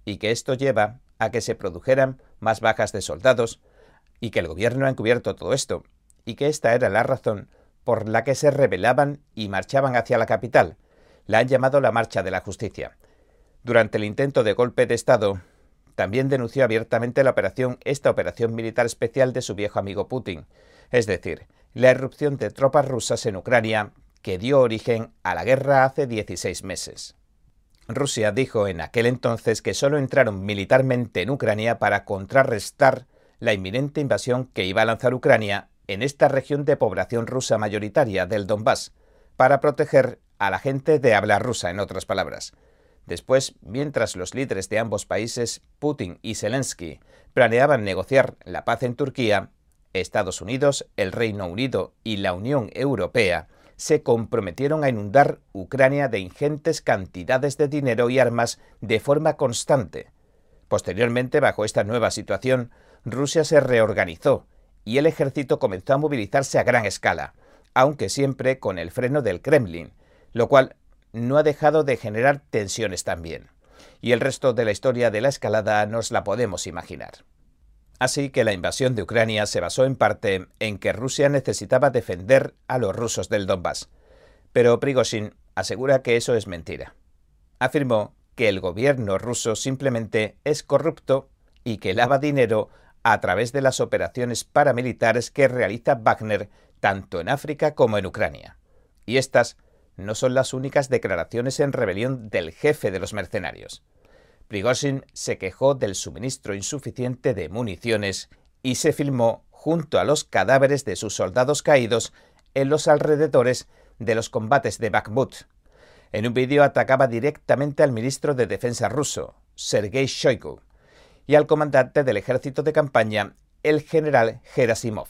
y 0.05 0.18
que 0.18 0.32
esto 0.32 0.53
lleva 0.53 0.99
a 1.20 1.32
que 1.32 1.41
se 1.41 1.55
produjeran 1.55 2.22
más 2.39 2.62
bajas 2.62 2.91
de 2.91 3.01
soldados, 3.01 3.62
y 4.20 4.32
que 4.32 4.39
el 4.39 4.47
gobierno 4.47 4.86
ha 4.86 4.89
encubierto 4.89 5.36
todo 5.36 5.53
esto, 5.53 5.84
y 6.26 6.36
que 6.36 6.47
esta 6.47 6.74
era 6.74 6.89
la 6.89 7.03
razón 7.03 7.49
por 7.84 8.10
la 8.10 8.24
que 8.24 8.36
se 8.36 8.51
rebelaban 8.51 9.22
y 9.36 9.49
marchaban 9.49 9.95
hacia 9.95 10.18
la 10.18 10.26
capital. 10.26 10.78
La 11.26 11.39
han 11.39 11.47
llamado 11.47 11.80
la 11.80 11.91
Marcha 11.91 12.24
de 12.24 12.32
la 12.32 12.41
Justicia. 12.41 12.97
Durante 13.64 13.97
el 13.97 14.03
intento 14.03 14.43
de 14.43 14.53
golpe 14.53 14.86
de 14.86 14.95
Estado, 14.95 15.41
también 15.96 16.30
denunció 16.30 16.64
abiertamente 16.64 17.24
la 17.24 17.32
operación, 17.32 17.78
esta 17.84 18.10
operación 18.10 18.56
militar 18.56 18.86
especial 18.86 19.34
de 19.34 19.42
su 19.42 19.56
viejo 19.56 19.80
amigo 19.80 20.08
Putin, 20.08 20.46
es 20.92 21.06
decir, 21.06 21.48
la 21.74 21.92
irrupción 21.92 22.38
de 22.38 22.50
tropas 22.50 22.88
rusas 22.88 23.26
en 23.26 23.36
Ucrania 23.36 23.92
que 24.22 24.38
dio 24.38 24.60
origen 24.60 25.14
a 25.24 25.36
la 25.36 25.44
guerra 25.44 25.86
hace 25.86 26.08
16 26.08 26.64
meses. 26.64 27.16
Rusia 27.88 28.32
dijo 28.32 28.68
en 28.68 28.82
aquel 28.82 29.06
entonces 29.06 29.62
que 29.62 29.74
solo 29.74 29.98
entraron 29.98 30.46
militarmente 30.46 31.22
en 31.22 31.30
Ucrania 31.32 31.80
para 31.80 32.06
contrarrestar 32.06 33.08
la 33.40 33.54
inminente 33.54 34.02
invasión 34.02 34.46
que 34.54 34.66
iba 34.66 34.82
a 34.82 34.86
lanzar 34.86 35.14
Ucrania 35.14 35.70
en 35.88 36.04
esta 36.04 36.28
región 36.28 36.66
de 36.66 36.78
población 36.78 37.26
rusa 37.26 37.58
mayoritaria 37.58 38.28
del 38.28 38.46
Donbass, 38.46 38.94
para 39.38 39.60
proteger 39.60 40.20
a 40.38 40.52
la 40.52 40.60
gente 40.60 41.00
de 41.00 41.16
habla 41.16 41.40
rusa, 41.40 41.70
en 41.70 41.80
otras 41.80 42.06
palabras. 42.06 42.54
Después, 43.10 43.55
mientras 43.62 44.16
los 44.16 44.36
líderes 44.36 44.70
de 44.70 44.78
ambos 44.78 45.07
países, 45.07 45.64
Putin 45.80 46.20
y 46.22 46.36
Zelensky, 46.36 46.99
planeaban 47.34 47.84
negociar 47.84 48.36
la 48.45 48.66
paz 48.66 48.84
en 48.84 48.93
Turquía, 48.93 49.49
Estados 49.93 50.41
Unidos, 50.41 50.88
el 50.95 51.12
Reino 51.12 51.47
Unido 51.47 51.91
y 52.03 52.18
la 52.18 52.34
Unión 52.34 52.70
Europea 52.72 53.47
se 53.78 54.03
comprometieron 54.03 54.84
a 54.84 54.89
inundar 54.89 55.39
Ucrania 55.53 56.07
de 56.07 56.20
ingentes 56.20 56.84
cantidades 56.84 57.57
de 57.57 57.68
dinero 57.68 58.12
y 58.12 58.20
armas 58.20 58.60
de 58.80 58.99
forma 58.99 59.38
constante. 59.38 60.12
Posteriormente, 60.68 61.39
bajo 61.39 61.66
esta 61.66 61.84
nueva 61.84 62.12
situación, 62.12 62.70
Rusia 63.05 63.43
se 63.43 63.60
reorganizó 63.60 64.45
y 64.86 64.99
el 64.99 65.07
ejército 65.07 65.57
comenzó 65.57 65.95
a 65.95 65.97
movilizarse 65.97 66.60
a 66.60 66.64
gran 66.64 66.86
escala, 66.86 67.34
aunque 67.74 68.10
siempre 68.10 68.60
con 68.60 68.78
el 68.78 68.91
freno 68.91 69.24
del 69.24 69.41
Kremlin, 69.41 69.93
lo 70.32 70.47
cual 70.47 70.76
no 71.14 71.38
ha 71.38 71.43
dejado 71.43 71.84
de 71.84 71.97
generar 71.97 72.41
tensiones 72.49 73.03
también. 73.03 73.49
Y 74.01 74.12
el 74.12 74.20
resto 74.20 74.53
de 74.53 74.66
la 74.66 74.72
historia 74.72 75.12
de 75.12 75.22
la 75.22 75.30
escalada 75.30 75.86
nos 75.86 76.12
la 76.12 76.24
podemos 76.24 76.68
imaginar. 76.68 77.26
Así 77.99 78.30
que 78.30 78.45
la 78.45 78.53
invasión 78.53 78.95
de 78.95 79.03
Ucrania 79.03 79.45
se 79.45 79.60
basó 79.60 79.84
en 79.84 79.95
parte 79.95 80.47
en 80.60 80.78
que 80.78 80.93
Rusia 80.93 81.28
necesitaba 81.28 81.89
defender 81.89 82.55
a 82.68 82.78
los 82.78 82.95
rusos 82.95 83.28
del 83.28 83.45
Donbass. 83.45 83.89
Pero 84.53 84.80
Prigozhin 84.80 85.36
asegura 85.55 86.01
que 86.01 86.16
eso 86.16 86.36
es 86.36 86.47
mentira. 86.47 86.95
Afirmó 87.60 88.16
que 88.36 88.47
el 88.47 88.62
gobierno 88.62 89.18
ruso 89.18 89.57
simplemente 89.57 90.38
es 90.45 90.64
corrupto 90.64 91.30
y 91.66 91.78
que 91.80 91.93
lava 91.93 92.20
dinero 92.20 92.70
a 93.03 93.20
través 93.20 93.51
de 93.51 93.62
las 93.62 93.82
operaciones 93.82 94.45
paramilitares 94.45 95.30
que 95.30 95.49
realiza 95.49 95.95
Wagner 95.95 96.49
tanto 96.80 97.20
en 97.20 97.28
África 97.28 97.76
como 97.76 97.97
en 97.97 98.05
Ucrania. 98.05 98.57
Y 99.05 99.18
estas 99.18 99.57
no 100.00 100.16
son 100.16 100.34
las 100.34 100.54
únicas 100.54 100.89
declaraciones 100.89 101.60
en 101.60 101.74
rebelión 101.74 102.30
del 102.30 102.52
jefe 102.52 102.91
de 102.91 103.00
los 103.00 103.14
mercenarios. 103.14 103.84
Prigozhin 104.47 105.06
se 105.14 105.38
quejó 105.38 105.76
del 105.76 105.95
suministro 105.95 106.56
insuficiente 106.56 107.34
de 107.34 107.50
municiones 107.50 108.30
y 108.64 108.76
se 108.76 108.93
filmó 108.93 109.45
junto 109.52 110.00
a 110.00 110.04
los 110.04 110.24
cadáveres 110.24 110.86
de 110.86 110.95
sus 110.95 111.16
soldados 111.16 111.62
caídos 111.62 112.14
en 112.54 112.70
los 112.70 112.88
alrededores 112.88 113.68
de 114.00 114.16
los 114.16 114.30
combates 114.30 114.80
de 114.80 114.89
Bakhmut. 114.89 115.36
En 116.12 116.26
un 116.26 116.34
vídeo 116.34 116.64
atacaba 116.64 117.08
directamente 117.08 117.84
al 117.84 117.91
ministro 117.91 118.34
de 118.34 118.47
Defensa 118.47 118.89
ruso, 118.89 119.36
Sergei 119.56 120.08
Shoigu, 120.08 120.62
y 121.28 121.36
al 121.36 121.45
comandante 121.45 122.04
del 122.04 122.18
ejército 122.18 122.64
de 122.64 122.74
campaña, 122.74 123.36
el 123.62 123.82
general 123.82 124.41
Gerasimov. 124.56 125.10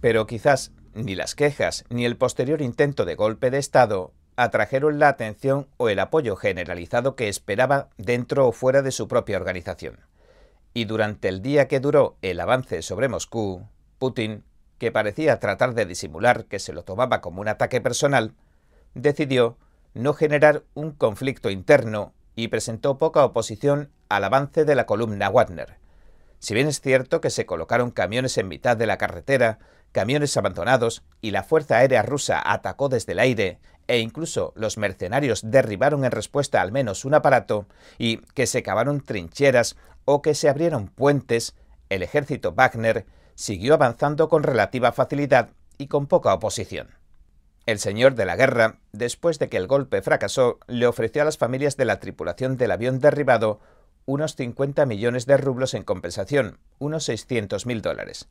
Pero 0.00 0.26
quizás 0.26 0.72
ni 0.94 1.14
las 1.14 1.34
quejas 1.34 1.84
ni 1.88 2.04
el 2.04 2.16
posterior 2.16 2.62
intento 2.62 3.04
de 3.04 3.14
golpe 3.14 3.50
de 3.50 3.58
Estado 3.58 4.12
atrajeron 4.36 4.98
la 4.98 5.08
atención 5.08 5.68
o 5.76 5.88
el 5.88 5.98
apoyo 5.98 6.36
generalizado 6.36 7.14
que 7.14 7.28
esperaba 7.28 7.88
dentro 7.98 8.46
o 8.48 8.52
fuera 8.52 8.82
de 8.82 8.90
su 8.90 9.06
propia 9.06 9.36
organización. 9.36 10.00
Y 10.72 10.84
durante 10.84 11.28
el 11.28 11.42
día 11.42 11.68
que 11.68 11.80
duró 11.80 12.16
el 12.22 12.40
avance 12.40 12.82
sobre 12.82 13.08
Moscú, 13.08 13.66
Putin, 13.98 14.44
que 14.78 14.92
parecía 14.92 15.38
tratar 15.38 15.74
de 15.74 15.84
disimular 15.84 16.46
que 16.46 16.58
se 16.58 16.72
lo 16.72 16.84
tomaba 16.84 17.20
como 17.20 17.42
un 17.42 17.48
ataque 17.48 17.80
personal, 17.80 18.34
decidió 18.94 19.58
no 19.92 20.14
generar 20.14 20.62
un 20.74 20.92
conflicto 20.92 21.50
interno 21.50 22.14
y 22.34 22.48
presentó 22.48 22.96
poca 22.96 23.24
oposición 23.24 23.90
al 24.08 24.24
avance 24.24 24.64
de 24.64 24.74
la 24.74 24.86
columna 24.86 25.28
Wagner. 25.28 25.76
Si 26.38 26.54
bien 26.54 26.68
es 26.68 26.80
cierto 26.80 27.20
que 27.20 27.28
se 27.28 27.44
colocaron 27.44 27.90
camiones 27.90 28.38
en 28.38 28.48
mitad 28.48 28.76
de 28.76 28.86
la 28.86 28.96
carretera, 28.96 29.58
camiones 29.92 30.36
abandonados 30.36 31.02
y 31.20 31.30
la 31.30 31.42
Fuerza 31.42 31.78
Aérea 31.78 32.02
rusa 32.02 32.40
atacó 32.44 32.88
desde 32.88 33.12
el 33.12 33.18
aire 33.18 33.58
e 33.88 33.98
incluso 33.98 34.52
los 34.54 34.78
mercenarios 34.78 35.42
derribaron 35.44 36.04
en 36.04 36.12
respuesta 36.12 36.60
al 36.60 36.70
menos 36.70 37.04
un 37.04 37.14
aparato 37.14 37.66
y 37.98 38.18
que 38.34 38.46
se 38.46 38.62
cavaron 38.62 39.00
trincheras 39.00 39.76
o 40.04 40.22
que 40.22 40.34
se 40.34 40.48
abrieron 40.48 40.88
puentes, 40.88 41.54
el 41.88 42.02
ejército 42.02 42.52
Wagner 42.52 43.06
siguió 43.34 43.74
avanzando 43.74 44.28
con 44.28 44.42
relativa 44.42 44.92
facilidad 44.92 45.50
y 45.76 45.88
con 45.88 46.06
poca 46.06 46.32
oposición. 46.34 46.88
El 47.66 47.78
señor 47.78 48.14
de 48.14 48.26
la 48.26 48.36
guerra, 48.36 48.78
después 48.92 49.38
de 49.38 49.48
que 49.48 49.56
el 49.56 49.66
golpe 49.66 50.02
fracasó, 50.02 50.58
le 50.66 50.86
ofreció 50.86 51.22
a 51.22 51.24
las 51.24 51.38
familias 51.38 51.76
de 51.76 51.84
la 51.84 52.00
tripulación 52.00 52.56
del 52.56 52.70
avión 52.70 53.00
derribado 53.00 53.60
unos 54.06 54.34
50 54.34 54.86
millones 54.86 55.26
de 55.26 55.36
rublos 55.36 55.74
en 55.74 55.84
compensación, 55.84 56.58
unos 56.78 57.04
600 57.04 57.66
mil 57.66 57.82
dólares. 57.82 58.28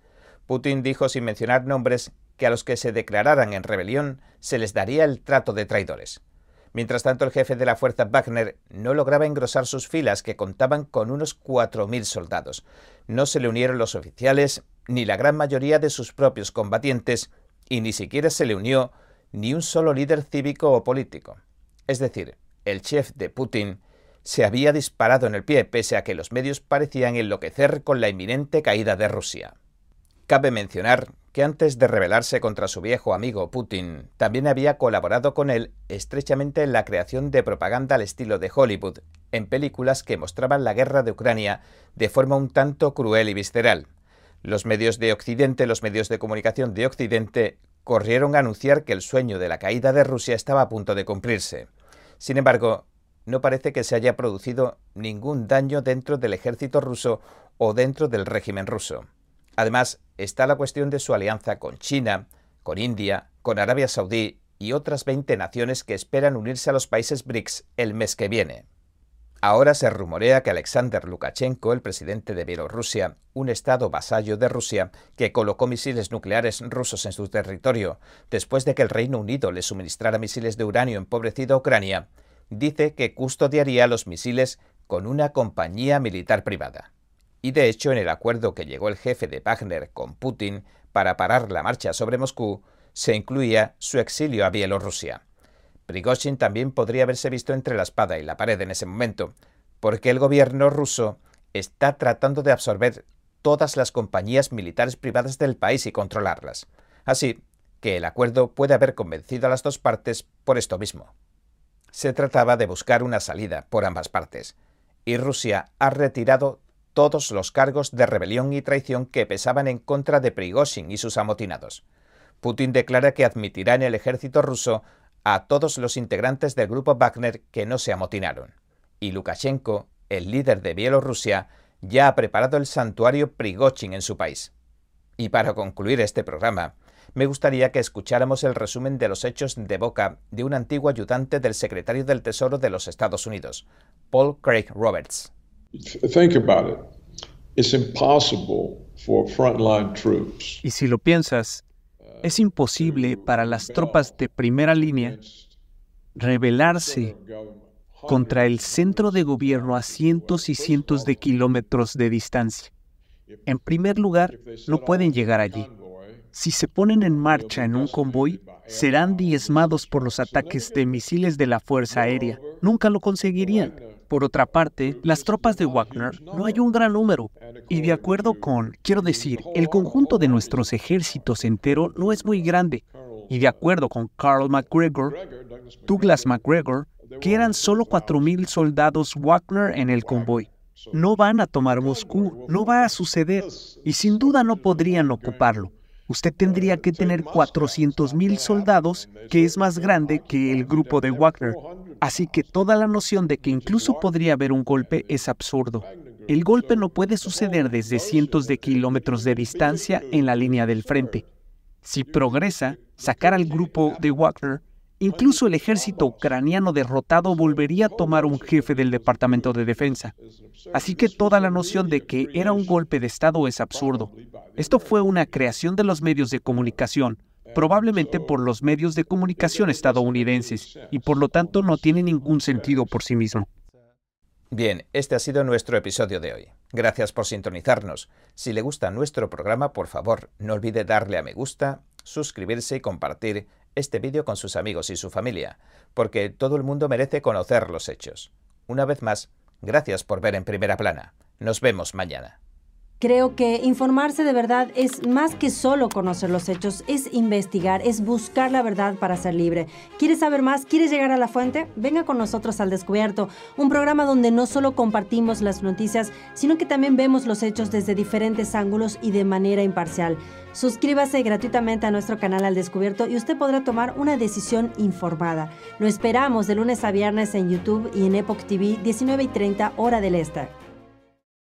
Putin 0.49 0.81
dijo 0.81 1.09
sin 1.09 1.25
mencionar 1.25 1.67
nombres 1.67 2.11
que 2.35 2.47
a 2.47 2.49
los 2.49 2.63
que 2.63 2.75
se 2.75 2.91
declararan 2.91 3.53
en 3.53 3.61
rebelión 3.61 4.19
se 4.39 4.57
les 4.57 4.73
daría 4.73 5.03
el 5.03 5.21
trato 5.21 5.53
de 5.53 5.67
traidores. 5.67 6.21
Mientras 6.73 7.03
tanto, 7.03 7.23
el 7.23 7.29
jefe 7.29 7.55
de 7.55 7.67
la 7.67 7.75
fuerza 7.75 8.05
Wagner 8.05 8.57
no 8.67 8.95
lograba 8.95 9.27
engrosar 9.27 9.67
sus 9.67 9.87
filas, 9.87 10.23
que 10.23 10.35
contaban 10.35 10.85
con 10.85 11.11
unos 11.11 11.39
4.000 11.39 12.03
soldados. 12.03 12.65
No 13.05 13.27
se 13.27 13.39
le 13.39 13.47
unieron 13.47 13.77
los 13.77 13.93
oficiales, 13.93 14.63
ni 14.87 15.05
la 15.05 15.17
gran 15.17 15.37
mayoría 15.37 15.77
de 15.77 15.91
sus 15.91 16.13
propios 16.13 16.51
combatientes, 16.51 17.29
y 17.69 17.81
ni 17.81 17.93
siquiera 17.93 18.31
se 18.31 18.47
le 18.47 18.55
unió 18.55 18.91
ni 19.31 19.53
un 19.53 19.61
solo 19.61 19.93
líder 19.93 20.23
cívico 20.23 20.71
o 20.71 20.83
político. 20.83 21.37
Es 21.85 21.99
decir, 21.99 22.37
el 22.65 22.81
chef 22.81 23.11
de 23.13 23.29
Putin 23.29 23.81
se 24.23 24.45
había 24.45 24.73
disparado 24.73 25.27
en 25.27 25.35
el 25.35 25.45
pie 25.45 25.63
pese 25.65 25.95
a 25.95 26.03
que 26.03 26.15
los 26.15 26.31
medios 26.31 26.59
parecían 26.59 27.17
enloquecer 27.17 27.83
con 27.83 28.01
la 28.01 28.09
inminente 28.09 28.63
caída 28.63 28.95
de 28.95 29.09
Rusia. 29.09 29.53
Cabe 30.29 30.51
mencionar 30.51 31.07
que 31.31 31.43
antes 31.43 31.79
de 31.79 31.87
rebelarse 31.87 32.39
contra 32.39 32.67
su 32.67 32.81
viejo 32.81 33.15
amigo 33.15 33.49
Putin, 33.49 34.11
también 34.15 34.45
había 34.45 34.77
colaborado 34.77 35.33
con 35.33 35.49
él 35.49 35.73
estrechamente 35.87 36.61
en 36.61 36.71
la 36.71 36.85
creación 36.85 37.31
de 37.31 37.41
propaganda 37.41 37.95
al 37.95 38.03
estilo 38.03 38.37
de 38.37 38.51
Hollywood, 38.53 38.99
en 39.31 39.47
películas 39.47 40.03
que 40.03 40.17
mostraban 40.17 40.63
la 40.63 40.75
guerra 40.75 41.01
de 41.01 41.09
Ucrania 41.09 41.61
de 41.95 42.09
forma 42.09 42.35
un 42.35 42.51
tanto 42.51 42.93
cruel 42.93 43.27
y 43.27 43.33
visceral. 43.33 43.87
Los 44.43 44.67
medios 44.67 44.99
de 44.99 45.13
Occidente, 45.13 45.65
los 45.65 45.81
medios 45.81 46.09
de 46.09 46.19
comunicación 46.19 46.75
de 46.75 46.85
Occidente, 46.85 47.57
corrieron 47.83 48.35
a 48.35 48.39
anunciar 48.39 48.83
que 48.83 48.93
el 48.93 49.01
sueño 49.01 49.39
de 49.39 49.49
la 49.49 49.57
caída 49.57 49.93
de 49.93 50.03
Rusia 50.03 50.35
estaba 50.35 50.61
a 50.61 50.69
punto 50.69 50.93
de 50.93 51.05
cumplirse. 51.05 51.69
Sin 52.19 52.37
embargo, 52.37 52.85
no 53.25 53.41
parece 53.41 53.73
que 53.73 53.83
se 53.83 53.95
haya 53.95 54.15
producido 54.15 54.77
ningún 54.93 55.47
daño 55.47 55.81
dentro 55.81 56.19
del 56.19 56.35
ejército 56.35 56.81
ruso 56.81 57.19
o 57.57 57.73
dentro 57.73 58.09
del 58.09 58.27
régimen 58.27 58.67
ruso. 58.67 59.07
Además, 59.59 59.99
está 60.17 60.47
la 60.47 60.55
cuestión 60.55 60.89
de 60.89 60.99
su 60.99 61.13
alianza 61.13 61.59
con 61.59 61.77
China, 61.79 62.29
con 62.63 62.77
India, 62.77 63.29
con 63.41 63.59
Arabia 63.59 63.89
Saudí 63.89 64.39
y 64.57 64.71
otras 64.71 65.03
20 65.03 65.35
naciones 65.35 65.83
que 65.83 65.95
esperan 65.95 66.37
unirse 66.37 66.69
a 66.69 66.73
los 66.73 66.87
países 66.87 67.25
BRICS 67.25 67.65
el 67.75 67.93
mes 67.93 68.15
que 68.15 68.29
viene. 68.29 68.63
Ahora 69.41 69.73
se 69.73 69.89
rumorea 69.89 70.43
que 70.43 70.49
Alexander 70.49 71.03
Lukashenko, 71.03 71.73
el 71.73 71.81
presidente 71.81 72.35
de 72.35 72.45
Bielorrusia, 72.45 73.17
un 73.33 73.49
estado 73.49 73.89
vasallo 73.89 74.37
de 74.37 74.47
Rusia, 74.47 74.91
que 75.17 75.33
colocó 75.33 75.67
misiles 75.67 76.09
nucleares 76.09 76.61
rusos 76.61 77.05
en 77.05 77.11
su 77.11 77.27
territorio 77.27 77.99
después 78.31 78.63
de 78.63 78.75
que 78.75 78.83
el 78.83 78.89
Reino 78.89 79.17
Unido 79.17 79.51
le 79.51 79.61
suministrara 79.61 80.19
misiles 80.19 80.55
de 80.55 80.63
uranio 80.63 80.97
empobrecido 80.97 81.55
a 81.55 81.57
Ucrania, 81.57 82.07
dice 82.49 82.93
que 82.93 83.13
custodiaría 83.13 83.87
los 83.87 84.07
misiles 84.07 84.57
con 84.87 85.05
una 85.05 85.33
compañía 85.33 85.99
militar 85.99 86.45
privada. 86.45 86.93
Y 87.41 87.51
de 87.51 87.69
hecho, 87.69 87.91
en 87.91 87.97
el 87.97 88.09
acuerdo 88.09 88.53
que 88.53 88.65
llegó 88.65 88.89
el 88.89 88.97
jefe 88.97 89.27
de 89.27 89.39
Wagner 89.39 89.91
con 89.91 90.15
Putin 90.15 90.65
para 90.91 91.17
parar 91.17 91.51
la 91.51 91.63
marcha 91.63 91.93
sobre 91.93 92.17
Moscú, 92.17 92.61
se 92.93 93.15
incluía 93.15 93.75
su 93.77 93.99
exilio 93.99 94.45
a 94.45 94.49
Bielorrusia. 94.49 95.23
Prigozhin 95.85 96.37
también 96.37 96.71
podría 96.71 97.03
haberse 97.03 97.29
visto 97.29 97.53
entre 97.53 97.75
la 97.75 97.83
espada 97.83 98.19
y 98.19 98.23
la 98.23 98.37
pared 98.37 98.59
en 98.61 98.71
ese 98.71 98.85
momento, 98.85 99.33
porque 99.79 100.09
el 100.09 100.19
gobierno 100.19 100.69
ruso 100.69 101.17
está 101.53 101.97
tratando 101.97 102.43
de 102.43 102.51
absorber 102.51 103.05
todas 103.41 103.77
las 103.77 103.91
compañías 103.91 104.51
militares 104.51 104.95
privadas 104.97 105.37
del 105.37 105.55
país 105.55 105.85
y 105.85 105.91
controlarlas. 105.91 106.67
Así 107.05 107.41
que 107.79 107.97
el 107.97 108.05
acuerdo 108.05 108.51
puede 108.51 108.73
haber 108.73 108.95
convencido 108.95 109.47
a 109.47 109.49
las 109.49 109.63
dos 109.63 109.79
partes 109.79 110.27
por 110.43 110.57
esto 110.57 110.77
mismo. 110.77 111.13
Se 111.91 112.13
trataba 112.13 112.57
de 112.57 112.65
buscar 112.65 113.01
una 113.01 113.19
salida 113.19 113.65
por 113.69 113.85
ambas 113.85 114.09
partes, 114.09 114.55
y 115.05 115.17
Rusia 115.17 115.71
ha 115.79 115.89
retirado 115.89 116.59
todos 116.93 117.31
los 117.31 117.51
cargos 117.51 117.91
de 117.91 118.05
rebelión 118.05 118.53
y 118.53 118.61
traición 118.61 119.05
que 119.05 119.25
pesaban 119.25 119.67
en 119.67 119.79
contra 119.79 120.19
de 120.19 120.31
Prigozhin 120.31 120.91
y 120.91 120.97
sus 120.97 121.17
amotinados. 121.17 121.83
Putin 122.41 122.71
declara 122.71 123.13
que 123.13 123.25
admitirá 123.25 123.75
en 123.75 123.83
el 123.83 123.95
ejército 123.95 124.41
ruso 124.41 124.83
a 125.23 125.47
todos 125.47 125.77
los 125.77 125.97
integrantes 125.97 126.55
del 126.55 126.67
grupo 126.67 126.95
Wagner 126.95 127.41
que 127.51 127.65
no 127.65 127.77
se 127.77 127.91
amotinaron. 127.91 128.53
Y 128.99 129.11
Lukashenko, 129.11 129.87
el 130.09 130.31
líder 130.31 130.61
de 130.61 130.73
Bielorrusia, 130.73 131.49
ya 131.81 132.07
ha 132.07 132.15
preparado 132.15 132.57
el 132.57 132.65
santuario 132.65 133.33
Prigozhin 133.33 133.93
en 133.93 134.01
su 134.01 134.17
país. 134.17 134.53
Y 135.17 135.29
para 135.29 135.53
concluir 135.53 136.01
este 136.01 136.23
programa, 136.23 136.75
me 137.13 137.25
gustaría 137.25 137.71
que 137.71 137.79
escucháramos 137.79 138.43
el 138.43 138.55
resumen 138.55 138.97
de 138.97 139.07
los 139.07 139.25
hechos 139.25 139.55
de 139.57 139.77
boca 139.77 140.19
de 140.31 140.43
un 140.43 140.53
antiguo 140.53 140.89
ayudante 140.89 141.39
del 141.39 141.53
secretario 141.53 142.05
del 142.05 142.21
Tesoro 142.21 142.57
de 142.57 142.69
los 142.69 142.87
Estados 142.87 143.25
Unidos, 143.25 143.67
Paul 144.09 144.37
Craig 144.41 144.67
Roberts. 144.69 145.33
Y 150.63 150.71
si 150.71 150.87
lo 150.87 150.97
piensas, 150.97 151.63
es 152.23 152.39
imposible 152.39 153.17
para 153.17 153.45
las 153.45 153.67
tropas 153.67 154.15
de 154.17 154.29
primera 154.29 154.75
línea 154.75 155.19
rebelarse 156.15 157.15
contra 158.01 158.45
el 158.45 158.59
centro 158.59 159.11
de 159.11 159.23
gobierno 159.23 159.75
a 159.75 159.81
cientos 159.81 160.49
y 160.49 160.55
cientos 160.55 161.05
de 161.05 161.15
kilómetros 161.15 161.93
de 161.93 162.09
distancia. 162.09 162.71
En 163.45 163.59
primer 163.59 163.99
lugar, 163.99 164.39
no 164.67 164.79
pueden 164.79 165.13
llegar 165.13 165.39
allí. 165.39 165.67
Si 166.31 166.51
se 166.51 166.67
ponen 166.67 167.03
en 167.03 167.17
marcha 167.17 167.65
en 167.65 167.75
un 167.75 167.87
convoy, 167.87 168.41
serán 168.67 169.17
diezmados 169.17 169.87
por 169.87 170.03
los 170.03 170.19
ataques 170.19 170.71
de 170.73 170.85
misiles 170.85 171.37
de 171.37 171.47
la 171.47 171.59
Fuerza 171.59 172.01
Aérea. 172.01 172.39
Nunca 172.61 172.89
lo 172.89 172.99
conseguirían. 172.99 173.73
Por 174.09 174.23
otra 174.23 174.47
parte, 174.47 174.99
las 175.03 175.23
tropas 175.23 175.55
de 175.55 175.67
Wagner 175.67 176.19
no 176.23 176.45
hay 176.45 176.57
un 176.57 176.71
gran 176.71 176.93
número. 176.93 177.29
Y 177.69 177.81
de 177.81 177.91
acuerdo 177.91 178.33
con, 178.33 178.75
quiero 178.81 179.03
decir, 179.03 179.39
el 179.53 179.69
conjunto 179.69 180.17
de 180.17 180.27
nuestros 180.27 180.73
ejércitos 180.73 181.45
entero 181.45 181.93
no 181.95 182.11
es 182.11 182.25
muy 182.25 182.41
grande. 182.41 182.83
Y 183.29 183.37
de 183.37 183.47
acuerdo 183.47 183.87
con 183.87 184.09
Carl 184.15 184.49
McGregor, 184.49 185.15
Douglas 185.85 186.25
McGregor, 186.25 186.87
que 187.21 187.35
eran 187.35 187.53
solo 187.53 187.85
4.000 187.85 188.47
soldados 188.47 189.13
Wagner 189.15 189.77
en 189.77 189.91
el 189.91 190.03
convoy. 190.03 190.49
No 190.91 191.15
van 191.15 191.39
a 191.39 191.45
tomar 191.45 191.79
Moscú, 191.79 192.47
no 192.49 192.65
va 192.65 192.85
a 192.85 192.89
suceder. 192.89 193.45
Y 193.85 193.93
sin 193.93 194.17
duda 194.17 194.43
no 194.43 194.55
podrían 194.55 195.11
ocuparlo 195.11 195.71
usted 196.09 196.33
tendría 196.35 196.77
que 196.77 196.91
tener 196.91 197.23
400.000 197.23 198.37
soldados, 198.37 199.09
que 199.29 199.45
es 199.45 199.57
más 199.57 199.79
grande 199.79 200.19
que 200.27 200.51
el 200.51 200.65
grupo 200.65 200.99
de 200.99 201.11
Wagner. 201.11 201.53
Así 202.01 202.27
que 202.27 202.43
toda 202.43 202.75
la 202.75 202.87
noción 202.87 203.27
de 203.27 203.37
que 203.37 203.51
incluso 203.51 203.99
podría 204.01 204.33
haber 204.33 204.51
un 204.51 204.63
golpe 204.63 205.05
es 205.07 205.29
absurdo. 205.29 205.85
El 206.27 206.43
golpe 206.43 206.75
no 206.75 206.89
puede 206.89 207.15
suceder 207.15 207.69
desde 207.69 207.99
cientos 207.99 208.47
de 208.47 208.57
kilómetros 208.57 209.23
de 209.23 209.35
distancia 209.35 210.03
en 210.11 210.25
la 210.25 210.35
línea 210.35 210.65
del 210.65 210.83
frente. 210.83 211.25
Si 211.81 212.03
progresa, 212.03 212.77
sacar 212.95 213.33
al 213.33 213.45
grupo 213.45 213.93
de 213.99 214.11
Wagner 214.11 214.61
Incluso 214.99 215.47
el 215.47 215.53
ejército 215.53 216.05
ucraniano 216.05 216.73
derrotado 216.73 217.33
volvería 217.33 217.85
a 217.85 217.89
tomar 217.89 218.25
un 218.25 218.37
jefe 218.39 218.75
del 218.75 218.91
Departamento 218.91 219.53
de 219.53 219.63
Defensa. 219.63 220.13
Así 220.73 220.95
que 220.95 221.07
toda 221.07 221.39
la 221.39 221.49
noción 221.49 221.89
de 221.89 222.05
que 222.05 222.27
era 222.33 222.51
un 222.51 222.65
golpe 222.65 222.99
de 222.99 223.07
Estado 223.07 223.47
es 223.47 223.61
absurdo. 223.61 224.11
Esto 224.57 224.77
fue 224.79 225.01
una 225.01 225.25
creación 225.25 225.77
de 225.77 225.85
los 225.85 226.01
medios 226.01 226.29
de 226.31 226.41
comunicación, 226.41 227.17
probablemente 227.55 228.19
por 228.19 228.41
los 228.41 228.61
medios 228.61 228.93
de 228.93 229.05
comunicación 229.05 229.69
estadounidenses, 229.69 230.77
y 230.91 230.99
por 230.99 231.17
lo 231.17 231.29
tanto 231.29 231.61
no 231.61 231.77
tiene 231.77 232.03
ningún 232.03 232.41
sentido 232.41 232.85
por 232.85 233.01
sí 233.01 233.15
mismo. 233.15 233.47
Bien, 234.51 234.85
este 234.93 235.15
ha 235.15 235.19
sido 235.19 235.43
nuestro 235.43 235.77
episodio 235.77 236.19
de 236.19 236.33
hoy. 236.33 236.47
Gracias 236.73 237.13
por 237.13 237.25
sintonizarnos. 237.25 238.09
Si 238.35 238.51
le 238.51 238.61
gusta 238.61 238.91
nuestro 238.91 239.29
programa, 239.29 239.73
por 239.73 239.87
favor, 239.87 240.31
no 240.39 240.55
olvide 240.55 240.83
darle 240.83 241.17
a 241.17 241.23
me 241.23 241.33
gusta, 241.33 241.83
suscribirse 242.03 242.77
y 242.77 242.79
compartir 242.79 243.47
este 243.75 243.99
vídeo 243.99 244.25
con 244.25 244.35
sus 244.35 244.55
amigos 244.55 244.89
y 244.89 244.95
su 244.95 245.09
familia, 245.09 245.57
porque 245.93 246.29
todo 246.29 246.55
el 246.55 246.63
mundo 246.63 246.89
merece 246.89 247.21
conocer 247.21 247.69
los 247.69 247.89
hechos. 247.89 248.31
Una 248.67 248.85
vez 248.85 249.01
más, 249.01 249.29
gracias 249.61 250.03
por 250.03 250.21
ver 250.21 250.35
en 250.35 250.43
primera 250.43 250.77
plana. 250.77 251.13
Nos 251.39 251.61
vemos 251.61 251.95
mañana. 251.95 252.39
Creo 253.01 253.33
que 253.33 253.61
informarse 253.63 254.25
de 254.25 254.33
verdad 254.33 254.67
es 254.75 255.07
más 255.07 255.33
que 255.33 255.49
solo 255.49 255.87
conocer 255.87 256.29
los 256.29 256.49
hechos, 256.49 256.83
es 256.85 257.13
investigar, 257.13 257.81
es 257.81 258.01
buscar 258.01 258.51
la 258.51 258.61
verdad 258.61 258.95
para 258.95 259.15
ser 259.15 259.35
libre. 259.35 259.67
¿Quieres 259.97 260.19
saber 260.19 260.41
más? 260.41 260.65
¿Quieres 260.65 260.91
llegar 260.91 261.09
a 261.11 261.17
la 261.17 261.29
fuente? 261.29 261.67
Venga 261.77 262.03
con 262.03 262.17
nosotros 262.17 262.59
al 262.59 262.69
Descubierto, 262.69 263.29
un 263.55 263.69
programa 263.69 264.03
donde 264.03 264.31
no 264.31 264.45
solo 264.45 264.75
compartimos 264.75 265.39
las 265.39 265.63
noticias, 265.63 266.11
sino 266.33 266.57
que 266.57 266.65
también 266.65 266.97
vemos 266.97 267.25
los 267.25 267.41
hechos 267.41 267.71
desde 267.71 267.95
diferentes 267.95 268.53
ángulos 268.53 268.99
y 269.01 269.11
de 269.11 269.23
manera 269.23 269.63
imparcial. 269.63 270.17
Suscríbase 270.51 271.21
gratuitamente 271.23 271.85
a 271.85 271.91
nuestro 271.91 272.17
canal 272.19 272.43
al 272.43 272.55
Descubierto 272.55 273.07
y 273.07 273.15
usted 273.15 273.37
podrá 273.37 273.63
tomar 273.63 273.93
una 273.97 274.17
decisión 274.17 274.71
informada. 274.77 275.51
Lo 275.77 275.87
esperamos 275.87 276.47
de 276.47 276.55
lunes 276.55 276.83
a 276.83 276.91
viernes 276.91 277.35
en 277.35 277.49
YouTube 277.49 277.91
y 277.93 278.05
en 278.07 278.15
Epoch 278.15 278.43
TV 278.43 278.77
19 278.83 279.23
y 279.23 279.27
30 279.27 279.73
hora 279.77 280.01
del 280.01 280.15
Este. 280.15 280.58